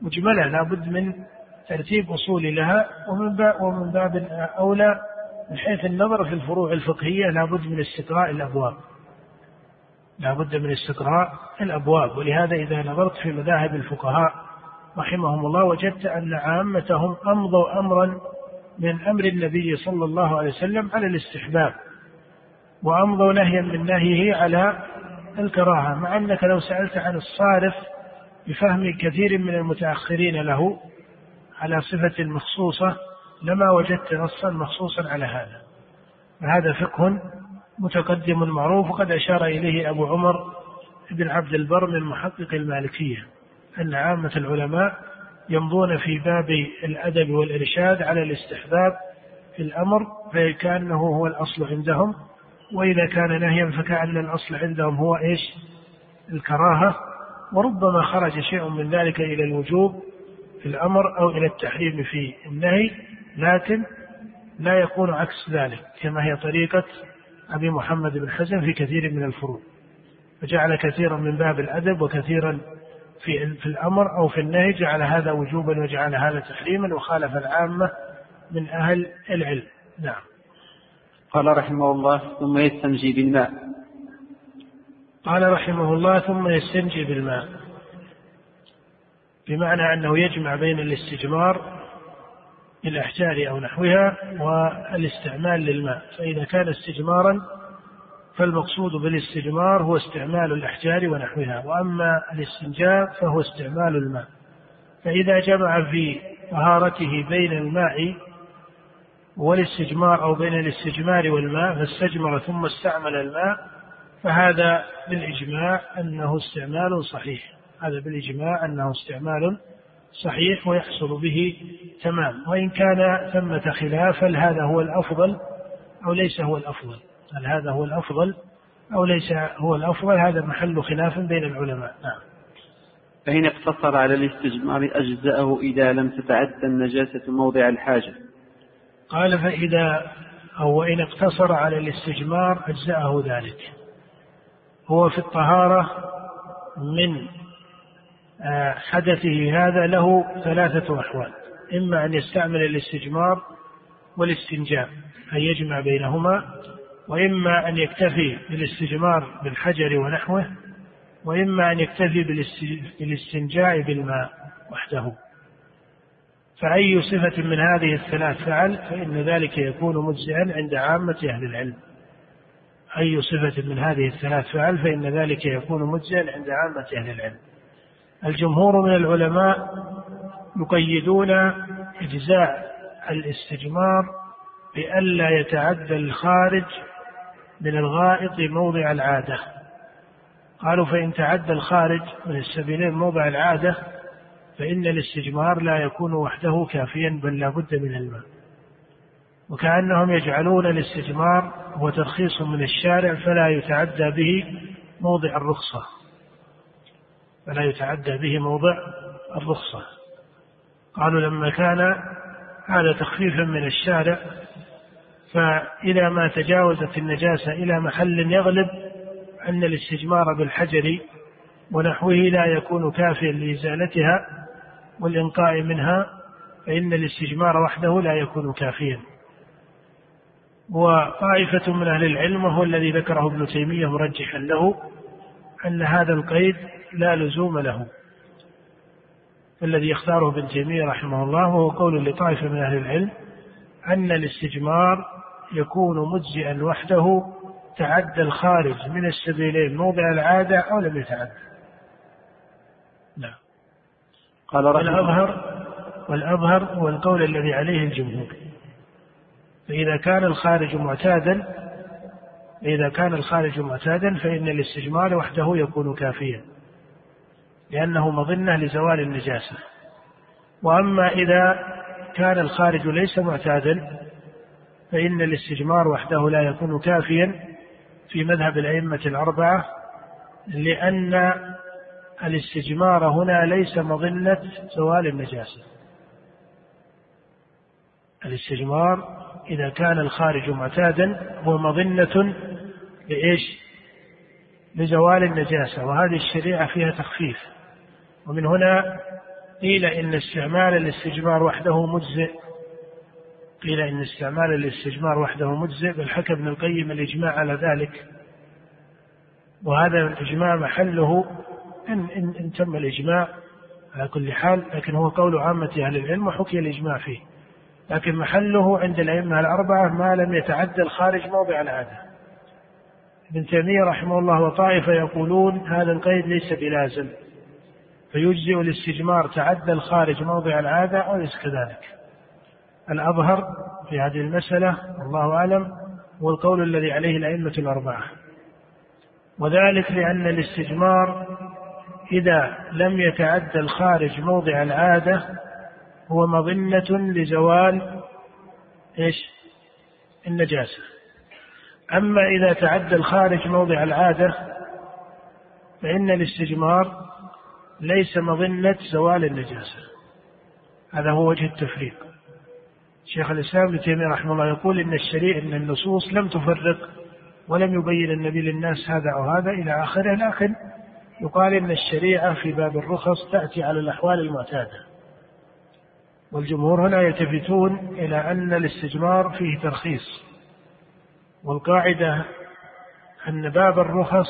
مجملة 0.01 0.47
لا 0.47 0.63
بد 0.63 0.87
من 0.87 1.13
ترتيب 1.69 2.11
أصولي 2.11 2.51
لها 2.51 2.89
ومن 3.09 3.35
باب, 3.35 3.61
ومن 3.61 3.91
باب 3.91 4.15
أولى 4.57 4.99
من 5.51 5.57
حيث 5.57 5.85
النظر 5.85 6.25
في 6.25 6.33
الفروع 6.33 6.73
الفقهية 6.73 7.25
لا 7.29 7.45
بد 7.45 7.67
من 7.67 7.79
استقراء 7.79 8.29
الأبواب. 8.29 8.73
لا 10.19 10.33
بد 10.33 10.55
من 10.55 10.71
استقراء 10.71 11.33
الأبواب. 11.61 12.17
ولهذا 12.17 12.55
إذا 12.55 12.83
نظرت 12.83 13.17
في 13.17 13.31
مذاهب 13.31 13.75
الفقهاء 13.75 14.33
رحمهم 14.97 15.45
الله 15.45 15.63
وجدت 15.63 16.05
أن 16.05 16.33
عامتهم 16.33 17.15
أمضوا 17.27 17.79
أمرا 17.79 18.19
من 18.79 19.01
أمر 19.01 19.25
النبي 19.25 19.75
صلى 19.75 20.05
الله 20.05 20.37
عليه 20.37 20.49
وسلم 20.49 20.89
على 20.93 21.07
الاستحباب 21.07 21.73
وأمضوا 22.83 23.33
نهيا 23.33 23.61
من 23.61 23.85
نهيه 23.85 24.35
على 24.35 24.83
الكراهة 25.39 25.95
مع 25.95 26.17
أنك 26.17 26.43
لو 26.43 26.59
سألت 26.59 26.97
عن 26.97 27.15
الصارف 27.15 27.73
بفهم 28.47 28.97
كثير 28.97 29.37
من 29.37 29.55
المتأخرين 29.55 30.41
له 30.41 30.79
على 31.59 31.81
صفة 31.81 32.23
مخصوصة 32.23 32.97
لما 33.43 33.71
وجدت 33.71 34.13
نصا 34.13 34.49
مخصوصا 34.49 35.09
على 35.09 35.25
هذا. 35.25 35.61
فهذا 36.41 36.73
فقه 36.73 37.21
متقدم 37.79 38.49
معروف 38.49 38.89
وقد 38.89 39.11
أشار 39.11 39.45
إليه 39.45 39.89
أبو 39.89 40.05
عمر 40.05 40.53
بن 41.11 41.29
عبد 41.29 41.53
البر 41.53 41.87
من 41.87 42.03
محقق 42.03 42.53
المالكية 42.53 43.27
أن 43.79 43.93
عامة 43.93 44.31
العلماء 44.35 44.99
يمضون 45.49 45.97
في 45.97 46.17
باب 46.17 46.49
الأدب 46.83 47.29
والإرشاد 47.29 48.01
على 48.01 48.23
الاستحباب 48.23 48.93
في 49.55 49.61
الأمر 49.63 50.07
فكأنه 50.33 50.97
هو 50.97 51.27
الأصل 51.27 51.67
عندهم 51.67 52.15
وإذا 52.73 53.05
كان 53.05 53.39
نهيا 53.39 53.71
فكأن 53.71 54.17
الأصل 54.17 54.55
عندهم 54.55 54.95
هو 54.95 55.15
إيش؟ 55.15 55.39
الكراهة 56.33 56.95
وربما 57.53 58.01
خرج 58.01 58.39
شيء 58.39 58.69
من 58.69 58.89
ذلك 58.89 59.19
إلى 59.21 59.43
الوجوب 59.43 60.03
في 60.61 60.65
الأمر 60.65 61.19
أو 61.19 61.29
إلى 61.29 61.45
التحريم 61.45 62.03
في 62.03 62.33
النهي. 62.45 62.91
لكن 63.37 63.83
لا 64.59 64.73
يكون 64.73 65.13
عكس 65.13 65.49
ذلك 65.49 65.85
كما 66.01 66.25
هي 66.25 66.35
طريقة 66.35 66.83
أبي 67.49 67.69
محمد 67.69 68.17
بن 68.17 68.29
حزم 68.29 68.61
في 68.61 68.73
كثير 68.73 69.13
من 69.13 69.23
الفروع. 69.23 69.59
فجعل 70.41 70.75
كثيرا 70.75 71.17
من 71.17 71.37
باب 71.37 71.59
الأدب 71.59 72.01
وكثيرا 72.01 72.59
في 73.23 73.55
في 73.55 73.65
الأمر 73.65 74.17
أو 74.17 74.27
في 74.27 74.41
النهي 74.41 74.73
جعل 74.73 75.01
هذا 75.01 75.31
وجوبا 75.31 75.83
وجعل 75.83 76.15
هذا 76.15 76.39
تحريما 76.39 76.95
وخالف 76.95 77.37
العامة 77.37 77.91
من 78.51 78.69
أهل 78.69 79.07
العلم. 79.29 79.63
نعم. 79.99 80.21
قال 81.31 81.57
رحمه 81.57 81.91
الله 81.91 82.21
ثم 82.39 82.57
يستنجي 82.57 83.13
بالماء. 83.13 83.51
قال 85.23 85.51
رحمه 85.51 85.93
الله 85.93 86.19
ثم 86.19 86.47
يستنجي 86.47 87.03
بالماء. 87.03 87.47
بمعنى 89.47 89.93
أنه 89.93 90.19
يجمع 90.19 90.55
بين 90.55 90.79
الاستجمار 90.79 91.79
للأحجار 92.83 93.49
أو 93.49 93.59
نحوها 93.59 94.17
والاستعمال 94.39 95.61
للماء. 95.61 96.01
فإذا 96.17 96.43
كان 96.43 96.69
استجمارا 96.69 97.41
فالمقصود 98.37 98.91
بالاستجمار 98.91 99.83
هو 99.83 99.97
استعمال 99.97 100.53
الأحجار 100.53 101.07
ونحوها 101.07 101.63
وأما 101.65 102.21
الاستنجاء 102.33 103.05
فهو 103.21 103.41
استعمال 103.41 103.95
الماء. 103.95 104.25
فإذا 105.03 105.39
جمع 105.39 105.91
في 105.91 106.19
طهارته 106.51 107.25
بين 107.29 107.51
الماء 107.51 108.15
والاستجمار 109.37 110.23
أو 110.23 110.35
بين 110.35 110.53
الاستجمار 110.53 111.31
والماء 111.31 111.75
فاستجمر 111.75 112.39
ثم 112.39 112.65
استعمل 112.65 113.15
الماء 113.15 113.57
فهذا 114.23 114.83
بالإجماع 115.09 115.81
أنه 115.99 116.37
استعمال 116.37 117.05
صحيح. 117.05 117.53
هذا 117.81 117.99
بالإجماع 117.99 118.65
أنه 118.65 118.91
استعمال 118.91 119.57
صحيح 120.11 120.67
ويحصل 120.67 121.21
به 121.21 121.55
تمام. 122.03 122.43
وإن 122.47 122.69
كان 122.69 123.29
ثمة 123.33 123.71
خلاف 123.71 124.23
هل 124.23 124.35
هذا 124.35 124.63
هو 124.63 124.81
الأفضل 124.81 125.37
أو 126.05 126.13
ليس 126.13 126.41
هو 126.41 126.57
الأفضل؟ 126.57 126.99
هل 127.33 127.45
هذا 127.45 127.71
هو 127.71 127.83
الأفضل 127.83 128.35
أو 128.93 129.05
ليس 129.05 129.31
هو 129.57 129.75
الأفضل؟ 129.75 130.19
هذا 130.19 130.41
محل 130.41 130.83
خلاف 130.83 131.19
بين 131.19 131.43
العلماء. 131.43 131.95
نعم. 132.03 132.19
فإن 133.25 133.45
اقتصر 133.45 133.95
على 133.95 134.13
الاستجمار 134.13 134.89
أجزأه 134.93 135.59
إذا 135.59 135.93
لم 135.93 136.09
تتعدى 136.09 136.65
النجاسة 136.65 137.31
موضع 137.31 137.69
الحاجة. 137.69 138.13
قال 139.09 139.39
فإذا 139.39 140.11
أو 140.59 140.79
وإن 140.79 141.01
اقتصر 141.01 141.51
على 141.51 141.77
الاستجمار 141.77 142.63
أجزأه 142.67 143.23
ذلك. 143.25 143.71
هو 144.87 145.09
في 145.09 145.17
الطهارة 145.17 145.89
من 146.77 147.38
حدثه 148.77 149.51
هذا 149.51 149.87
له 149.87 150.25
ثلاثة 150.43 150.99
أحوال. 150.99 151.31
إما 151.73 152.05
أن 152.05 152.13
يستعمل 152.13 152.61
الاستجمار 152.65 153.41
والاستنجاء 154.17 154.89
أن 155.33 155.37
يجمع 155.37 155.79
بينهما 155.79 156.43
وإما 157.07 157.69
أن 157.69 157.77
يكتفي 157.77 158.37
بالاستجمار 158.49 159.39
بالحجر 159.43 159.99
ونحوه 159.99 160.45
وإما 161.25 161.71
أن 161.71 161.79
يكتفي 161.79 162.23
بالاستنجاء 162.99 163.81
بالماء 163.81 164.29
وحده. 164.71 165.13
فأي 166.61 167.01
صفة 167.01 167.41
من 167.41 167.59
هذه 167.59 167.93
الثلاث 167.93 168.37
فعل 168.45 168.77
فإن 168.77 169.21
ذلك 169.21 169.57
يكون 169.57 170.05
مجزئا 170.05 170.53
عند 170.55 170.75
عامة 170.75 171.17
أهل 171.29 171.43
العلم. 171.43 171.75
أي 172.97 173.21
صفة 173.21 173.69
من 173.69 173.79
هذه 173.79 174.07
الثلاث 174.07 174.45
فعل 174.47 174.77
فإن 174.77 175.05
ذلك 175.05 175.45
يكون 175.45 175.91
مجزئا 175.91 176.31
عند 176.35 176.49
عامة 176.49 176.87
أهل 176.97 177.09
العلم. 177.09 177.37
الجمهور 178.25 178.81
من 178.81 178.95
العلماء 178.95 179.69
يقيدون 180.59 181.31
إجزاء 182.01 182.69
الاستجمار 183.09 184.05
بألا 184.75 185.29
يتعدى 185.29 185.95
الخارج 185.95 186.65
من 187.61 187.77
الغائط 187.77 188.39
موضع 188.39 188.91
العادة. 188.91 189.39
قالوا 190.59 190.85
فإن 190.85 191.13
تعدى 191.13 191.51
الخارج 191.51 192.01
من 192.25 192.35
السبيلين 192.35 192.91
موضع 192.91 193.27
العادة 193.27 193.75
فإن 194.57 194.85
الاستجمار 194.85 195.61
لا 195.61 195.77
يكون 195.77 196.13
وحده 196.13 196.67
كافيا 196.71 197.19
بل 197.23 197.39
لا 197.39 197.49
بد 197.49 197.75
من 197.75 197.95
الماء. 197.95 198.23
وكأنهم 199.49 200.09
يجعلون 200.09 200.65
الاستجمار 200.65 201.53
هو 201.73 201.89
ترخيص 201.89 202.41
من 202.41 202.63
الشارع 202.63 203.15
فلا 203.15 203.49
يتعدى 203.49 204.09
به 204.11 204.59
موضع 205.01 205.37
الرخصة. 205.37 205.98
فلا 207.49 207.63
يتعدى 207.63 208.17
به 208.17 208.39
موضع 208.39 208.77
الرخصة. 209.35 209.83
قالوا 210.93 211.21
لما 211.21 211.49
كان 211.49 211.79
هذا 212.65 212.93
تخفيفا 212.99 213.43
من 213.43 213.65
الشارع 213.65 214.19
فإذا 215.33 216.09
ما 216.09 216.27
تجاوزت 216.27 216.97
النجاسة 216.97 217.51
إلى 217.51 217.79
محل 217.79 218.31
يغلب 218.31 218.67
أن 219.47 219.63
الاستجمار 219.63 220.33
بالحجر 220.33 220.99
ونحوه 221.71 222.13
لا 222.13 222.45
يكون 222.45 222.91
كافيا 222.91 223.31
لإزالتها 223.31 224.27
والإنقاء 224.99 225.61
منها 225.61 226.09
فإن 226.65 226.93
الاستجمار 226.93 227.57
وحده 227.57 228.01
لا 228.01 228.13
يكون 228.13 228.53
كافيا. 228.53 228.99
وطائفة 230.71 231.73
من 231.73 231.87
أهل 231.87 232.05
العلم 232.05 232.45
وهو 232.45 232.63
الذي 232.63 232.91
ذكره 232.91 233.27
ابن 233.27 233.47
تيمية 233.47 233.87
مرجحا 233.87 234.37
له 234.37 234.75
أن 235.65 235.81
هذا 235.81 236.13
القيد 236.13 236.55
لا 236.93 237.15
لزوم 237.15 237.59
له. 237.59 237.87
الذي 239.63 239.89
يختاره 239.89 240.29
ابن 240.29 240.47
تيمية 240.47 240.85
رحمه 240.85 241.23
الله 241.23 241.47
وهو 241.47 241.69
قول 241.69 242.05
لطائفة 242.05 242.47
من 242.47 242.63
أهل 242.63 242.77
العلم 242.77 243.09
أن 243.87 244.11
الاستجمار 244.11 245.05
يكون 245.53 246.11
مجزئا 246.13 246.63
وحده 246.63 247.25
تعدى 247.77 248.21
الخارج 248.21 248.89
من 248.89 249.05
السبيلين 249.05 249.77
موضع 249.77 250.11
العادة 250.11 250.59
أو 250.59 250.79
لم 250.79 250.97
يتعدى 250.97 251.31
نعم. 253.17 253.33
قال 254.47 254.65
والأظهر 254.65 255.59
والأظهر 256.09 256.63
هو 256.63 256.89
القول 256.89 257.23
الذي 257.23 257.53
عليه 257.53 257.83
الجمهور. 257.83 258.35
فإذا 259.67 259.97
كان 259.97 260.23
الخارج 260.23 260.75
معتادا 260.75 261.68
إذا 262.63 262.89
كان 262.89 263.13
الخارج 263.13 263.59
معتادا 263.59 264.17
فإن 264.23 264.47
الاستجمار 264.47 265.15
وحده 265.15 265.51
يكون 265.55 265.95
كافيا 265.95 266.41
لأنه 267.71 268.09
مظنة 268.09 268.55
لزوال 268.55 268.99
النجاسة. 268.99 269.57
وأما 270.63 271.07
إذا 271.07 271.59
كان 272.15 272.39
الخارج 272.39 272.87
ليس 272.87 273.19
معتادا 273.19 273.99
فإن 274.91 275.21
الاستجمار 275.21 275.87
وحده 275.87 276.29
لا 276.29 276.41
يكون 276.41 276.79
كافيا 276.79 277.39
في 278.09 278.23
مذهب 278.23 278.57
الأئمة 278.57 279.01
الأربعة 279.05 279.65
لأن 280.47 281.33
الاستجمار 282.23 283.07
هنا 283.07 283.45
ليس 283.45 283.77
مظنة 283.77 284.37
زوال 284.75 285.07
النجاسة. 285.07 285.63
الاستجمار 288.25 289.19
إذا 289.49 289.69
كان 289.69 289.99
الخارج 289.99 290.49
معتادا 290.49 291.39
هو 291.43 291.57
مظنة 291.57 292.33
لإيش؟ 293.09 293.59
لزوال 294.75 295.23
النجاسة 295.23 295.85
وهذه 295.85 296.15
الشريعة 296.15 296.67
فيها 296.67 296.91
تخفيف. 296.91 297.37
ومن 298.27 298.45
هنا 298.45 298.99
قيل 299.61 299.85
إن 299.85 300.13
استعمال 300.13 300.77
الاستجمار 300.77 301.43
وحده 301.43 301.85
مجزئ. 301.85 302.31
قيل 303.63 303.79
إن 303.79 304.01
استعمال 304.01 304.53
الاستجمار 304.53 305.19
وحده 305.19 305.55
مجزئ 305.55 305.91
بل 305.91 306.09
حكى 306.09 306.33
ابن 306.33 306.47
القيم 306.47 306.91
الإجماع 306.91 307.31
على 307.31 307.53
ذلك. 307.53 308.05
وهذا 309.65 309.97
الإجماع 309.97 310.55
محله 310.55 311.25
إن, 311.89 312.07
إن, 312.15 312.33
إن 312.39 312.51
تم 312.51 312.75
الإجماع 312.75 313.27
على 313.95 314.07
كل 314.07 314.31
حال 314.31 314.63
لكن 314.73 314.95
هو 314.95 315.09
قول 315.09 315.37
عامة 315.37 315.71
أهل 315.77 315.97
العلم 315.97 316.27
وحكي 316.27 316.59
الإجماع 316.59 316.97
فيه. 316.97 317.19
لكن 317.89 318.15
محله 318.15 318.79
عند 318.79 318.99
الأئمة 318.99 319.39
الأربعة 319.39 319.87
ما 319.87 320.15
لم 320.15 320.33
يتعدى 320.33 320.81
الخارج 320.81 321.27
موضع 321.27 321.61
العادة. 321.61 322.08
ابن 323.31 323.45
تيمية 323.45 323.83
رحمه 323.83 324.19
الله 324.19 324.41
وطائفة 324.41 324.91
يقولون 324.91 325.57
هذا 325.57 325.91
القيد 325.91 326.27
ليس 326.27 326.53
بلازم 326.53 327.09
فيجزئ 328.11 328.61
الاستجمار 328.61 329.27
تعدى 329.27 329.71
الخارج 329.71 330.23
موضع 330.23 330.59
العادة 330.59 330.99
أو 330.99 331.15
ليس 331.15 331.37
كذلك 331.43 331.99
الأظهر 332.89 333.43
في 333.89 333.99
هذه 333.99 334.17
المسألة 334.21 334.77
والله 334.99 335.33
أعلم 335.35 335.71
هو 336.21 336.29
القول 336.29 336.63
الذي 336.63 336.91
عليه 336.91 337.17
الأئمة 337.17 337.53
الأربعة 337.57 338.03
وذلك 339.39 339.91
لأن 339.91 340.27
الاستجمار 340.27 341.27
إذا 342.11 342.57
لم 342.71 342.99
يتعدى 343.01 343.59
الخارج 343.59 344.19
موضع 344.19 344.61
العادة 344.61 345.39
هو 346.07 346.27
مظنة 346.27 347.11
لزوال 347.11 348.01
إيش؟ 348.99 349.15
النجاسة. 350.27 350.98
أما 351.93 352.21
إذا 352.27 352.53
تعدى 352.53 352.95
الخارج 352.95 353.47
موضع 353.47 353.83
العادة 353.83 354.35
فإن 355.81 356.09
الاستجمار 356.09 357.09
ليس 357.81 358.17
مظنة 358.17 358.75
زوال 358.91 359.25
النجاسة. 359.25 359.79
هذا 360.93 361.11
هو 361.11 361.29
وجه 361.29 361.45
التفريق. 361.45 361.93
شيخ 363.05 363.31
الإسلام 363.31 363.67
ابن 363.67 363.79
تيمية 363.79 364.07
رحمه 364.07 364.33
الله 364.33 364.47
يقول 364.47 364.79
إن 364.79 364.93
الشريعة 364.93 365.39
إن 365.41 365.53
النصوص 365.53 366.13
لم 366.13 366.27
تفرق 366.27 366.89
ولم 367.47 367.73
يبين 367.73 368.11
النبي 368.11 368.41
للناس 368.41 368.89
هذا 368.89 369.11
أو 369.17 369.29
هذا 369.29 369.51
إلى 369.51 369.83
آخره 369.83 370.15
لكن 370.15 370.55
يقال 371.21 371.53
إن 371.53 371.71
الشريعة 371.71 372.33
في 372.33 372.51
باب 372.51 372.77
الرخص 372.77 373.31
تأتي 373.31 373.63
على 373.63 373.79
الأحوال 373.79 374.19
المعتادة 374.19 374.85
والجمهور 376.31 376.87
هنا 376.87 377.01
يلتفتون 377.01 377.77
إلى 377.91 378.31
أن 378.31 378.53
الاستجمار 378.53 379.29
فيه 379.29 379.59
ترخيص 379.59 380.23
والقاعدة 381.49 382.25
أن 383.27 383.49
باب 383.49 383.79
الرخص 383.79 384.27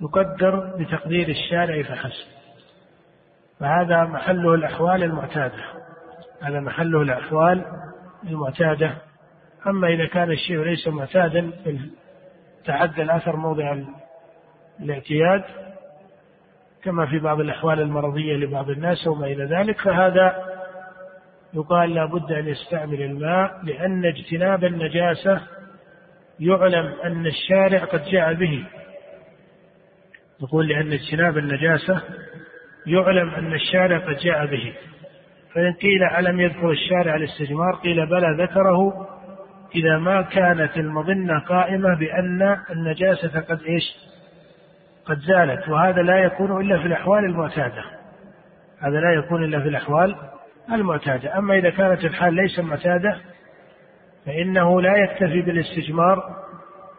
يقدر 0.00 0.76
بتقدير 0.78 1.28
الشارع 1.28 1.82
فحسب. 1.82 2.26
فهذا 3.60 4.04
محله 4.04 4.54
الأحوال 4.54 5.02
المعتادة. 5.02 5.64
هذا 6.42 6.60
محله 6.60 7.02
الأحوال 7.02 7.64
المعتادة. 8.24 8.94
أما 9.66 9.88
إذا 9.88 10.06
كان 10.06 10.30
الشيء 10.30 10.62
ليس 10.62 10.88
معتادا 10.88 11.50
تعدى 12.64 13.02
الأثر 13.02 13.36
موضع 13.36 13.78
الاعتياد 14.80 15.44
كما 16.82 17.06
في 17.06 17.18
بعض 17.18 17.40
الأحوال 17.40 17.80
المرضية 17.80 18.36
لبعض 18.36 18.70
الناس 18.70 19.06
وما 19.06 19.26
إلى 19.26 19.44
ذلك 19.44 19.80
فهذا 19.80 20.44
يقال 21.54 21.94
لا 21.94 22.04
بد 22.04 22.32
أن 22.32 22.48
يستعمل 22.48 23.02
الماء 23.02 23.60
لأن 23.64 24.04
اجتناب 24.04 24.64
النجاسة 24.64 25.40
يعلم 26.40 26.94
أن 27.04 27.26
الشارع 27.26 27.84
قد 27.84 28.04
جاء 28.04 28.34
به. 28.34 28.66
يقول 30.42 30.68
لأن 30.68 30.92
اجتناب 30.92 31.38
النجاسة 31.38 32.02
يعلم 32.86 33.30
أن 33.30 33.52
الشارع 33.52 33.98
قد 33.98 34.16
جاء 34.16 34.46
به. 34.46 34.74
فإن 35.54 35.72
قيل 35.72 36.04
ألم 36.18 36.40
يذكر 36.40 36.70
الشارع 36.70 37.14
الاستجمار 37.14 37.74
قيل 37.74 38.06
بلى 38.06 38.44
ذكره 38.44 39.08
إذا 39.74 39.98
ما 39.98 40.22
كانت 40.22 40.76
المظنة 40.76 41.38
قائمة 41.38 41.98
بأن 41.98 42.56
النجاسة 42.70 43.40
قد 43.40 43.62
إيش؟ 43.62 43.84
قد 45.04 45.18
زالت. 45.18 45.68
وهذا 45.68 46.02
لا 46.02 46.18
يكون 46.18 46.60
إلا 46.60 46.78
في 46.78 46.86
الأحوال 46.86 47.24
المعتادة. 47.24 47.84
هذا 48.80 49.00
لا 49.00 49.12
يكون 49.12 49.44
إلا 49.44 49.60
في 49.60 49.68
الأحوال 49.68 50.16
المعتادة. 50.72 51.38
أما 51.38 51.58
إذا 51.58 51.70
كانت 51.70 52.04
الحال 52.04 52.34
ليس 52.34 52.58
معتادة 52.58 53.20
فإنه 54.26 54.80
لا 54.80 54.96
يكتفي 54.96 55.42
بالاستجمار 55.42 56.36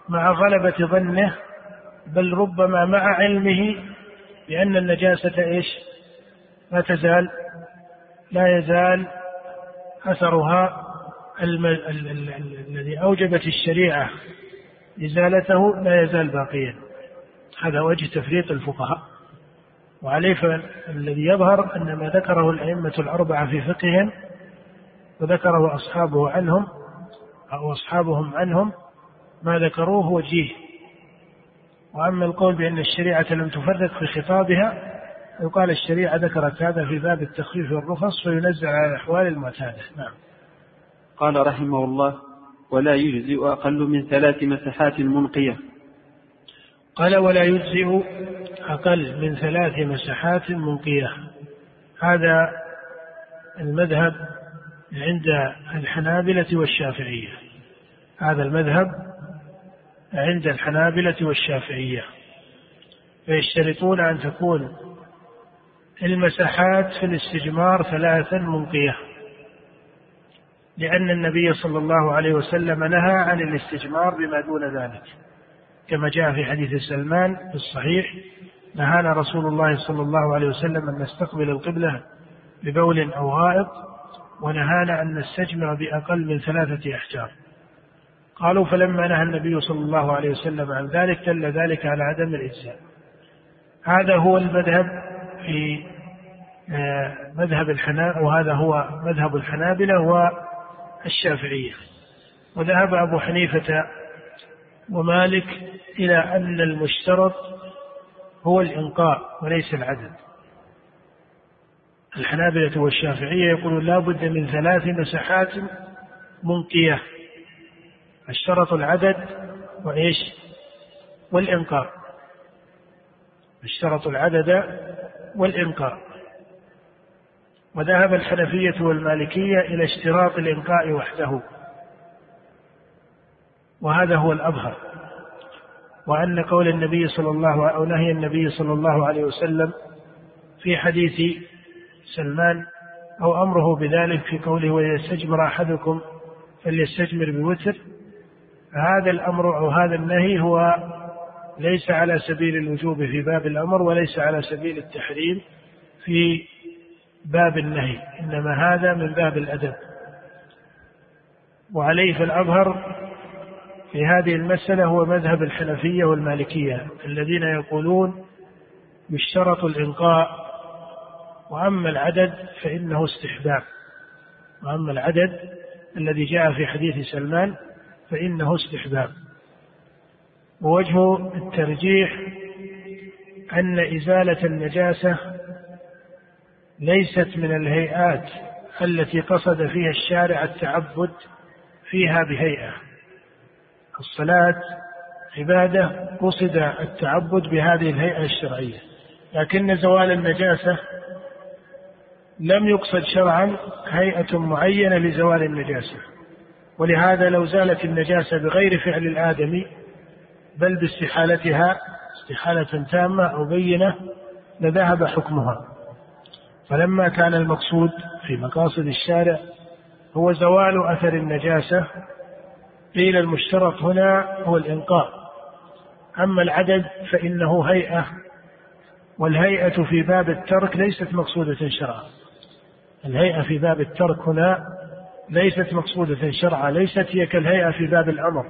مع 0.09 0.31
غلبة 0.31 0.87
ظنه 0.87 1.35
بل 2.07 2.33
ربما 2.33 2.85
مع 2.85 2.99
علمه 2.99 3.75
بأن 4.47 4.77
النجاسة 4.77 5.43
إيش؟ 5.43 5.65
لا 6.71 6.81
تزال 6.81 7.29
لا 8.31 8.57
يزال 8.57 9.07
أثرها 10.05 10.87
الذي 12.69 13.01
أوجبت 13.01 13.41
الشريعة 13.47 14.09
إزالته 15.05 15.81
لا 15.83 16.01
يزال 16.01 16.27
باقيا. 16.27 16.75
هذا 17.61 17.81
وجه 17.81 18.05
تفريق 18.19 18.51
الفقهاء. 18.51 19.01
وعليه 20.01 20.33
فالذي 20.33 21.25
يظهر 21.25 21.75
أن 21.75 21.95
ما 21.95 22.09
ذكره 22.09 22.49
الأئمة 22.49 22.93
الأربعة 22.99 23.49
في 23.49 23.61
فقههم 23.61 24.11
وذكره 25.21 25.75
أصحابه 25.75 26.29
عنهم 26.29 26.67
أو 27.53 27.71
أصحابهم 27.71 28.35
عنهم 28.35 28.71
ما 29.43 29.59
ذكروه 29.59 30.09
وجيه. 30.09 30.49
وأما 31.93 32.25
القول 32.25 32.55
بأن 32.55 32.77
الشريعة 32.77 33.33
لم 33.33 33.49
تفرق 33.49 33.99
في 33.99 34.21
خطابها 34.21 34.91
يقال 35.41 35.69
الشريعة 35.69 36.15
ذكرت 36.15 36.61
هذا 36.61 36.85
في 36.85 36.99
باب 36.99 37.21
التخفيف 37.21 37.71
والرخص 37.71 38.23
فينزل 38.23 38.67
على 38.67 38.91
الأحوال 38.91 39.27
المعتادة. 39.27 39.81
نعم. 39.97 40.11
قال 41.17 41.47
رحمه 41.47 41.83
الله 41.83 42.15
ولا 42.71 42.95
يجزئ 42.95 43.47
أقل 43.47 43.79
من 43.79 44.07
ثلاث 44.07 44.43
مسحات 44.43 44.99
منقية. 44.99 45.57
قال 46.95 47.17
ولا 47.17 47.43
يجزئ 47.43 48.03
أقل 48.59 49.21
من 49.21 49.35
ثلاث 49.35 49.79
مسحات 49.79 50.51
منقية. 50.51 51.13
هذا 51.99 52.49
المذهب 53.59 54.13
عند 54.93 55.27
الحنابلة 55.75 56.45
والشافعية. 56.53 57.29
هذا 58.17 58.43
المذهب 58.43 58.87
عند 60.13 60.47
الحنابلة 60.47 61.15
والشافعية. 61.21 62.03
فيشترطون 63.25 63.99
أن 63.99 64.19
تكون 64.19 64.75
المساحات 66.03 66.93
في 66.99 67.05
الاستجمار 67.05 67.83
ثلاثا 67.83 68.37
منقية 68.37 68.95
لأن 70.77 71.09
النبي 71.09 71.53
صلى 71.53 71.77
الله 71.77 72.11
عليه 72.11 72.33
وسلم 72.33 72.83
نهى 72.83 73.13
عن 73.13 73.39
الاستجمار 73.39 74.15
بما 74.15 74.41
دون 74.41 74.77
ذلك. 74.77 75.03
كما 75.87 76.09
جاء 76.09 76.33
في 76.33 76.45
حديث 76.45 76.81
سلمان 76.81 77.35
في 77.35 77.55
الصحيح 77.55 78.15
نهانا 78.75 79.13
رسول 79.13 79.45
الله 79.45 79.77
صلى 79.77 80.01
الله 80.01 80.35
عليه 80.35 80.47
وسلم 80.47 80.89
أن 80.89 81.01
نستقبل 81.01 81.49
القبلة 81.49 82.03
ببول 82.63 83.13
أو 83.13 83.29
غائط 83.29 83.67
ونهانا 84.41 85.01
أن 85.01 85.19
نستجمع 85.19 85.73
بأقل 85.73 86.25
من 86.25 86.39
ثلاثة 86.39 86.95
أحجار. 86.95 87.31
قالوا 88.35 88.65
فلما 88.65 89.07
نهى 89.07 89.23
النبي 89.23 89.61
صلى 89.61 89.79
الله 89.79 90.11
عليه 90.15 90.29
وسلم 90.29 90.71
عن 90.71 90.87
ذلك 90.87 91.25
دل 91.25 91.45
ذلك 91.45 91.85
على 91.85 92.03
عدم 92.03 92.35
الإجزاء. 92.35 92.75
هذا 93.85 94.15
هو 94.15 94.37
المذهب 94.37 94.85
في 95.45 95.83
آه، 96.73 97.17
مذهب 97.35 97.69
الحنابلة 97.69 98.21
وهذا 98.23 98.53
هو 98.53 98.89
مذهب 99.03 99.35
الحنابلة 99.35 100.01
والشافعية. 100.01 101.73
وذهب 102.55 102.93
أبو 102.93 103.19
حنيفة 103.19 103.85
ومالك 104.91 105.47
إلى 105.99 106.17
أن 106.17 106.61
المشترط 106.61 107.33
هو 108.43 108.61
الإنقاء 108.61 109.21
وليس 109.41 109.73
العدد. 109.73 110.11
الحنابلة 112.17 112.81
والشافعية 112.81 113.49
يقولون 113.49 113.85
لا 113.85 113.99
بد 113.99 114.25
من 114.25 114.47
ثلاث 114.47 114.83
مساحات 114.85 115.49
منقية. 116.43 117.01
اشترطوا 118.29 118.77
العدد 118.77 119.15
وإيش؟ 119.85 120.17
والإنقاء 121.31 121.93
اشترطوا 123.63 124.11
العدد 124.11 124.63
والإنقاء 125.35 125.97
وذهب 127.75 128.13
الحنفية 128.13 128.81
والمالكية 128.81 129.59
إلى 129.59 129.83
اشتراط 129.83 130.37
الإنقاء 130.37 130.91
وحده. 130.91 131.41
وهذا 133.81 134.15
هو 134.15 134.31
الأظهر. 134.31 134.77
وأن 136.07 136.43
قول 136.43 136.67
النبي 136.67 137.07
صلى 137.07 137.29
الله 137.29 137.69
أو 137.69 137.85
نهي 137.85 138.11
النبي 138.11 138.49
صلى 138.49 138.73
الله 138.73 139.07
عليه 139.07 139.23
وسلم 139.23 139.73
في 140.63 140.77
حديث 140.77 141.43
سلمان 142.15 142.65
أو 143.21 143.43
أمره 143.43 143.75
بذلك 143.75 144.21
في 144.21 144.39
قوله 144.39 144.71
ويستجمر 144.71 145.45
أحدكم 145.45 146.01
فليستجمر 146.63 147.31
بوتر 147.31 147.75
فهذا 148.73 149.11
الأمر 149.11 149.57
أو 149.57 149.69
هذا 149.69 149.95
النهي 149.95 150.39
هو 150.39 150.75
ليس 151.59 151.91
على 151.91 152.19
سبيل 152.19 152.55
الوجوب 152.55 153.05
في 153.05 153.21
باب 153.21 153.45
الأمر 153.47 153.81
وليس 153.81 154.19
على 154.19 154.41
سبيل 154.41 154.77
التحريم 154.77 155.41
في 156.05 156.43
باب 157.25 157.57
النهي 157.57 157.97
إنما 158.19 158.73
هذا 158.73 158.93
من 158.93 159.13
باب 159.13 159.37
الأدب. 159.37 159.73
وعليه 161.73 162.13
فالأظهر 162.13 162.95
في 163.91 164.05
هذه 164.05 164.35
المسألة 164.35 164.85
هو 164.85 165.05
مذهب 165.05 165.43
الحنفية 165.43 166.03
والمالكية 166.03 166.87
الذين 167.05 167.43
يقولون 167.43 168.25
يشترط 169.09 169.63
الإنقاء 169.63 170.40
وأما 171.51 171.89
العدد 171.89 172.33
فإنه 172.61 173.05
استحباب. 173.05 173.63
وأما 174.63 174.91
العدد 174.91 175.39
الذي 175.97 176.25
جاء 176.25 176.53
في 176.53 176.67
حديث 176.67 177.05
سلمان 177.11 177.55
فإنه 178.09 178.55
استحباب. 178.55 179.09
ووجه 180.61 181.15
الترجيح 181.35 182.19
أن 183.53 183.95
إزالة 183.95 184.45
النجاسة 184.45 185.17
ليست 186.79 187.37
من 187.37 187.55
الهيئات 187.55 188.29
التي 188.81 189.19
قصد 189.21 189.67
فيها 189.67 189.89
الشارع 189.89 190.43
التعبد 190.43 191.11
فيها 191.89 192.23
بهيئة. 192.23 192.73
الصلاة 193.99 194.61
عبادة 195.37 196.17
قصد 196.21 196.57
التعبد 196.79 197.49
بهذه 197.49 197.89
الهيئة 197.89 198.23
الشرعية. 198.23 198.79
لكن 199.33 199.75
زوال 199.75 200.11
النجاسة 200.11 200.77
لم 202.41 202.67
يقصد 202.67 203.03
شرعا 203.13 203.57
هيئة 203.89 204.37
معينة 204.37 204.97
لزوال 204.97 205.43
النجاسة. 205.43 205.97
ولهذا 206.77 207.29
لو 207.29 207.45
زالت 207.45 207.85
النجاسة 207.85 208.37
بغير 208.37 208.79
فعل 208.79 209.07
الآدمي 209.07 209.67
بل 210.57 210.75
باستحالتها 210.75 211.79
استحالة 212.21 212.85
تامة 212.91 213.25
أو 213.25 213.45
بينة 213.45 213.95
لذهب 214.59 215.05
حكمها. 215.05 215.67
فلما 216.69 217.07
كان 217.07 217.33
المقصود 217.33 217.91
في 218.27 218.37
مقاصد 218.37 218.87
الشارع 218.87 219.39
هو 220.13 220.31
زوال 220.31 220.87
أثر 220.87 221.13
النجاسة 221.13 221.87
قيل 222.95 223.17
المشترط 223.17 223.81
هنا 223.81 224.37
هو 224.43 224.57
الإنقاء 224.57 225.09
أما 226.19 226.41
العدد 226.41 226.85
فإنه 227.11 227.63
هيئة 227.63 228.05
والهيئة 229.19 229.83
في 229.83 230.01
باب 230.01 230.29
الترك 230.29 230.75
ليست 230.75 231.13
مقصودة 231.13 231.69
شرعا. 231.69 232.03
الهيئة 233.05 233.41
في 233.41 233.57
باب 233.57 233.81
الترك 233.81 234.27
هنا 234.27 234.63
ليست 235.29 235.73
مقصودة 235.73 236.31
شرعا 236.31 236.71
ليست 236.71 237.07
هي 237.09 237.25
كالهيئة 237.25 237.71
في 237.71 237.87
باب 237.87 238.09
الأمر. 238.09 238.45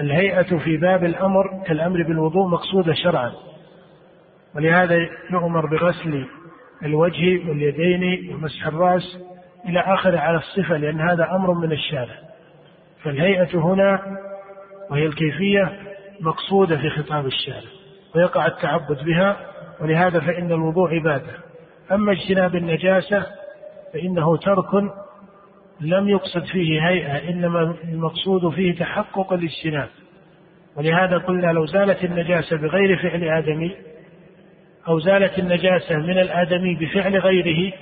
الهيئة 0.00 0.58
في 0.58 0.76
باب 0.76 1.04
الأمر 1.04 1.62
كالأمر 1.66 2.02
بالوضوء 2.02 2.48
مقصودة 2.48 2.92
شرعا. 2.92 3.32
ولهذا 4.56 5.08
يؤمر 5.30 5.66
بغسل 5.66 6.26
الوجه 6.82 7.48
واليدين 7.48 8.34
ومسح 8.34 8.66
الرأس 8.66 9.18
إلى 9.68 9.80
آخره 9.80 10.18
على 10.18 10.38
الصفة 10.38 10.76
لأن 10.76 11.00
هذا 11.00 11.30
أمر 11.30 11.52
من 11.52 11.72
الشارع. 11.72 12.14
فالهيئة 13.02 13.58
هنا 13.58 14.18
وهي 14.90 15.06
الكيفية 15.06 15.72
مقصودة 16.20 16.76
في 16.76 16.90
خطاب 16.90 17.26
الشارع 17.26 17.68
ويقع 18.14 18.46
التعبد 18.46 19.04
بها 19.04 19.36
ولهذا 19.80 20.20
فإن 20.20 20.52
الوضوء 20.52 20.94
عبادة. 20.94 21.32
أما 21.92 22.12
اجتناب 22.12 22.56
النجاسة 22.56 23.26
فإنه 23.92 24.36
ترك 24.36 24.74
لم 25.80 26.08
يقصد 26.08 26.44
فيه 26.44 26.88
هيئة 26.88 27.30
إنما 27.30 27.74
المقصود 27.84 28.54
فيه 28.54 28.74
تحقق 28.74 29.32
الاجتناب. 29.32 29.88
ولهذا 30.76 31.18
قلنا 31.18 31.52
لو 31.52 31.66
زالت 31.66 32.04
النجاسة 32.04 32.56
بغير 32.56 32.96
فعل 32.96 33.24
آدمي 33.24 33.76
أو 34.88 34.98
زالت 34.98 35.38
النجاسة 35.38 35.96
من 35.96 36.18
الآدمي 36.18 36.74
بفعل 36.74 37.18
غيره 37.18 37.72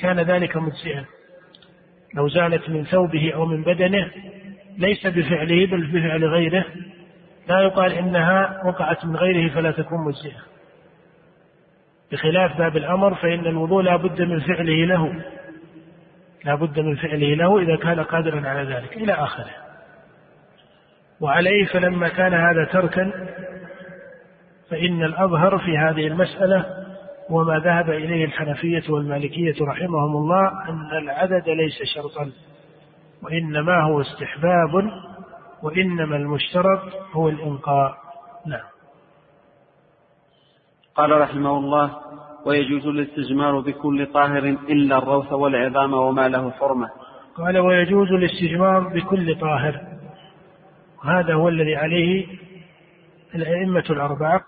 كان 0.00 0.20
ذلك 0.20 0.56
مجزئا. 0.56 1.04
لو 2.14 2.28
زالت 2.28 2.70
من 2.70 2.84
ثوبه 2.84 3.32
أو 3.34 3.46
من 3.46 3.62
بدنه 3.62 4.10
ليس 4.78 5.06
بفعله 5.06 5.66
بل 5.66 5.86
بفعل 5.86 6.24
غيره. 6.24 6.64
لا 7.48 7.60
يقال 7.60 7.92
إنها 7.92 8.62
وقعت 8.66 9.04
من 9.04 9.16
غيره 9.16 9.54
فلا 9.54 9.70
تكون 9.70 10.04
مجزئة. 10.04 10.55
بخلاف 12.12 12.58
باب 12.58 12.76
الأمر 12.76 13.14
فإن 13.14 13.46
الوضوء 13.46 13.82
لا 13.82 13.96
بد 13.96 14.22
من 14.22 14.40
فعله 14.40 14.86
له. 14.86 15.22
لا 16.44 16.54
بد 16.54 16.80
من 16.80 16.96
فعله 16.96 17.34
له 17.34 17.58
إذا 17.58 17.76
كان 17.76 18.00
قادرا 18.00 18.48
على 18.48 18.74
ذلك 18.74 18.96
إلى 18.96 19.12
آخره. 19.12 19.50
وعليه 21.20 21.64
فلما 21.64 22.08
كان 22.08 22.34
هذا 22.34 22.64
تركا 22.64 23.12
فإن 24.70 25.04
الأظهر 25.04 25.58
في 25.58 25.78
هذه 25.78 26.06
المسألة 26.06 26.86
وما 27.30 27.58
ذهب 27.58 27.90
إليه 27.90 28.24
الحنفية 28.24 28.82
والمالكية 28.88 29.54
رحمهم 29.60 30.16
الله 30.16 30.68
أن 30.68 30.98
العدد 31.02 31.48
ليس 31.48 31.82
شرطا 31.94 32.30
وإنما 33.22 33.82
هو 33.82 34.00
استحباب 34.00 34.90
وإنما 35.62 36.16
المشترط 36.16 36.82
هو 37.12 37.28
الإنقاء. 37.28 37.96
نعم. 38.46 38.75
قال 40.96 41.20
رحمه 41.20 41.58
الله 41.58 41.96
ويجوز 42.46 42.86
الاستجمار 42.86 43.60
بكل 43.60 44.06
طاهر 44.06 44.44
إلا 44.68 44.98
الروث 44.98 45.32
والعظام 45.32 45.92
وما 45.92 46.28
له 46.28 46.50
حرمة. 46.50 46.88
قال 47.34 47.58
ويجوز 47.58 48.08
الاستجمار 48.12 48.80
بكل 48.80 49.40
طاهر. 49.40 49.80
هذا 51.04 51.34
هو 51.34 51.48
الذي 51.48 51.76
عليه 51.76 52.26
الأئمة 53.34 53.84
الأربعة 53.90 54.44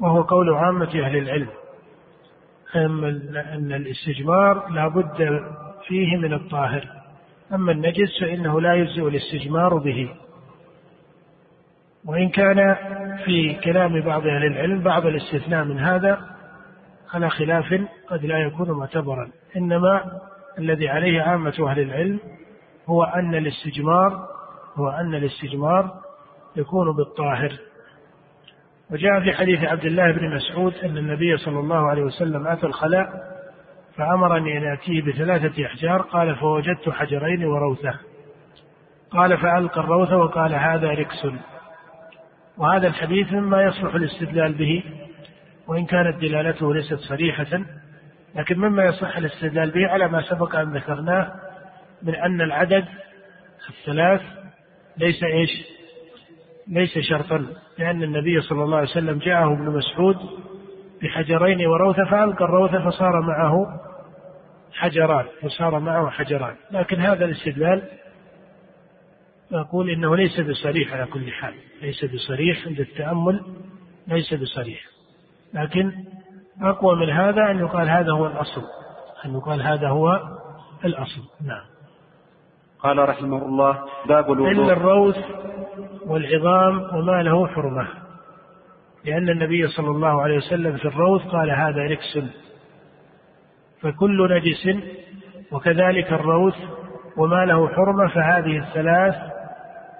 وهو 0.00 0.22
قول 0.22 0.54
عامة 0.54 1.00
أهل 1.04 1.16
العلم. 1.16 1.48
أن 3.54 3.72
الاستجمار 3.72 4.68
لا 4.70 4.88
بد 4.88 5.42
فيه 5.88 6.16
من 6.16 6.32
الطاهر. 6.34 6.84
أما 7.54 7.72
النجس 7.72 8.20
فإنه 8.20 8.60
لا 8.60 8.74
يجزئ 8.74 9.08
الاستجمار 9.08 9.78
به. 9.78 10.10
وإن 12.04 12.28
كان 12.28 12.76
في 13.24 13.54
كلام 13.54 14.00
بعض 14.00 14.26
أهل 14.26 14.46
العلم 14.46 14.82
بعض 14.82 15.06
الاستثناء 15.06 15.64
من 15.64 15.78
هذا 15.78 16.20
على 17.14 17.30
خلاف 17.30 17.80
قد 18.08 18.24
لا 18.24 18.38
يكون 18.38 18.70
معتبرا. 18.70 19.30
إنما 19.56 20.02
الذي 20.58 20.88
عليه 20.88 21.22
عامة 21.22 21.54
أهل 21.60 21.80
العلم 21.80 22.20
هو 22.88 23.04
أن 23.04 23.34
الاستجمار 23.34 24.28
هو 24.76 24.88
أن 24.88 25.14
الاستجمار 25.14 25.90
يكون 26.56 26.96
بالطاهر. 26.96 27.52
وجاء 28.90 29.20
في 29.20 29.32
حديث 29.32 29.64
عبد 29.64 29.84
الله 29.84 30.12
بن 30.12 30.34
مسعود 30.34 30.74
أن 30.74 30.96
النبي 30.96 31.36
صلى 31.36 31.58
الله 31.58 31.90
عليه 31.90 32.02
وسلم 32.02 32.46
أتى 32.46 32.66
الخلاء 32.66 33.08
فأمرني 33.96 34.58
أن 34.58 34.72
آتيه 34.72 35.02
بثلاثة 35.02 35.66
أحجار 35.66 36.02
قال 36.02 36.36
فوجدت 36.36 36.90
حجرين 36.90 37.44
وروثة. 37.44 37.94
قال 39.10 39.38
فألقى 39.38 39.80
الروثة 39.80 40.16
وقال 40.16 40.54
هذا 40.54 40.90
ركس. 40.90 41.26
وهذا 42.60 42.86
الحديث 42.86 43.32
مما 43.32 43.62
يصلح 43.62 43.94
الاستدلال 43.94 44.52
به 44.52 44.82
وإن 45.68 45.86
كانت 45.86 46.20
دلالته 46.20 46.74
ليست 46.74 46.98
صريحة 46.98 47.64
لكن 48.34 48.58
مما 48.58 48.84
يصح 48.84 49.16
الاستدلال 49.16 49.70
به 49.70 49.88
على 49.88 50.08
ما 50.08 50.22
سبق 50.22 50.56
أن 50.56 50.72
ذكرناه 50.72 51.32
من 52.02 52.14
أن 52.14 52.40
العدد 52.40 52.84
الثلاث 53.68 54.20
ليس 54.98 55.22
إيش؟ 55.22 55.50
ليس 56.68 56.98
شرطا 56.98 57.46
لأن 57.78 58.02
النبي 58.02 58.40
صلى 58.40 58.64
الله 58.64 58.76
عليه 58.76 58.88
وسلم 58.88 59.18
جاءه 59.18 59.52
ابن 59.52 59.70
مسعود 59.70 60.16
بحجرين 61.02 61.66
وروثة 61.66 62.04
فألقى 62.04 62.44
الروثة 62.44 62.90
فصار 62.90 63.20
معه 63.20 63.66
حجران 64.72 65.24
فصار 65.42 65.78
معه 65.78 66.10
حجران. 66.10 66.54
لكن 66.70 67.00
هذا 67.00 67.24
الاستدلال 67.24 67.82
نقول 69.52 69.90
إنه 69.90 70.16
ليس 70.16 70.40
بصريح 70.40 70.92
على 70.92 71.06
كل 71.06 71.32
حال. 71.32 71.54
ليس 71.82 72.04
بصريح 72.04 72.66
عند 72.66 72.80
التأمل 72.80 73.40
ليس 74.08 74.34
بصريح. 74.34 74.80
لكن 75.54 75.92
أقوى 76.62 76.96
من 76.96 77.10
هذا 77.10 77.50
أن 77.50 77.58
يقال 77.58 77.90
هذا 77.90 78.12
هو 78.12 78.26
الأصل. 78.26 78.62
أن 79.24 79.34
يقال 79.34 79.62
هذا 79.62 79.88
هو 79.88 80.20
الأصل. 80.84 81.22
نعم. 81.46 81.64
قال 82.80 83.08
رحمه 83.08 83.46
الله 83.46 83.78
باب 84.08 84.32
الوضوء. 84.32 84.52
إلا 84.52 84.72
الروث 84.72 85.16
والعظام 86.06 86.96
وما 86.96 87.22
له 87.22 87.46
حرمة. 87.46 87.88
لأن 89.04 89.28
النبي 89.28 89.68
صلى 89.68 89.90
الله 89.90 90.22
عليه 90.22 90.36
وسلم 90.36 90.76
في 90.76 90.84
الروث 90.84 91.22
قال 91.22 91.50
هذا 91.50 91.82
ركس. 91.82 92.18
فكل 93.80 94.28
نجس 94.30 94.82
وكذلك 95.52 96.12
الروث 96.12 96.56
وما 97.16 97.44
له 97.44 97.68
حرمة 97.68 98.08
فهذه 98.08 98.58
الثلاث 98.58 99.14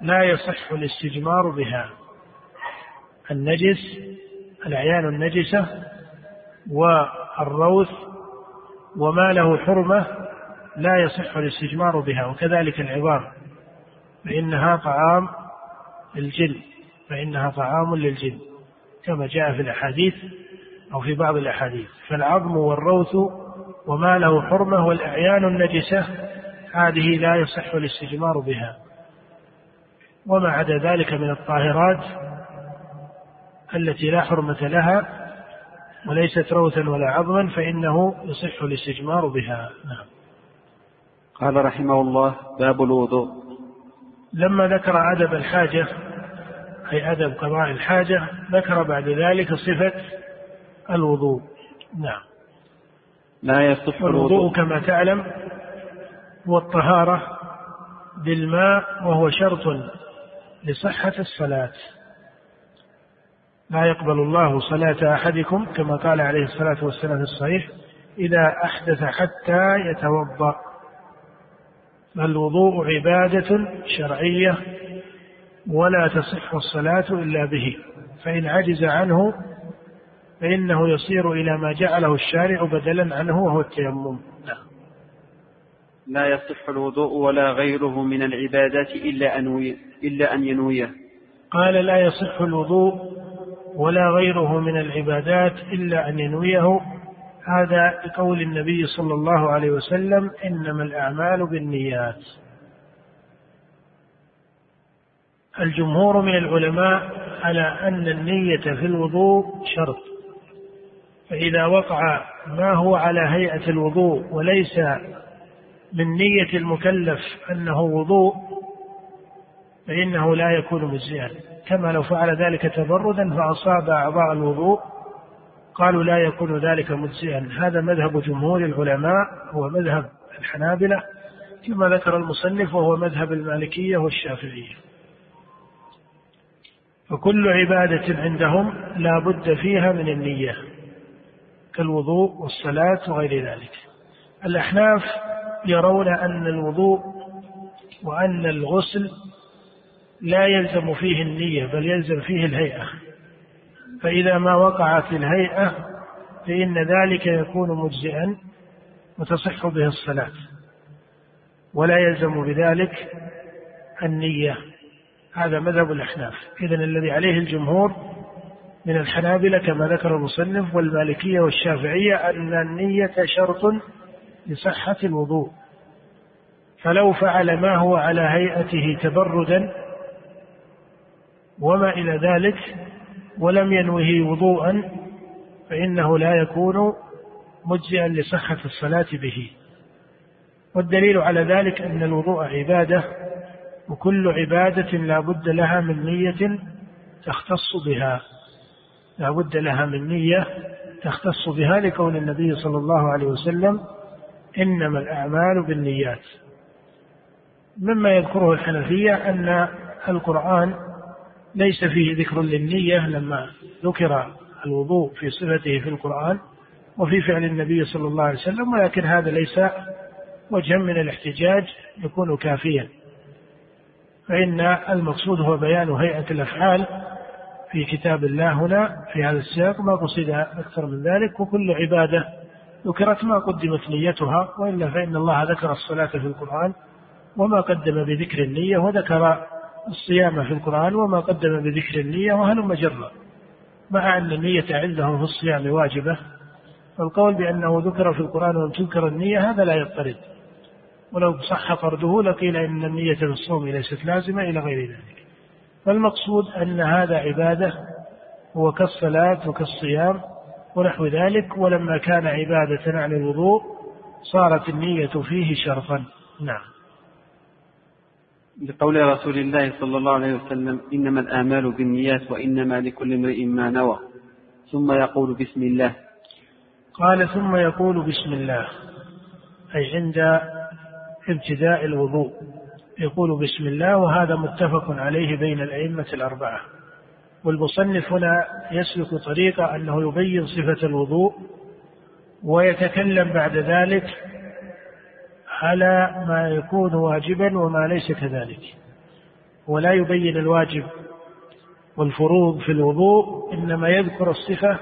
لا 0.01 0.23
يصح 0.23 0.71
الاستجمار 0.71 1.49
بها. 1.49 1.89
النجس 3.31 3.99
الأعيان 4.65 5.07
النجسة 5.07 5.83
والروث 6.71 7.89
وما 8.97 9.33
له 9.33 9.57
حرمة 9.57 10.07
لا 10.77 10.97
يصح 10.97 11.37
الاستجمار 11.37 11.99
بها 11.99 12.25
وكذلك 12.25 12.79
العظام. 12.79 13.27
فإنها 14.25 14.75
طعام 14.75 15.27
الجن 16.17 16.55
فإنها 17.09 17.49
طعام 17.49 17.95
للجن 17.95 18.39
كما 19.05 19.27
جاء 19.27 19.53
في 19.53 19.61
الأحاديث 19.61 20.13
أو 20.93 21.01
في 21.01 21.13
بعض 21.13 21.35
الأحاديث. 21.35 21.87
فالعظم 22.07 22.57
والروث 22.57 23.15
وما 23.87 24.17
له 24.19 24.41
حرمة 24.41 24.85
والأعيان 24.87 25.45
النجسة 25.45 26.05
هذه 26.73 27.17
لا 27.17 27.35
يصح 27.35 27.73
الاستجمار 27.73 28.39
بها. 28.39 28.77
وما 30.27 30.49
عدا 30.49 30.77
ذلك 30.77 31.13
من 31.13 31.29
الطاهرات 31.29 32.03
التي 33.75 34.09
لا 34.11 34.21
حرمة 34.21 34.67
لها 34.67 35.21
وليست 36.07 36.53
روثا 36.53 36.89
ولا 36.89 37.11
عظما 37.11 37.47
فإنه 37.47 38.15
يصح 38.23 38.63
الاستجمار 38.63 39.27
بها. 39.27 39.69
نعم. 39.85 40.05
قال 41.35 41.65
رحمه 41.65 42.01
الله 42.01 42.35
باب 42.59 42.81
الوضوء. 42.81 43.27
لما 44.33 44.67
ذكر 44.67 45.11
أدب 45.13 45.33
الحاجة 45.33 45.87
أي 46.91 47.11
أدب 47.11 47.33
قضاء 47.33 47.71
الحاجة 47.71 48.27
ذكر 48.51 48.83
بعد 48.83 49.07
ذلك 49.07 49.53
صفة 49.53 49.93
الوضوء. 50.89 51.41
نعم. 51.99 52.21
لا 53.43 53.71
يصح 53.71 54.01
الوضوء. 54.01 54.53
كما 54.53 54.79
تعلم 54.79 55.25
هو 56.47 56.57
الطهارة 56.57 57.37
بالماء 58.25 58.83
وهو 59.03 59.29
شرط 59.29 59.67
لصحة 60.63 61.13
الصلاة 61.19 61.71
لا 63.69 63.85
يقبل 63.85 64.11
الله 64.11 64.59
صلاة 64.59 65.13
أحدكم 65.13 65.65
كما 65.65 65.95
قال 65.95 66.21
عليه 66.21 66.43
الصلاة 66.43 66.83
والسلام 66.85 67.17
في 67.17 67.23
الصحيح 67.23 67.67
إذا 68.17 68.55
أحدث 68.63 69.03
حتى 69.03 69.75
يتوضأ 69.79 70.55
الوضوء 72.19 72.85
عبادة 72.85 73.67
شرعية 73.97 74.57
ولا 75.71 76.07
تصح 76.07 76.53
الصلاة 76.53 77.05
إلا 77.09 77.45
به 77.45 77.77
فإن 78.23 78.45
عجز 78.45 78.83
عنه 78.83 79.33
فإنه 80.41 80.89
يصير 80.89 81.31
إلى 81.31 81.57
ما 81.57 81.73
جعله 81.73 82.13
الشارع 82.13 82.63
بدلا 82.63 83.15
عنه 83.15 83.43
وهو 83.43 83.61
التيمم. 83.61 84.19
لا 86.07 86.27
يصح 86.27 86.69
الوضوء 86.69 87.13
ولا 87.13 87.51
غيره 87.51 88.03
من 88.03 88.23
العبادات 88.23 88.89
إلا 88.89 89.37
أن 89.39 89.75
إلا 90.03 90.33
أن 90.33 90.43
ينويه. 90.43 90.91
قال 91.51 91.73
لا 91.73 91.97
يصح 91.97 92.41
الوضوء 92.41 92.93
ولا 93.75 94.09
غيره 94.09 94.59
من 94.59 94.79
العبادات 94.79 95.53
إلا 95.73 96.09
أن 96.09 96.19
ينويه. 96.19 96.79
هذا 97.47 98.01
بقول 98.05 98.41
النبي 98.41 98.85
صلى 98.85 99.13
الله 99.13 99.49
عليه 99.49 99.71
وسلم 99.71 100.31
إنما 100.45 100.83
الأعمال 100.83 101.49
بالنيات. 101.49 102.19
الجمهور 105.59 106.21
من 106.21 106.37
العلماء 106.37 107.11
على 107.41 107.61
أن 107.61 108.07
النية 108.07 108.61
في 108.61 108.85
الوضوء 108.85 109.45
شرط. 109.75 109.97
فإذا 111.29 111.65
وقع 111.65 112.25
ما 112.47 112.73
هو 112.73 112.95
على 112.95 113.21
هيئة 113.29 113.69
الوضوء 113.69 114.33
وليس 114.33 114.79
من 115.93 116.15
نية 116.15 116.57
المكلف 116.57 117.19
أنه 117.51 117.81
وضوء 117.81 118.35
فإنه 119.87 120.35
لا 120.35 120.51
يكون 120.51 120.85
مجزئا 120.85 121.29
كما 121.67 121.91
لو 121.91 122.03
فعل 122.03 122.35
ذلك 122.35 122.61
تبردا 122.61 123.29
فأصاب 123.29 123.89
أعضاء 123.89 124.31
الوضوء 124.31 124.79
قالوا 125.75 126.03
لا 126.03 126.17
يكون 126.17 126.57
ذلك 126.57 126.91
مجزئا. 126.91 127.49
هذا 127.59 127.81
مذهب 127.81 128.21
جمهور 128.21 128.65
العلماء 128.65 129.27
هو 129.51 129.69
مذهب 129.69 130.09
الحنابلة 130.39 131.03
كما 131.67 131.89
ذكر 131.89 132.17
المصنف 132.17 132.75
وهو 132.75 132.95
مذهب 132.95 133.33
المالكية 133.33 133.97
والشافعية. 133.97 134.75
فكل 137.09 137.47
عبادة 137.47 138.21
عندهم 138.21 138.73
لا 138.97 139.19
بد 139.19 139.53
فيها 139.53 139.91
من 139.91 140.07
النية 140.07 140.55
كالوضوء 141.75 142.31
والصلاة 142.41 143.11
وغير 143.11 143.45
ذلك. 143.45 143.71
الأحناف 144.45 145.03
يرون 145.65 146.07
أن 146.07 146.47
الوضوء 146.47 146.99
وأن 148.03 148.45
الغسل 148.45 149.11
لا 150.21 150.45
يلزم 150.45 150.93
فيه 150.93 151.21
النية 151.21 151.65
بل 151.65 151.85
يلزم 151.85 152.21
فيه 152.21 152.45
الهيئة. 152.45 152.89
فإذا 154.01 154.37
ما 154.37 154.55
وقعت 154.55 155.11
الهيئة 155.11 155.75
فإن 156.47 156.77
ذلك 156.77 157.25
يكون 157.25 157.77
مجزئا 157.77 158.37
وتصح 159.19 159.67
به 159.67 159.87
الصلاة. 159.87 160.31
ولا 161.73 161.97
يلزم 161.97 162.43
بذلك 162.43 163.11
النية. 164.03 164.57
هذا 165.33 165.59
مذهب 165.59 165.91
الأحناف. 165.91 166.33
إذا 166.61 166.75
الذي 166.75 167.11
عليه 167.11 167.39
الجمهور 167.39 167.95
من 168.85 168.97
الحنابلة 168.97 169.57
كما 169.57 169.87
ذكر 169.87 170.15
المصنف 170.15 170.75
والمالكية 170.75 171.39
والشافعية 171.39 172.15
أن 172.15 172.53
النية 172.53 173.13
شرط 173.25 173.73
لصحة 174.47 174.97
الوضوء. 175.03 175.49
فلو 176.81 177.13
فعل 177.13 177.57
ما 177.57 177.75
هو 177.75 177.95
على 177.95 178.21
هيئته 178.21 178.97
تبردا 179.01 179.73
وما 181.59 181.89
إلى 181.89 182.17
ذلك 182.17 182.57
ولم 183.39 183.73
ينوه 183.73 184.31
وضوءا 184.31 184.91
فإنه 185.69 186.17
لا 186.17 186.35
يكون 186.35 186.93
مجزئا 187.65 188.07
لصحة 188.07 188.57
الصلاة 188.65 189.05
به. 189.13 189.51
والدليل 190.75 191.17
على 191.17 191.43
ذلك 191.43 191.81
أن 191.81 192.03
الوضوء 192.03 192.43
عبادة 192.43 193.03
وكل 193.89 194.27
عبادة 194.27 194.97
لا 194.97 195.19
بد 195.19 195.49
لها 195.49 195.81
من 195.81 196.05
نية 196.05 196.59
تختص 197.25 197.85
بها. 197.85 198.21
لا 199.19 199.31
بد 199.31 199.57
لها 199.57 199.85
من 199.85 200.07
نية 200.07 200.47
تختص 201.01 201.49
بها 201.49 201.79
لقول 201.79 202.17
النبي 202.17 202.55
صلى 202.55 202.77
الله 202.77 203.11
عليه 203.11 203.25
وسلم 203.25 203.79
إنما 204.57 204.99
الأعمال 204.99 205.63
بالنيات. 205.67 206.21
مما 207.81 208.11
يذكره 208.11 208.51
الحنفية 208.53 209.13
أن 209.13 209.67
القرآن 210.07 210.73
ليس 211.55 211.83
فيه 211.85 212.17
ذكر 212.17 212.41
للنية 212.41 213.07
لما 213.07 213.49
ذكر 213.85 214.33
الوضوء 214.65 215.13
في 215.13 215.29
صفته 215.29 215.79
في 215.79 215.89
القرآن 215.89 216.39
وفي 216.97 217.21
فعل 217.21 217.43
النبي 217.43 217.85
صلى 217.85 218.07
الله 218.07 218.23
عليه 218.23 218.39
وسلم 218.39 218.73
ولكن 218.73 219.05
هذا 219.05 219.31
ليس 219.31 219.59
وجها 220.51 220.77
من 220.77 221.01
الاحتجاج 221.01 221.63
يكون 222.03 222.37
كافيا. 222.37 222.87
فإن 224.27 224.59
المقصود 224.89 225.39
هو 225.39 225.57
بيان 225.57 225.89
هيئة 225.89 226.31
الأفعال 226.31 226.85
في 227.71 227.85
كتاب 227.85 228.23
الله 228.23 228.53
هنا 228.53 229.05
في 229.13 229.23
هذا 229.23 229.37
السياق 229.37 229.81
ما 229.81 229.95
قصد 229.95 230.29
أكثر 230.29 230.85
من 230.85 231.03
ذلك 231.03 231.39
وكل 231.39 231.71
عبادة 231.71 232.40
ذكرت 232.87 233.23
ما 233.23 233.39
قدمت 233.39 233.89
نيتها 233.89 234.53
وإلا 234.59 234.89
فإن 234.89 235.15
الله 235.15 235.43
ذكر 235.43 235.71
الصلاة 235.71 236.07
في 236.07 236.27
القرآن 236.27 236.73
وما 237.37 237.61
قدم 237.61 238.03
بذكر 238.03 238.43
النية 238.43 238.77
وذكر 238.77 239.47
الصيام 239.87 240.43
في 240.43 240.53
القرآن 240.53 240.95
وما 240.95 241.19
قدم 241.19 241.59
بذكر 241.63 241.99
النية 241.99 242.33
وهلم 242.33 242.73
جرا 242.73 243.11
مع 243.91 244.17
أن 244.17 244.31
النية 244.31 244.65
عندهم 244.69 245.17
في 245.17 245.23
الصيام 245.23 245.69
واجبة 245.69 246.17
فالقول 246.97 247.33
بأنه 247.33 247.81
ذكر 247.85 248.13
في 248.13 248.19
القرآن 248.19 248.55
ولم 248.55 248.71
تذكر 248.71 249.07
النية 249.07 249.51
هذا 249.51 249.63
لا 249.63 249.73
يضطرد 249.73 250.15
ولو 251.13 251.37
صح 251.39 251.73
طرده 251.73 252.21
لقيل 252.23 252.55
إن 252.55 252.85
النية 252.85 253.15
في 253.15 253.25
الصوم 253.25 253.67
ليست 253.67 254.05
لازمة 254.05 254.41
إلى 254.41 254.59
غير 254.59 254.89
ذلك. 254.89 255.25
فالمقصود 255.85 256.47
أن 256.61 256.81
هذا 256.81 257.17
عبادة 257.17 257.73
هو 258.57 258.71
كالصلاة 258.71 259.49
وكالصيام 259.49 260.21
ونحو 260.75 261.05
ذلك 261.05 261.57
ولما 261.57 261.97
كان 261.97 262.27
عبادة 262.27 262.99
عن 262.99 263.11
الوضوء 263.11 263.61
صارت 264.23 264.69
النية 264.69 265.07
فيه 265.07 265.55
شرطا 265.65 266.05
نعم. 266.41 266.61
لقول 268.61 269.01
رسول 269.07 269.37
الله 269.37 269.73
صلى 269.79 269.97
الله 269.97 270.13
عليه 270.13 270.33
وسلم 270.33 270.81
إنما 270.93 271.19
الآمال 271.21 271.71
بالنيات 271.71 272.31
وإنما 272.31 272.81
لكل 272.81 273.13
امرئ 273.13 273.45
ما 273.45 273.69
نوى. 273.69 273.99
ثم 274.71 274.91
يقول 274.91 275.33
بسم 275.33 275.63
الله. 275.63 275.95
قال 276.93 277.29
ثم 277.29 277.55
يقول 277.55 278.01
بسم 278.01 278.33
الله. 278.33 278.67
أي 279.75 279.95
عند 279.95 280.17
ابتداء 281.29 281.85
الوضوء. 281.85 282.31
يقول 282.99 283.39
بسم 283.43 283.67
الله 283.67 283.97
وهذا 283.97 284.35
متفق 284.35 284.91
عليه 284.91 285.37
بين 285.37 285.61
الأئمة 285.61 286.05
الأربعة. 286.13 286.61
والمصنف 287.45 288.13
هنا 288.13 288.47
يسلك 288.71 289.23
طريقة 289.25 289.75
أنه 289.75 290.09
يبين 290.09 290.47
صفة 290.47 290.87
الوضوء 290.87 291.33
ويتكلم 292.43 293.33
بعد 293.33 293.57
ذلك 293.57 294.03
على 295.61 296.25
ما 296.27 296.49
يكون 296.49 296.93
واجبا 296.93 297.59
وما 297.59 297.87
ليس 297.87 298.11
كذلك. 298.11 298.59
ولا 299.67 299.93
يبين 299.93 300.37
الواجب 300.37 300.85
والفروض 301.97 302.59
في 302.59 302.71
الوضوء 302.71 303.53
إنما 303.53 303.89
يذكر 303.89 304.31
الصفة 304.31 304.79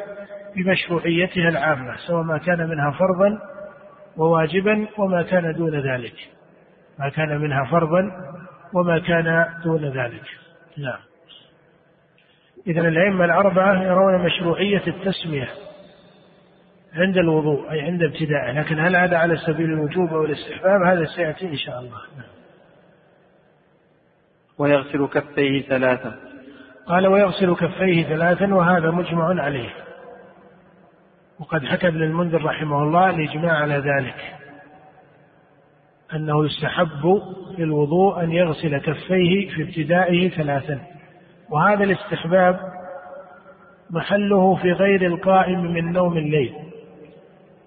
بمشروعيتها 0.55 1.49
العامة 1.49 1.95
سواء 2.07 2.23
ما 2.23 2.37
كان 2.37 2.69
منها 2.69 2.91
فرضا 2.91 3.39
وواجبا 4.17 4.87
وما 4.97 5.21
كان 5.23 5.53
دون 5.53 5.75
ذلك. 5.79 6.15
ما 6.99 7.09
كان 7.09 7.37
منها 7.41 7.65
فرضا 7.71 8.11
وما 8.73 8.99
كان 8.99 9.45
دون 9.63 9.85
ذلك. 9.85 10.23
نعم. 10.77 11.08
إذا 12.67 12.81
الأئمة 12.81 13.25
الأربعة 13.25 13.83
يرون 13.83 14.25
مشروعية 14.25 14.83
التسمية 14.87 15.49
عند 16.93 17.17
الوضوء 17.17 17.71
أي 17.71 17.81
عند 17.81 18.03
ابتدائه 18.03 18.51
لكن 18.51 18.79
هل 18.79 18.95
هذا 18.95 19.17
على 19.17 19.37
سبيل 19.37 19.65
الوجوب 19.65 20.13
أو 20.13 20.25
الاستحباب؟ 20.25 20.81
هذا 20.81 21.05
سيأتي 21.05 21.47
إن 21.47 21.57
شاء 21.57 21.79
الله. 21.79 22.01
نعم. 22.17 22.27
ويغسل 24.57 25.07
كفيه 25.07 25.61
ثلاثا 25.61 26.15
قال 26.87 27.07
ويغسل 27.07 27.55
كفيه 27.55 28.03
ثلاثا 28.03 28.53
وهذا 28.53 28.91
مجمع 28.91 29.41
عليه. 29.43 29.69
وقد 31.39 31.65
حكى 31.65 31.87
ابن 31.87 32.03
المنذر 32.03 32.45
رحمه 32.45 32.83
الله 32.83 33.09
الإجماع 33.09 33.53
على 33.53 33.75
ذلك. 33.75 34.35
أنه 36.13 36.45
يستحب 36.45 37.21
في 37.55 37.63
الوضوء 37.63 38.23
أن 38.23 38.31
يغسل 38.31 38.77
كفيه 38.77 39.49
في 39.49 39.63
ابتدائه 39.63 40.29
ثلاثا. 40.29 40.79
وهذا 41.51 41.83
الاستحباب 41.83 42.59
محله 43.89 44.55
في 44.55 44.71
غير 44.71 45.05
القائم 45.05 45.73
من 45.73 45.91
نوم 45.91 46.17
الليل. 46.17 46.53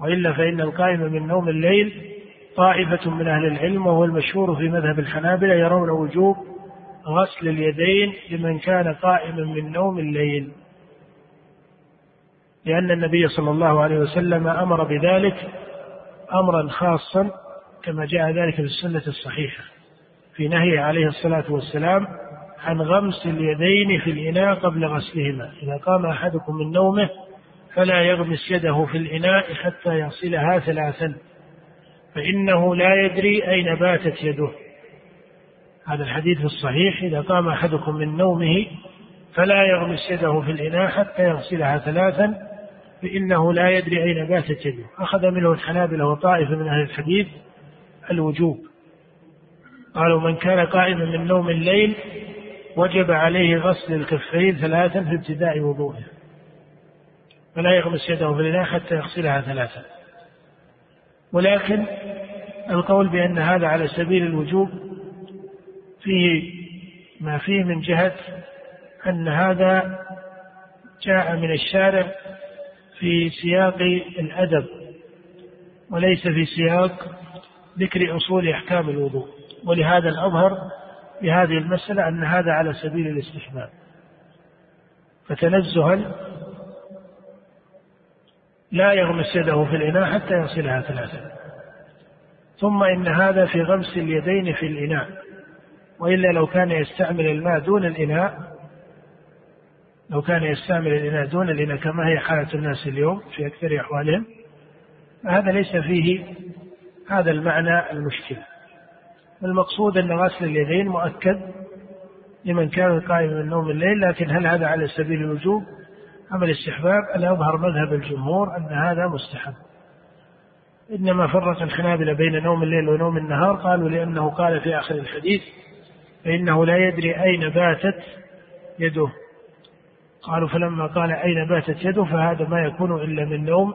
وإلا 0.01 0.33
فإن 0.33 0.61
القائم 0.61 1.01
من 1.01 1.27
نوم 1.27 1.49
الليل 1.49 2.13
طائفة 2.57 3.11
من 3.11 3.29
أهل 3.29 3.47
العلم 3.47 3.87
وهو 3.87 4.05
المشهور 4.05 4.57
في 4.57 4.69
مذهب 4.69 4.99
الحنابلة 4.99 5.55
يرون 5.55 5.91
وجوب 5.91 6.37
غسل 7.07 7.49
اليدين 7.49 8.13
لمن 8.31 8.59
كان 8.59 8.95
قائما 8.95 9.45
من 9.45 9.73
نوم 9.73 9.99
الليل. 9.99 10.53
لأن 12.65 12.91
النبي 12.91 13.29
صلى 13.29 13.51
الله 13.51 13.81
عليه 13.81 13.99
وسلم 13.99 14.47
أمر 14.47 14.85
بذلك 14.85 15.49
أمرا 16.35 16.69
خاصا 16.69 17.31
كما 17.83 18.07
جاء 18.07 18.31
ذلك 18.31 18.55
في 18.55 18.63
السنة 18.63 19.03
الصحيحة 19.07 19.65
في 20.35 20.49
نهيه 20.49 20.81
عليه 20.81 21.07
الصلاة 21.07 21.53
والسلام 21.53 22.07
عن 22.65 22.81
غمس 22.81 23.27
اليدين 23.27 24.01
في 24.01 24.11
الإناء 24.11 24.55
قبل 24.55 24.85
غسلهما. 24.85 25.53
إذا 25.63 25.77
قام 25.77 26.07
أحدكم 26.07 26.57
من 26.57 26.73
نومه 26.73 27.09
فلا 27.75 28.03
يغمس 28.03 28.51
يده 28.51 28.87
في 28.87 28.99
الإناء 28.99 29.55
حتى 29.55 29.99
يغسلها 29.99 30.59
ثلاثا. 30.59 31.15
فإنه 32.15 32.77
لا 32.77 32.95
يدري 32.95 33.49
أين 33.49 33.75
باتت 33.75 34.25
يده. 34.25 34.51
هذا 35.87 36.03
الحديث 36.03 36.39
في 36.39 36.45
الصحيح. 36.45 37.03
إذا 37.03 37.21
قام 37.21 37.49
أحدكم 37.49 37.95
من 37.95 38.17
نومه 38.17 38.67
فلا 39.35 39.63
يغمس 39.63 40.11
يده 40.11 40.41
في 40.41 40.51
الإناء 40.51 40.89
حتى 40.89 41.23
يغسلها 41.23 41.79
ثلاثا. 41.79 42.35
فإنه 43.03 43.53
لا 43.53 43.71
يدري 43.71 44.03
أين 44.03 44.27
باتت 44.27 44.67
يده. 44.67 44.85
أخذ 44.99 45.31
منه 45.31 45.53
الحنابلة 45.53 46.07
وطائفة 46.07 46.57
من 46.57 46.69
أهل 46.69 46.83
الحديث 46.83 47.27
الوجوب. 48.11 48.59
قالوا 49.95 50.21
من 50.21 50.37
كان 50.37 50.67
قائما 50.67 51.05
من 51.05 51.27
نوم 51.27 51.49
الليل 51.49 51.95
وجب 52.77 53.11
عليه 53.11 53.57
غسل 53.57 53.93
الكفين 53.95 54.57
ثلاثا 54.57 55.05
في 55.05 55.15
ابتداء 55.15 55.61
وضوءه 55.61 56.03
فلا 57.55 57.71
يغمس 57.71 58.11
يده 58.11 58.35
في 58.35 58.41
الإناء 58.41 58.65
حتى 58.65 58.95
يغسلها 58.95 59.41
ثلاثا. 59.41 59.83
ولكن 61.33 61.87
القول 62.71 63.09
بأن 63.09 63.39
هذا 63.39 63.67
على 63.67 63.89
سبيل 63.89 64.27
الوجوب 64.27 64.71
فيه 66.03 66.53
ما 67.21 67.39
فيه 67.39 67.65
من 67.65 67.81
جهة 67.81 68.15
أن 69.07 69.29
هذا 69.29 69.99
جاء 71.03 71.37
من 71.37 71.53
الشارع 71.53 72.13
في 72.99 73.31
سياق 73.31 73.77
الأدب 74.19 74.67
وليس 75.91 76.23
في 76.23 76.45
سياق 76.45 77.19
ذكر 77.79 78.17
أصول 78.17 78.49
أحكام 78.49 78.89
الوضوء. 78.89 79.29
ولهذا 79.65 80.09
الأظهر 80.09 80.59
في 81.23 81.33
هذه 81.33 81.59
المسألة 81.59 82.09
أن 82.09 82.25
هذا 82.25 82.53
على 82.53 82.73
سبيل 82.75 83.07
الاستحباب. 83.07 83.69
فتنزها 85.29 85.97
لا 88.73 88.93
يغمس 88.93 89.37
يده 89.37 89.65
في 89.65 89.77
الإناء 89.77 90.13
حتى 90.13 90.35
يغسلها 90.35 90.81
ثلاثا 90.81 91.33
ثم 92.59 92.83
إن 92.83 93.09
هذا 93.09 93.47
في 93.47 93.63
غمس 93.63 93.97
اليدين 93.97 94.55
في 94.55 94.67
الإناء. 94.67 95.09
وإلا 95.99 96.29
لو 96.29 96.47
كان 96.47 96.71
يستعمل 96.71 97.27
الماء 97.27 97.59
دون 97.59 97.85
الإناء 97.85 98.39
لو 100.11 100.23
كان 100.23 100.43
يستعمل 100.43 100.93
الإناء 100.93 101.27
دون 101.27 101.51
الإناء 101.51 101.77
كما 101.77 102.09
هي 102.09 102.19
حالة 102.19 102.55
الناس 102.55 102.87
اليوم 102.87 103.23
في 103.37 103.47
أكثر 103.47 103.81
أحوالهم 103.81 104.27
فهذا 105.25 105.53
ليس 105.53 105.77
فيه 105.77 106.25
هذا 107.09 107.31
المعنى 107.31 107.91
المشكلة. 107.93 108.52
المقصود 109.45 109.99
أن 109.99 110.13
غسل 110.13 110.45
اليدين 110.45 110.89
مؤكد 110.89 111.41
لمن 112.45 112.69
كان 112.69 113.01
قائما 113.01 113.43
من 113.43 113.49
نوم 113.49 113.71
الليل 113.71 114.01
لكن 114.01 114.31
هل 114.31 114.47
هذا 114.47 114.67
على 114.67 114.89
سبيل 114.89 115.23
الوجوب؟ 115.23 115.63
أم 116.33 116.45
الاستحباب؟ 116.45 117.03
ألا 117.17 117.27
يظهر 117.27 117.57
مذهب 117.57 117.93
الجمهور 117.93 118.57
أن 118.57 118.65
هذا 118.65 119.07
مستحب. 119.07 119.55
إنما 120.93 121.27
فرق 121.27 121.63
الحنابلة 121.63 122.13
بين 122.13 122.43
نوم 122.43 122.63
الليل 122.63 122.89
ونوم 122.89 123.17
النهار. 123.17 123.57
قالوا 123.57 123.89
لأنه 123.89 124.31
قال 124.31 124.61
في 124.61 124.79
آخر 124.79 124.95
الحديث 124.95 125.43
فإنه 126.25 126.67
لا 126.67 126.77
يدري 126.77 127.23
أين 127.23 127.49
باتت 127.49 128.03
يده. 128.79 129.09
قالوا 130.23 130.49
فلما 130.49 130.87
قال 130.87 131.13
أين 131.13 131.49
باتت 131.49 131.85
يده 131.85 132.05
فهذا 132.05 132.49
ما 132.49 132.61
يكون 132.61 133.01
إلا 133.01 133.25
من 133.25 133.45
نوم 133.45 133.75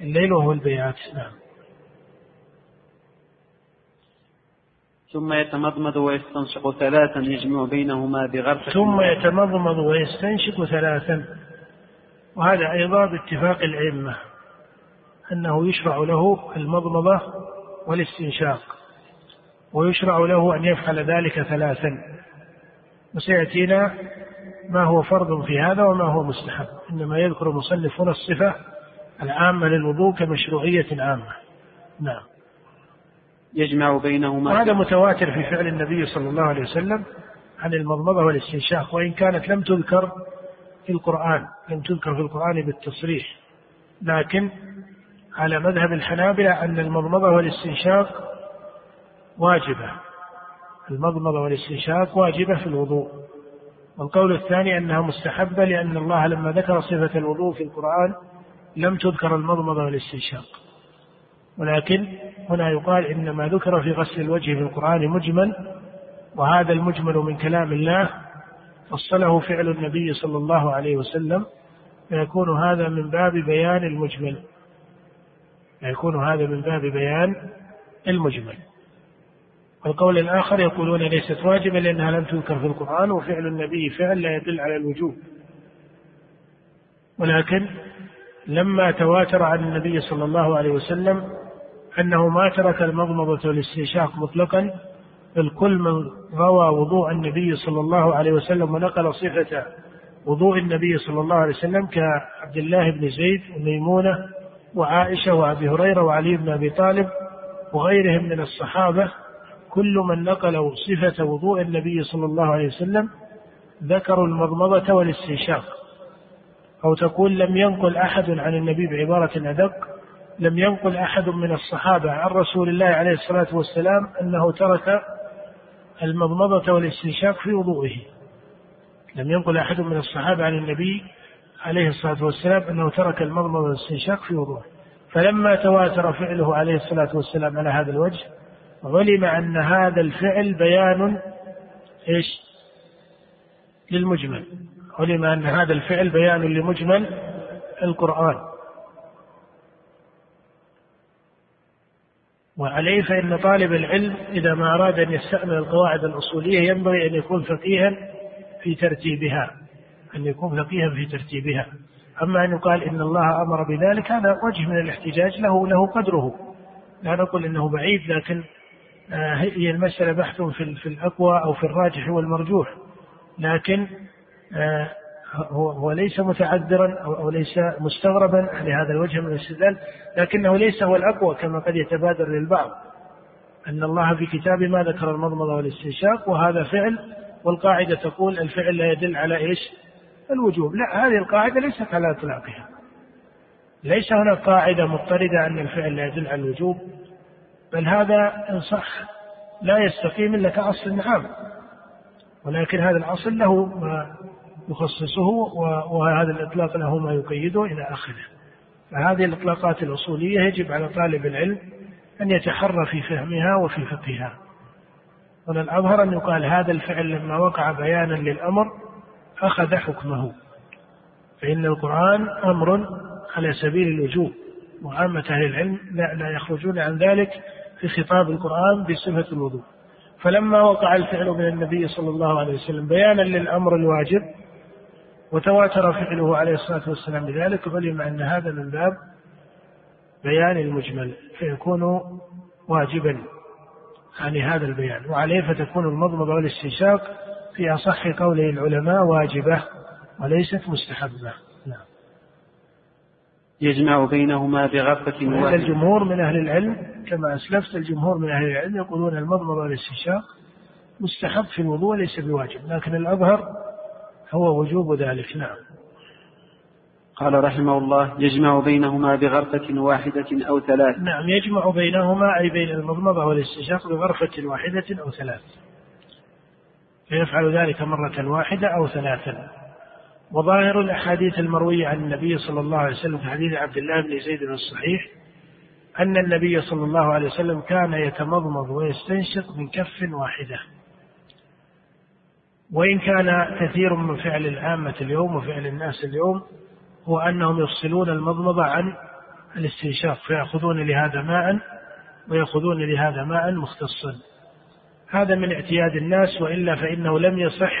الليل 0.00 0.32
وهو 0.32 0.52
البيات 0.52 0.96
نعم. 1.14 1.41
ثم 5.12 5.32
يتمضمض 5.32 5.96
ويستنشق 5.96 6.78
ثلاثا 6.78 7.20
يجمع 7.20 7.64
بينهما 7.64 8.26
بغرفة. 8.26 8.72
ثم 8.72 9.00
يتمضمض 9.00 9.78
ويستنشق 9.78 10.64
ثلاثا. 10.64 11.24
وهذا 12.36 12.72
أيضا 12.72 13.06
باتفاق 13.06 13.62
الأئمة 13.62 14.16
أنه 15.32 15.68
يشرع 15.68 15.96
له 15.96 16.52
المضمضة 16.56 17.20
والاستنشاق 17.86 18.60
ويشرع 19.72 20.18
له 20.18 20.56
أن 20.56 20.64
يفعل 20.64 20.98
ذلك 20.98 21.42
ثلاثا. 21.42 21.98
وسيأتينا 23.14 23.94
ما 24.70 24.84
هو 24.84 25.02
فرض 25.02 25.44
في 25.44 25.60
هذا 25.60 25.82
وما 25.82 26.04
هو 26.04 26.22
مستحب. 26.22 26.66
إنما 26.90 27.18
يذكر 27.18 27.50
المصنف 27.50 28.00
هنا 28.00 28.10
الصفة 28.10 28.54
العامة 29.22 29.66
للوضوء 29.66 30.14
كمشروعية 30.14 31.02
عامة. 31.02 31.32
نعم. 32.00 32.31
يجمع 33.54 33.96
بينهما. 33.96 34.52
وهذا 34.52 34.72
متواتر 34.72 35.32
في 35.32 35.42
فعل 35.50 35.66
النبي 35.66 36.06
صلى 36.06 36.28
الله 36.28 36.42
عليه 36.42 36.62
وسلم 36.62 37.04
عن 37.60 37.74
المضمضة 37.74 38.24
والاستنشاق 38.24 38.94
وإن 38.94 39.12
كانت 39.12 39.48
لم 39.48 39.60
تذكر 39.60 40.10
في 40.86 40.92
القرآن 40.92 41.46
لم 41.70 41.80
تذكر 41.80 42.14
في 42.14 42.20
القرآن 42.20 42.62
بالتصريح. 42.62 43.36
لكن 44.02 44.50
على 45.36 45.58
مذهب 45.58 45.92
الحنابلة 45.92 46.64
أن 46.64 46.78
المضمضة 46.78 47.28
والاستنشاق 47.28 48.28
واجبة. 49.38 49.90
المضمضة 50.90 51.40
والاستنشاق 51.40 52.18
واجبة 52.18 52.54
في 52.54 52.66
الوضوء. 52.66 53.08
والقول 53.98 54.32
الثاني 54.32 54.78
أنها 54.78 55.00
مستحبة 55.00 55.64
لأن 55.64 55.96
الله 55.96 56.26
لما 56.26 56.52
ذكر 56.52 56.80
صفة 56.80 57.18
الوضوء 57.18 57.54
في 57.54 57.62
القرآن 57.64 58.14
لم 58.76 58.96
تذكر 58.96 59.34
المضمضة 59.36 59.84
والاستنشاق. 59.84 60.61
ولكن 61.58 62.06
هنا 62.50 62.70
يقال 62.70 63.06
إن 63.06 63.30
ما 63.30 63.48
ذكر 63.48 63.82
في 63.82 63.92
غسل 63.92 64.20
الوجه 64.20 64.54
في 64.54 64.60
القرآن 64.60 65.08
مجمل 65.08 65.54
وهذا 66.36 66.72
المجمل 66.72 67.14
من 67.14 67.36
كلام 67.36 67.72
الله 67.72 68.10
فصله 68.90 69.40
فعل 69.40 69.68
النبي 69.68 70.12
صلى 70.12 70.36
الله 70.36 70.72
عليه 70.72 70.96
وسلم 70.96 71.46
فيكون 72.08 72.62
هذا 72.62 72.88
من 72.88 73.10
باب 73.10 73.32
بيان 73.32 73.84
المجمل. 73.84 74.36
فيكون 75.80 76.24
هذا 76.24 76.46
من 76.46 76.60
باب 76.60 76.80
بيان 76.80 77.34
المجمل. 78.08 78.56
والقول 79.84 80.18
الآخر 80.18 80.60
يقولون 80.60 81.02
ليست 81.02 81.44
واجبة 81.44 81.80
لأنها 81.80 82.10
لم 82.10 82.24
تذكر 82.24 82.58
في 82.58 82.66
القرآن 82.66 83.10
وفعل 83.10 83.46
النبي 83.46 83.90
فعل 83.90 84.22
لا 84.22 84.36
يدل 84.36 84.60
على 84.60 84.76
الوجوب. 84.76 85.14
ولكن 87.18 87.66
لما 88.46 88.90
تواتر 88.90 89.42
عن 89.42 89.64
النبي 89.64 90.00
صلى 90.00 90.24
الله 90.24 90.56
عليه 90.56 90.70
وسلم 90.70 91.41
أنه 92.00 92.28
ما 92.28 92.48
ترك 92.48 92.82
المضمضة 92.82 93.48
والاستنشاق 93.48 94.16
مطلقا 94.16 94.70
بل 95.36 95.50
كل 95.50 95.78
من 95.78 96.10
روى 96.38 96.68
وضوء 96.68 97.10
النبي 97.10 97.56
صلى 97.56 97.80
الله 97.80 98.14
عليه 98.14 98.32
وسلم 98.32 98.74
ونقل 98.74 99.14
صفة 99.14 99.64
وضوء 100.26 100.58
النبي 100.58 100.98
صلى 100.98 101.20
الله 101.20 101.36
عليه 101.36 101.52
وسلم 101.54 101.86
كعبد 101.86 102.56
الله 102.56 102.90
بن 102.90 103.08
زيد 103.08 103.42
وميمونة 103.56 104.18
وعائشة 104.74 105.34
وأبي 105.34 105.68
هريرة 105.68 106.02
وعلي 106.02 106.36
بن 106.36 106.48
أبي 106.48 106.70
طالب 106.70 107.08
وغيرهم 107.72 108.24
من 108.24 108.40
الصحابة 108.40 109.10
كل 109.70 109.94
من 110.08 110.24
نقلوا 110.24 110.72
صفة 110.74 111.24
وضوء 111.24 111.60
النبي 111.60 112.02
صلى 112.02 112.24
الله 112.24 112.44
عليه 112.46 112.66
وسلم 112.66 113.08
ذكروا 113.84 114.26
المضمضة 114.26 114.94
والاستنشاق. 114.94 115.64
أو 116.84 116.94
تقول 116.94 117.38
لم 117.38 117.56
ينقل 117.56 117.96
أحد 117.96 118.30
عن 118.30 118.54
النبي 118.54 118.86
بعبارة 118.86 119.30
أدق 119.36 119.72
لم 120.38 120.58
ينقل 120.58 120.96
أحد 120.96 121.28
من 121.28 121.52
الصحابة 121.52 122.10
عن 122.10 122.30
رسول 122.30 122.68
الله 122.68 122.86
عليه 122.86 123.12
الصلاة 123.12 123.46
والسلام 123.52 124.08
أنه 124.20 124.52
ترك 124.52 125.02
المضمضة 126.02 126.72
والاستنشاق 126.72 127.38
في 127.38 127.52
وضوئه. 127.52 127.96
لم 129.16 129.30
ينقل 129.30 129.56
أحد 129.56 129.80
من 129.80 129.96
الصحابة 129.96 130.44
عن 130.44 130.54
النبي 130.54 131.04
عليه 131.64 131.88
الصلاة 131.88 132.24
والسلام 132.24 132.62
أنه 132.62 132.90
ترك 132.90 133.22
المضمضة 133.22 133.58
والاستنشاق 133.58 134.22
في 134.22 134.34
وضوءه 134.34 134.64
فلما 135.12 135.54
تواتر 135.54 136.12
فعله 136.12 136.56
عليه 136.56 136.76
الصلاة 136.76 137.16
والسلام 137.16 137.58
على 137.58 137.70
هذا 137.70 137.90
الوجه 137.90 138.20
علم 138.84 139.24
أن 139.24 139.56
هذا 139.56 140.00
الفعل 140.00 140.54
بيان 140.54 141.18
إيش؟ 142.08 142.26
للمجمل. 143.90 144.44
علم 144.98 145.24
أن 145.24 145.46
هذا 145.46 145.72
الفعل 145.72 146.10
بيان 146.10 146.42
لمجمل 146.42 147.06
القرآن. 147.82 148.51
وعليه 152.62 153.02
فإن 153.02 153.36
طالب 153.36 153.72
العلم 153.72 154.14
إذا 154.32 154.54
ما 154.54 154.74
أراد 154.74 154.98
أن 154.98 155.12
يستعمل 155.12 155.54
القواعد 155.54 156.04
الأصولية 156.04 156.70
ينبغي 156.70 157.06
أن 157.06 157.14
يكون 157.14 157.42
فقيها 157.42 157.96
في 158.62 158.74
ترتيبها 158.74 159.50
أن 160.16 160.26
يكون 160.26 160.64
فقيها 160.64 160.90
في 160.90 161.06
ترتيبها. 161.06 161.66
أما 162.22 162.44
أن 162.44 162.50
يقال 162.50 162.82
إن 162.82 163.00
الله 163.00 163.42
أمر 163.42 163.62
بذلك 163.62 164.12
هذا 164.12 164.36
وجه 164.44 164.68
من 164.68 164.80
الاحتجاج 164.80 165.40
له 165.40 165.68
له 165.68 165.86
قدره. 165.86 166.34
لا 167.02 167.16
نقول 167.16 167.44
إنه 167.44 167.68
بعيد 167.68 168.10
لكن 168.10 168.42
آه، 169.12 169.34
هي 169.34 169.70
المسألة 169.70 170.12
بحث 170.12 170.42
في 170.42 170.86
الأقوى 170.86 171.40
أو 171.44 171.52
في 171.52 171.64
الراجح 171.64 172.08
والمرجوح. 172.08 172.68
لكن 173.38 173.86
آه، 174.56 174.90
هو 175.50 175.92
ليس 175.92 176.20
متعذرا 176.20 176.98
أو 177.04 177.30
ليس 177.30 177.58
مستغربا 177.80 178.48
لهذا 178.64 178.90
الوجه 178.90 179.20
من 179.20 179.26
الاستدلال 179.26 179.78
لكنه 180.16 180.56
ليس 180.56 180.82
هو 180.82 180.96
الأقوى 180.96 181.34
كما 181.34 181.58
قد 181.58 181.76
يتبادر 181.76 182.28
للبعض. 182.28 182.70
أن 183.68 183.82
الله 183.82 184.14
في 184.14 184.26
كتابه 184.26 184.68
ما 184.68 184.82
ذكر 184.82 185.10
المضمضة 185.10 185.54
والاستنشاق 185.54 186.28
وهذا 186.28 186.64
فعل 186.64 186.98
والقاعدة 187.44 187.94
تقول 187.94 188.38
الفعل 188.38 188.76
لا 188.76 188.92
يدل 188.92 189.16
على 189.16 189.36
إيش؟ 189.36 189.58
الوجوب. 190.30 190.74
لا 190.74 191.06
هذه 191.06 191.18
القاعدة 191.18 191.60
ليست 191.60 191.94
على 191.94 192.10
إطلاقها. 192.10 192.68
ليس 193.84 194.12
هناك 194.12 194.38
قاعدة 194.38 194.86
مضطردة 194.86 195.46
أن 195.46 195.58
الفعل 195.58 195.96
لا 195.96 196.06
يدل 196.06 196.26
على 196.26 196.42
الوجوب 196.42 196.76
بل 197.72 197.88
هذا 197.88 198.46
إن 198.50 198.60
صح 198.60 198.86
لا 199.62 199.78
يستقيم 199.78 200.34
إلا 200.34 200.48
كأصل 200.48 201.00
عام 201.00 201.26
ولكن 202.44 202.80
هذا 202.80 202.96
الأصل 202.96 203.38
له 203.38 203.64
ما 203.64 204.16
يخصصه 204.72 205.28
وهذا 205.90 206.30
الإطلاق 206.30 206.76
له 206.76 206.98
ما 206.98 207.12
يقيده 207.12 207.64
إلى 207.64 207.82
آخره. 207.82 208.24
فهذه 208.90 209.24
الإطلاقات 209.24 209.82
الأصولية 209.82 210.40
يجب 210.40 210.72
على 210.72 210.88
طالب 210.88 211.26
العلم 211.26 211.58
أن 212.20 212.30
يتحرى 212.30 212.86
في 212.86 213.02
فهمها 213.02 213.56
وفي 213.56 213.84
فقهها. 213.84 214.38
ومن 215.48 215.60
الأظهر 215.60 216.02
أن 216.02 216.12
يقال 216.12 216.44
هذا 216.44 216.72
الفعل 216.72 217.10
لما 217.10 217.36
وقع 217.38 217.72
بيانا 217.72 218.14
للأمر 218.14 218.66
أخذ 219.42 219.76
حكمه. 219.76 220.32
فإن 221.42 221.64
القرآن 221.64 222.28
أمر 222.44 222.86
على 223.36 223.52
سبيل 223.52 223.88
الوجوب 223.88 224.32
وعامة 224.84 225.24
أهل 225.30 225.44
العلم 225.44 225.78
لا, 225.92 226.14
لا 226.14 226.30
يخرجون 226.30 226.78
عن 226.78 226.98
ذلك 226.98 227.30
في 227.80 227.88
خطاب 227.88 228.30
القرآن 228.30 228.84
بصفة 228.88 229.32
الوضوء. 229.32 229.62
فلما 230.22 230.62
وقع 230.62 230.96
الفعل 230.96 231.26
من 231.30 231.48
النبي 231.48 231.88
صلى 231.88 232.08
الله 232.08 232.40
عليه 232.40 232.54
وسلم 232.54 232.88
بيانا 232.88 233.22
للأمر 233.22 233.76
الواجب 233.76 234.22
وتواتر 235.32 235.92
فعله 235.92 236.36
عليه 236.36 236.54
الصلاة 236.54 236.88
والسلام 236.88 237.26
بذلك 237.26 237.68
علم 237.68 238.00
أن 238.00 238.22
هذا 238.22 238.50
من 238.50 238.70
باب 238.70 238.92
بيان 240.24 240.56
المجمل 240.56 241.14
فيكون 241.38 241.82
واجبا 242.68 243.22
عن 244.20 244.36
هذا 244.36 244.64
البيان. 244.64 245.10
وعليه 245.10 245.40
فتكون 245.40 245.84
المضمضة 245.84 246.34
والاستنشاق 246.34 247.00
في 247.56 247.70
أصح 247.70 248.08
قوله 248.18 248.50
العلماء 248.50 249.04
واجبة 249.04 249.62
وليست 250.20 250.68
مستحبة. 250.68 251.32
نعم. 251.66 251.84
يجمع 253.60 254.04
بينهما 254.04 254.66
بغرفة 254.66 255.26
واحدة. 255.26 255.54
الجمهور 255.54 256.04
من 256.04 256.20
أهل 256.20 256.36
العلم 256.36 256.76
كما 257.08 257.34
أسلفت 257.34 257.74
الجمهور 257.74 258.18
من 258.18 258.30
أهل 258.30 258.44
العلم 258.44 258.76
يقولون 258.76 259.18
المضمضة 259.18 259.60
والاستنشاق 259.60 260.22
مستحب 261.00 261.44
في 261.44 261.62
الوضوء 261.62 261.90
وليس 261.90 262.20
بواجب 262.20 262.60
لكن 262.68 262.94
الأظهر 262.94 263.71
هو 264.34 264.60
وجوب 264.60 264.94
ذلك 264.94 265.36
نعم. 265.36 265.56
قال 267.16 267.44
رحمه 267.44 267.78
الله 267.78 268.14
يجمع 268.18 268.60
بينهما 268.60 269.16
بغرفة 269.16 269.80
واحدة 269.80 270.46
أو 270.48 270.60
ثلاث. 270.60 270.98
نعم 270.98 271.28
يجمع 271.28 271.70
بينهما 271.70 272.38
أي 272.40 272.50
بين 272.50 272.68
المضمضة 272.68 273.24
والاستنشاق 273.24 273.88
بغرفة 273.88 274.46
واحدة 274.46 274.84
أو 275.00 275.10
ثلاث. 275.10 275.40
فيفعل 277.08 277.58
ذلك 277.58 277.82
مرة 277.82 278.28
واحدة 278.28 278.68
أو 278.68 278.86
ثلاثا. 278.86 279.50
وظاهر 280.32 280.80
الأحاديث 280.80 281.38
المروية 281.38 281.88
عن 281.88 281.96
النبي 281.96 282.38
صلى 282.38 282.60
الله 282.60 282.78
عليه 282.78 282.96
وسلم 282.96 283.18
في 283.18 283.24
حديث 283.24 283.52
عبد 283.52 283.76
الله 283.76 284.00
بن 284.00 284.20
زيد 284.20 284.42
الصحيح 284.42 285.08
أن 286.00 286.16
النبي 286.16 286.60
صلى 286.60 286.84
الله 286.84 287.12
عليه 287.12 287.26
وسلم 287.26 287.60
كان 287.60 287.92
يتمضمض 287.92 288.70
ويستنشق 288.70 289.56
من 289.56 289.68
كف 289.68 290.12
واحدة. 290.20 290.58
وإن 292.72 292.98
كان 292.98 293.56
كثير 293.60 293.94
من 293.94 294.16
فعل 294.16 294.46
العامة 294.46 294.94
اليوم 295.00 295.36
وفعل 295.36 295.66
الناس 295.66 296.04
اليوم 296.04 296.42
هو 297.04 297.20
أنهم 297.20 297.62
يفصلون 297.62 298.08
المضمضة 298.08 298.64
عن 298.64 298.92
الاستنشاق 299.56 300.18
فيأخذون 300.26 300.86
لهذا 300.86 301.22
ماء 301.22 301.58
ويأخذون 302.28 302.82
لهذا 302.82 303.24
ماء 303.24 303.52
مختصا. 303.52 304.14
هذا 305.10 305.34
من 305.34 305.52
اعتياد 305.52 305.96
الناس 305.96 306.40
وإلا 306.40 306.74
فإنه 306.74 307.18
لم 307.18 307.38
يصح 307.38 307.72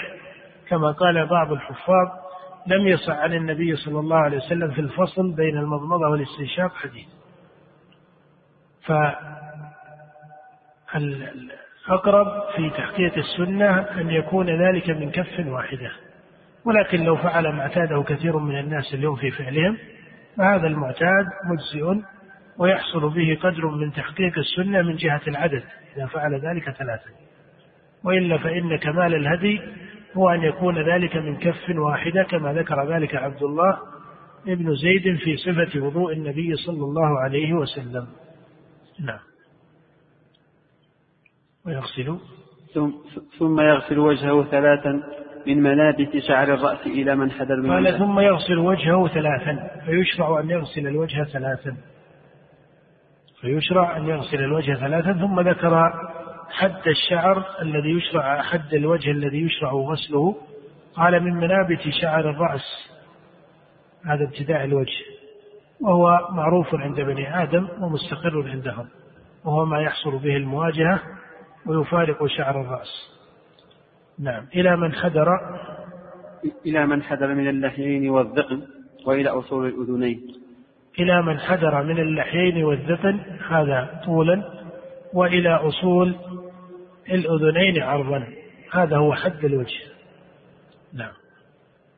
كما 0.68 0.90
قال 0.90 1.26
بعض 1.26 1.52
الحفاظ 1.52 2.08
لم 2.66 2.86
يصح 2.86 3.12
عن 3.12 3.34
النبي 3.34 3.76
صلى 3.76 4.00
الله 4.00 4.16
عليه 4.16 4.36
وسلم 4.36 4.70
في 4.70 4.80
الفصل 4.80 5.36
بين 5.36 5.58
المضمضة 5.58 6.08
والاستنشاق 6.10 6.74
حديث. 6.74 7.08
أقرب 11.88 12.26
في 12.56 12.70
تحقيق 12.70 13.18
السنة 13.18 13.78
أن 13.80 14.10
يكون 14.10 14.62
ذلك 14.62 14.90
من 14.90 15.10
كف 15.10 15.46
واحدة. 15.46 15.90
ولكن 16.64 17.04
لو 17.04 17.16
فعل 17.16 17.48
ما 17.48 17.62
اعتاده 17.62 18.02
كثير 18.02 18.38
من 18.38 18.58
الناس 18.58 18.94
اليوم 18.94 19.16
في 19.16 19.30
فعلهم 19.30 19.78
فهذا 20.36 20.66
المعتاد 20.66 21.26
مجزئ 21.44 22.02
ويحصل 22.58 23.10
به 23.14 23.38
قدر 23.42 23.66
من 23.66 23.92
تحقيق 23.92 24.38
السنة 24.38 24.82
من 24.82 24.96
جهة 24.96 25.20
العدد 25.28 25.62
إذا 25.96 26.06
فعل 26.06 26.34
ذلك 26.34 26.70
ثلاثة. 26.70 27.10
وإلا 28.04 28.38
فإن 28.38 28.76
كمال 28.76 29.14
الهدي 29.14 29.60
هو 30.16 30.30
أن 30.30 30.42
يكون 30.42 30.78
ذلك 30.88 31.16
من 31.16 31.36
كف 31.36 31.70
واحدة 31.76 32.22
كما 32.22 32.52
ذكر 32.52 32.94
ذلك 32.94 33.14
عبد 33.14 33.42
الله 33.42 33.78
ابن 34.48 34.74
زيد 34.74 35.16
في 35.16 35.36
صفة 35.36 35.80
وضوء 35.80 36.12
النبي 36.12 36.56
صلى 36.56 36.84
الله 36.84 37.20
عليه 37.20 37.52
وسلم. 37.52 38.06
نعم. 39.00 39.31
ويغسل 41.66 42.18
ثم 43.38 43.60
يغسل 43.60 43.98
وجهه 43.98 44.44
ثلاثا 44.44 45.02
من 45.46 45.62
ملابس 45.62 46.16
شعر 46.28 46.54
الرأس 46.54 46.86
إلى 46.86 47.16
من 47.16 47.30
حدر 47.30 47.56
من 47.56 47.70
قال 47.70 47.98
ثم 47.98 48.20
يغسل 48.20 48.58
وجهه 48.58 49.08
ثلاثا 49.08 49.70
فيشرع 49.86 50.40
أن 50.40 50.50
يغسل 50.50 50.86
الوجه 50.86 51.24
ثلاثا. 51.24 51.76
فيشرع 53.40 53.96
أن 53.96 54.08
يغسل 54.08 54.44
الوجه 54.44 54.74
ثلاثا 54.74 55.12
ثم 55.12 55.40
ذكر 55.40 55.92
حد 56.50 56.88
الشعر 56.88 57.44
الذي 57.62 57.90
يشرع 57.90 58.42
حد 58.42 58.74
الوجه 58.74 59.10
الذي 59.10 59.42
يشرع 59.42 59.72
غسله. 59.72 60.36
قال 60.96 61.22
من 61.22 61.34
منابت 61.34 61.80
شعر 62.02 62.30
الرأس 62.30 62.90
هذا 64.06 64.24
ابتداء 64.24 64.64
الوجه 64.64 65.04
وهو 65.80 66.28
معروف 66.30 66.74
عند 66.74 67.00
بني 67.00 67.42
آدم 67.42 67.68
ومستقر 67.80 68.50
عندهم 68.50 68.88
وهو 69.44 69.64
ما 69.64 69.80
يحصل 69.80 70.18
به 70.18 70.36
المواجهة. 70.36 71.02
ويفارق 71.66 72.26
شعر 72.26 72.60
الرأس. 72.60 73.12
نعم. 74.18 74.46
إلى 74.54 74.76
من 74.76 74.92
حدر 74.92 75.28
إلى 76.66 76.86
من 76.86 77.02
حدر 77.02 77.34
من 77.34 77.48
اللحيين 77.48 78.10
والذقن 78.10 78.62
وإلى 79.06 79.28
أصول 79.28 79.66
الأذنين. 79.66 80.20
إلى 80.98 81.22
من 81.22 81.38
حدر 81.38 81.82
من 81.82 81.98
اللحيين 81.98 82.64
والذقن 82.64 83.20
هذا 83.48 84.00
طولا 84.04 84.62
وإلى 85.12 85.54
أصول 85.54 86.14
الأذنين 87.10 87.82
عرضا 87.82 88.26
هذا 88.72 88.96
هو 88.96 89.14
حد 89.14 89.44
الوجه. 89.44 89.80
نعم. 90.94 91.12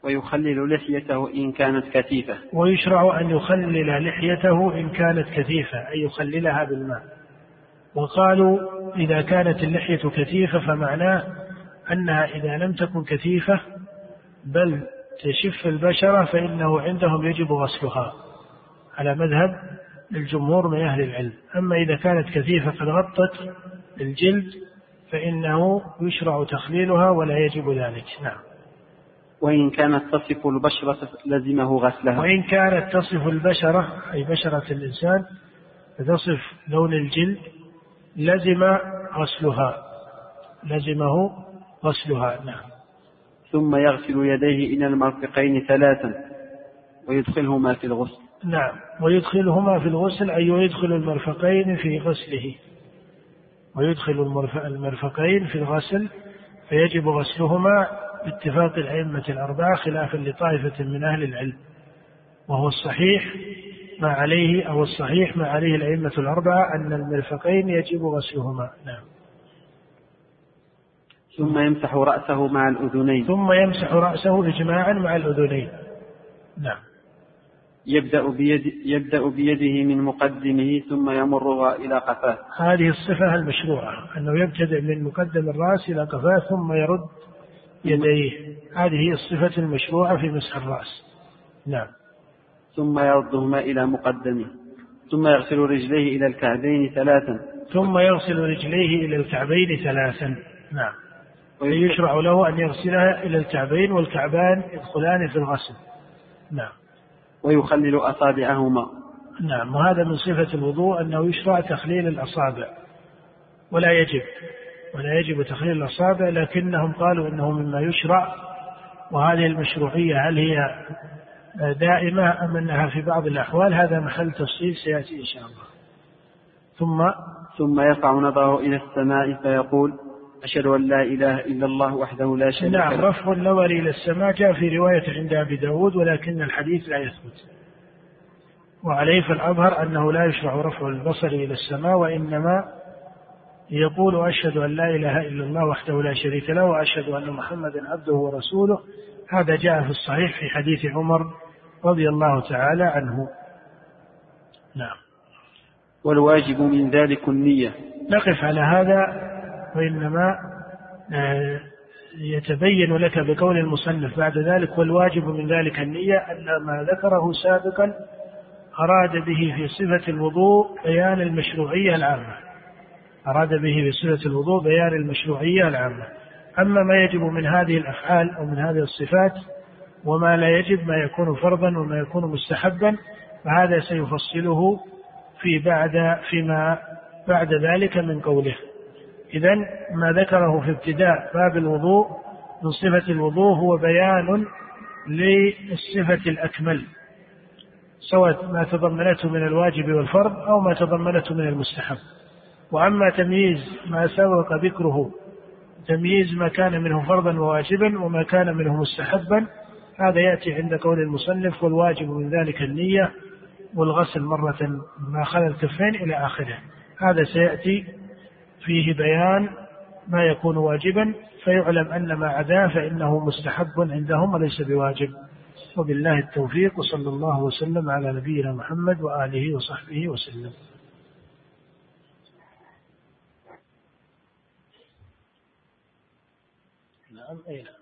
ويخلل 0.02 0.74
لحيته 0.74 1.30
إن 1.34 1.52
كانت 1.52 1.84
كثيفة. 1.88 2.36
ويشرع 2.52 3.20
أن 3.20 3.30
يخلل 3.30 4.08
لحيته 4.08 4.74
إن 4.74 4.88
كانت 4.88 5.28
كثيفة 5.28 5.78
أي 5.78 6.00
يخللها 6.02 6.64
بالماء. 6.64 7.02
وقالوا 7.94 8.58
إذا 8.96 9.22
كانت 9.22 9.62
اللحية 9.62 10.08
كثيفة 10.08 10.58
فمعناه 10.58 11.22
أنها 11.92 12.24
إذا 12.24 12.56
لم 12.56 12.72
تكن 12.72 13.04
كثيفة 13.04 13.60
بل 14.44 14.82
تشف 15.20 15.66
البشرة 15.66 16.24
فإنه 16.24 16.80
عندهم 16.80 17.26
يجب 17.26 17.52
غسلها. 17.52 18.12
على 18.98 19.14
مذهب 19.14 19.60
الجمهور 20.14 20.68
من 20.68 20.80
أهل 20.80 21.00
العلم. 21.00 21.32
أما 21.56 21.76
إذا 21.76 21.96
كانت 21.96 22.28
كثيفة 22.28 22.70
قد 22.70 22.88
غطت 22.88 23.54
الجلد 24.00 24.52
فإنه 25.10 25.82
يشرع 26.00 26.44
تخليلها 26.44 27.10
ولا 27.10 27.38
يجب 27.38 27.70
ذلك. 27.70 28.04
نعم. 28.22 28.38
وإن 29.40 29.70
كانت 29.70 30.02
تصف 30.12 30.46
البشرة 30.46 31.08
لزمه 31.26 31.76
غسلها. 31.78 32.20
وإن 32.20 32.42
كانت 32.42 32.92
تصف 32.92 33.26
البشرة 33.26 34.02
أي 34.12 34.24
بشرة 34.24 34.64
الإنسان 34.70 35.24
تصف 35.98 36.40
لون 36.68 36.92
الجلد 36.92 37.38
لزم 38.16 38.78
غسلها. 39.14 39.84
لزمه 40.64 41.32
غسلها 41.84 42.44
نعم. 42.44 42.60
ثم 43.50 43.76
يغسل 43.76 44.26
يديه 44.26 44.76
إلى 44.76 44.86
المرفقين 44.86 45.60
ثلاثا 45.60 46.14
ويدخلهما 47.08 47.74
في 47.74 47.86
الغسل. 47.86 48.18
نعم. 48.44 48.72
ويدخلهما 49.00 49.78
في 49.78 49.88
الغسل 49.88 50.30
أي 50.30 50.46
يدخل 50.46 50.92
المرفقين 50.92 51.76
في 51.76 51.98
غسله. 51.98 52.54
ويدخل 53.76 54.38
المرفقين 54.64 55.46
في 55.46 55.58
الغسل 55.58 56.08
فيجب 56.68 57.08
غسلهما 57.08 57.88
باتفاق 58.24 58.78
الأئمة 58.78 59.24
الأربعة 59.28 59.76
خلافا 59.76 60.16
لطائفة 60.16 60.84
من 60.84 61.04
أهل 61.04 61.22
العلم. 61.22 61.56
وهو 62.48 62.68
الصحيح 62.68 63.34
ما 64.00 64.08
عليه 64.08 64.64
أو 64.68 64.82
الصحيح 64.82 65.36
ما 65.36 65.46
عليه 65.46 65.76
الأئمة 65.76 66.12
الأربعة 66.18 66.74
أن 66.74 66.92
المرفقين 66.92 67.68
يجب 67.68 68.04
غسلهما. 68.04 68.70
نعم. 68.86 69.02
ثم 71.38 71.58
يمسح 71.58 71.94
رأسه 71.94 72.46
مع 72.46 72.68
الأذنين. 72.68 73.24
ثم 73.24 73.52
يمسح 73.52 73.92
رأسه 73.92 74.48
إجماعا 74.48 74.92
مع 74.92 75.16
الأذنين. 75.16 75.68
نعم. 76.62 76.78
يبدأ, 77.86 78.28
بيد 78.28 78.72
يبدأ 78.84 79.28
بيده 79.28 79.84
من 79.84 80.02
مقدمه 80.02 80.80
ثم 80.88 81.10
يمرها 81.10 81.76
إلى 81.76 81.98
قفاه. 81.98 82.38
هذه 82.56 82.88
الصفة 82.88 83.34
المشروعة 83.34 84.16
أنه 84.16 84.42
يبتدئ 84.42 84.80
من 84.80 85.04
مقدم 85.04 85.50
الرأس 85.50 85.88
إلى 85.88 86.04
قفاه 86.04 86.38
ثم 86.50 86.72
يرد 86.72 87.08
يديه. 87.84 88.56
هذه 88.76 89.12
الصفة 89.12 89.62
المشروعة 89.62 90.16
في 90.16 90.28
مسح 90.28 90.56
الرأس. 90.56 91.04
نعم. 91.66 91.86
ثم 92.76 92.98
يردهما 92.98 93.59
إلى 93.59 93.86
مقدمه 93.86 94.46
ثم 95.10 95.26
يغسل 95.26 95.59
رجليه 95.59 96.16
إلى 96.16 96.26
الكعبين 96.26 96.90
ثلاثا. 96.94 97.40
ثم 97.72 97.98
يغسل 97.98 98.38
رجليه 98.38 99.06
إلى 99.06 99.16
الكعبين 99.16 99.76
ثلاثا. 99.84 100.36
نعم. 100.72 100.92
ويشرع 101.60 102.14
له 102.14 102.48
أن 102.48 102.59
يغسلها 102.59 103.22
إلى 103.22 103.38
الكعبين 103.38 103.92
والكعبان 103.92 104.62
يدخلان 104.72 105.28
في 105.28 105.36
الغسل. 105.36 105.74
نعم. 106.52 106.72
ويخلل 107.42 107.96
أصابعهما. 107.96 108.86
نعم. 109.40 109.74
وهذا 109.74 110.05
من 110.05 110.16
صفة 110.16 110.55
الوضوء 110.55 111.01
أنه 111.01 111.26
يشرع 111.26 111.60
تخليل 111.60 112.09
الأصابع. 112.09 112.68
ولا 113.72 113.92
يجب. 113.92 114.22
ولا 114.94 115.18
يجب 115.18 115.42
تخليل 115.42 115.82
الأصابع 115.82 116.28
لكنهم 116.28 116.92
قالوا 116.92 117.28
أنه 117.28 117.51
مما 117.51 117.80
يشرع. 117.80 118.34
وهذه 119.12 119.46
المشروعية 119.46 120.28
هل 120.28 120.38
هي 120.38 120.56
دائمة 121.60 122.44
أم 122.44 122.56
أنها 122.56 122.86
في 122.86 123.02
بعض 123.02 123.26
الأحوال 123.26 123.74
هذا 123.74 124.01
محل 124.01 124.32
تفصيل 124.32 124.76
سيأتي 124.85 125.20
إن 125.20 125.24
شاء 125.24 125.43
الله. 125.43 125.64
ثم 126.78 127.10
ثم 127.59 127.81
يرفع 127.81 128.12
نظره 128.12 128.59
إلى 128.59 128.76
السماء 128.76 129.43
فيقول 129.43 129.93
أشهد 130.44 130.66
أن 130.66 130.89
لا 130.89 131.02
إله 131.02 131.40
إلا 131.40 131.66
الله 131.66 131.94
وحده 131.94 132.36
لا 132.36 132.51
شريك 132.51 132.72
له. 132.72 132.78
نعم 132.78 133.01
رفع 133.01 133.32
النظر 133.32 133.66
إلى 133.66 133.90
السماء 133.90 134.32
جاء 134.32 134.52
في 134.52 134.76
رواية 134.76 135.20
عند 135.20 135.35
أبي 135.35 135.56
داود 135.56 135.97
ولكن 135.97 136.43
الحديث 136.43 136.89
لا 136.89 136.98
يثبت. 136.98 137.44
وعليه 138.85 139.22
فالأظهر 139.22 139.82
أنه 139.82 140.12
لا 140.12 140.24
يشرع 140.24 140.55
رفع 140.55 140.89
البصر 140.89 141.26
إلى 141.26 141.52
السماء 141.52 141.97
وإنما 141.97 142.64
يقول 143.70 144.28
أشهد 144.28 144.56
أن 144.56 144.70
لا 144.70 144.90
إله 144.90 145.20
إلا 145.20 145.44
الله 145.44 145.66
وحده 145.66 146.02
لا 146.02 146.14
شريك 146.14 146.51
له 146.51 146.64
وأشهد 146.64 147.09
أن 147.09 147.31
محمدا 147.31 147.90
عبده 147.90 148.14
ورسوله. 148.14 148.78
هذا 149.28 149.56
جاء 149.56 149.82
في 149.82 149.90
الصحيح 149.90 150.40
في 150.40 150.48
حديث 150.48 150.86
عمر 150.97 151.43
رضي 151.85 152.09
الله 152.09 152.40
تعالى 152.40 152.85
عنه. 152.85 153.28
نعم. 154.77 154.97
والواجب 156.05 156.61
من 156.61 156.90
ذلك 156.90 157.28
النية. 157.28 157.73
نقف 158.11 158.44
على 158.44 158.61
هذا 158.61 159.06
وإنما 159.77 160.39
آه، 161.12 161.61
يتبين 162.19 162.97
لك 162.97 163.19
بقول 163.19 163.59
المصنف 163.59 164.19
بعد 164.19 164.39
ذلك 164.39 164.78
والواجب 164.78 165.24
من 165.24 165.47
ذلك 165.47 165.81
النية 165.81 166.16
أن 166.16 166.44
ما 166.66 166.86
ذكره 166.93 167.32
سابقا 167.32 167.93
أراد 168.81 169.11
به 169.11 169.55
في 169.56 169.69
صفة 169.69 170.12
الوضوء 170.12 170.82
بيان 170.85 171.20
المشروعية 171.20 171.94
العامة. 171.94 172.36
أراد 173.27 173.48
به 173.48 173.74
في 173.74 173.93
صفة 173.93 174.28
الوضوء 174.28 174.62
بيان 174.62 174.93
المشروعية 174.93 175.69
العامة. 175.69 176.05
أما 176.59 176.82
ما 176.82 176.94
يجب 177.05 177.20
من 177.20 177.47
هذه 177.47 177.78
الأفعال 177.78 178.35
أو 178.35 178.47
من 178.47 178.59
هذه 178.59 178.78
الصفات 178.78 179.32
وما 180.06 180.36
لا 180.36 180.48
يجب 180.48 180.86
ما 180.86 180.97
يكون 180.97 181.35
فرضا 181.35 181.68
وما 181.68 181.98
يكون 181.98 182.24
مستحبا 182.31 182.97
فهذا 183.44 183.81
سيفصله 183.81 184.81
في 185.40 185.59
بعد 185.59 186.18
فيما 186.31 186.78
بعد 187.28 187.55
ذلك 187.55 187.97
من 187.97 188.20
قوله. 188.20 188.55
إذا 189.35 189.55
ما 189.94 190.12
ذكره 190.12 190.60
في 190.60 190.70
ابتداء 190.70 191.31
باب 191.35 191.56
الوضوء 191.56 192.06
من 192.62 192.70
صفة 192.70 193.12
الوضوء 193.12 193.56
هو 193.56 193.76
بيان 193.76 194.47
للصفة 195.09 196.31
الأكمل 196.31 196.85
سواء 198.10 198.52
ما 198.52 198.64
تضمنته 198.64 199.28
من 199.28 199.47
الواجب 199.47 199.89
والفرض 199.89 200.36
أو 200.36 200.60
ما 200.60 200.74
تضمنته 200.74 201.35
من 201.35 201.48
المستحب. 201.48 201.97
وأما 202.72 203.10
تمييز 203.10 203.78
ما 203.90 204.06
سبق 204.06 204.52
ذكره 204.64 205.10
تمييز 205.89 206.35
ما 206.35 206.48
كان 206.48 206.82
منه 206.82 207.06
فرضا 207.09 207.39
وواجبا 207.39 208.05
وما 208.05 208.22
كان 208.22 208.56
منه 208.56 208.81
مستحبا 208.81 209.47
هذا 210.00 210.20
يأتي 210.20 210.52
عند 210.54 210.74
قول 210.74 211.00
المصنف 211.00 211.62
والواجب 211.62 212.10
من 212.10 212.30
ذلك 212.30 212.62
النية 212.62 213.12
والغسل 213.74 214.20
مرة 214.20 214.82
ما 214.98 215.24
خلا 215.24 215.46
الكفين 215.46 215.94
إلى 215.94 216.26
آخره. 216.26 216.58
هذا 216.98 217.24
سيأتي 217.24 217.86
فيه 218.64 218.94
بيان 218.94 219.48
ما 220.08 220.24
يكون 220.24 220.56
واجبا 220.56 221.14
فيعلم 221.44 221.92
أن 221.92 222.12
ما 222.12 222.28
عداه 222.28 222.66
فإنه 222.66 223.24
مستحب 223.24 223.80
عندهم 223.80 224.34
وليس 224.34 224.62
بواجب. 224.62 225.14
وبالله 225.76 226.18
التوفيق 226.18 226.78
وصلى 226.78 227.08
الله 227.08 227.42
وسلم 227.42 227.90
على 227.90 228.12
نبينا 228.12 228.52
محمد 228.52 229.02
وآله 229.02 229.56
وصحبه 229.56 230.08
وسلم. 230.08 230.52
نعم 237.12 237.38
أي 237.48 237.62
نعم 237.62 237.73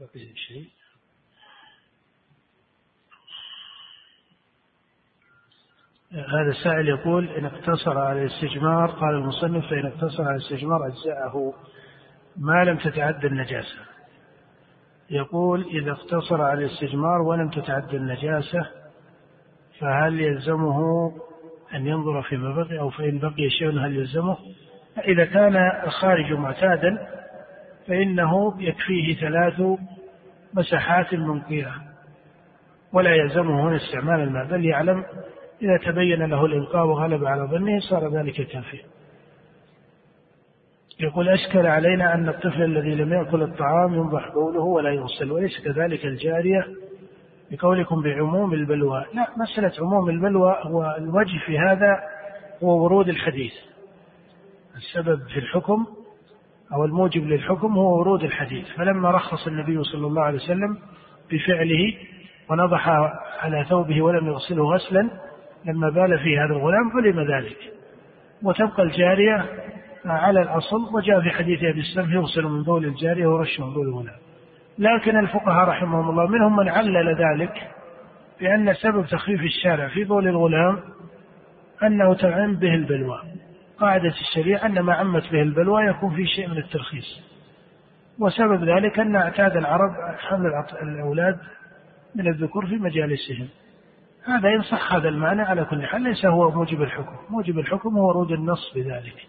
بقي 0.00 0.34
شيء. 0.36 0.68
هذا 6.12 6.50
السائل 6.50 6.88
يقول 6.88 7.28
إن 7.28 7.44
اقتصر 7.44 7.98
على 7.98 8.22
الاستجمار 8.22 8.90
قال 8.90 9.14
المصنف 9.14 9.70
فإن 9.70 9.86
اقتصر 9.86 10.22
على 10.22 10.36
الاستجمار 10.36 10.86
أجزاءه 10.86 11.54
ما 12.36 12.64
لم 12.64 12.78
تتعدى 12.78 13.26
النجاسة. 13.26 13.78
يقول 15.10 15.64
إذا 15.64 15.92
اقتصر 15.92 16.42
على 16.42 16.64
الاستجمار 16.64 17.22
ولم 17.22 17.50
تتعدى 17.50 17.96
النجاسة 17.96 18.70
فهل 19.80 20.20
يلزمه 20.20 21.12
أن 21.74 21.86
ينظر 21.86 22.22
فيما 22.22 22.54
بقي 22.54 22.78
أو 22.78 22.90
فإن 22.90 23.18
بقي 23.18 23.50
شيء 23.50 23.70
هل 23.70 23.96
يلزمه؟ 23.96 24.36
إذا 24.98 25.24
كان 25.24 25.56
الخارج 25.84 26.32
معتادا 26.32 27.15
فإنه 27.88 28.62
يكفيه 28.62 29.14
ثلاث 29.20 29.78
مسحات 30.54 31.14
منقية 31.14 31.74
ولا 32.92 33.14
يلزمه 33.14 33.68
هنا 33.68 33.76
استعمال 33.76 34.20
الماء 34.20 34.46
بل 34.46 34.64
يعلم 34.64 35.04
إذا 35.62 35.76
تبين 35.76 36.22
له 36.22 36.46
الإلقاء 36.46 36.86
وغلب 36.86 37.24
على 37.24 37.42
ظنه 37.42 37.80
صار 37.80 38.18
ذلك 38.18 38.34
كافيا 38.34 38.84
يقول 41.00 41.28
أشكل 41.28 41.66
علينا 41.66 42.14
أن 42.14 42.28
الطفل 42.28 42.62
الذي 42.62 42.94
لم 42.94 43.12
يأكل 43.12 43.42
الطعام 43.42 43.94
ينضح 43.94 44.32
بوله 44.34 44.60
ولا 44.60 44.90
يغسل 44.90 45.32
وليس 45.32 45.60
كذلك 45.64 46.04
الجارية 46.04 46.66
بقولكم 47.50 48.02
بعموم 48.02 48.52
البلوى. 48.52 49.04
لا 49.14 49.28
مسألة 49.36 49.72
عموم 49.80 50.10
البلوى 50.10 50.56
هو 50.62 50.96
الوجه 50.98 51.38
في 51.46 51.58
هذا 51.58 52.00
هو 52.62 52.84
ورود 52.84 53.08
الحديث. 53.08 53.52
السبب 54.76 55.22
في 55.28 55.38
الحكم 55.38 55.86
أو 56.72 56.84
الموجب 56.84 57.26
للحكم 57.26 57.72
هو 57.72 57.98
ورود 57.98 58.24
الحديث. 58.24 58.66
فلما 58.76 59.10
رخص 59.10 59.46
النبي 59.46 59.82
صلى 59.82 60.06
الله 60.06 60.22
عليه 60.22 60.36
وسلم 60.38 60.78
بفعله 61.32 61.94
ونضح 62.50 62.88
على 63.40 63.64
ثوبه 63.68 64.02
ولم 64.02 64.26
يغسله 64.26 64.64
غسلا 64.74 65.10
لما 65.64 65.90
بال 65.90 66.18
فيه 66.18 66.44
هذا 66.44 66.52
الغلام 66.52 66.90
علم 66.96 67.20
ذلك. 67.20 67.56
وتبقى 68.42 68.82
الجارية 68.82 69.46
على 70.04 70.42
الأصل 70.42 70.94
وجاء 70.94 71.20
في 71.20 71.30
حديث 71.30 71.64
أبي 71.64 71.80
السلم 71.80 72.12
يغسل 72.12 72.42
من 72.42 72.62
بول 72.62 72.84
الجارية 72.84 73.26
ورش 73.26 73.60
من 73.60 73.74
بول 73.74 73.88
الغلام. 73.88 74.16
لكن 74.78 75.16
الفقهاء 75.18 75.68
رحمهم 75.68 76.10
الله 76.10 76.26
منهم 76.26 76.56
من 76.56 76.68
علل 76.68 77.16
ذلك 77.16 77.70
بأن 78.40 78.74
سبب 78.74 79.06
تخفيف 79.06 79.40
الشارع 79.40 79.88
في 79.88 80.04
بول 80.04 80.28
الغلام 80.28 80.80
أنه 81.82 82.14
تعم 82.14 82.54
به 82.54 82.74
البلوى. 82.74 83.20
قاعدة 83.80 84.08
الشريعة 84.08 84.66
أن 84.66 84.80
ما 84.80 84.94
عمت 84.94 85.32
به 85.32 85.42
البلوى 85.42 85.84
يكون 85.84 86.16
في 86.16 86.26
شيء 86.26 86.48
من 86.48 86.58
الترخيص. 86.58 87.20
وسبب 88.18 88.64
ذلك 88.64 88.98
أن 88.98 89.16
اعتاد 89.16 89.56
العرب 89.56 89.90
حمل 90.18 90.50
الأولاد 90.82 91.38
من 92.14 92.28
الذكور 92.28 92.66
في 92.66 92.76
مجالسهم. 92.76 93.48
هذا 94.24 94.48
إن 94.48 94.62
صح 94.62 94.92
هذا 94.92 95.08
المعنى 95.08 95.42
على 95.42 95.64
كل 95.64 95.86
حال 95.86 96.02
ليس 96.02 96.26
هو 96.26 96.50
موجب 96.50 96.82
الحكم. 96.82 97.16
موجب 97.30 97.58
الحكم 97.58 97.98
هو 97.98 98.08
ورود 98.08 98.32
النص 98.32 98.72
بذلك. 98.74 99.26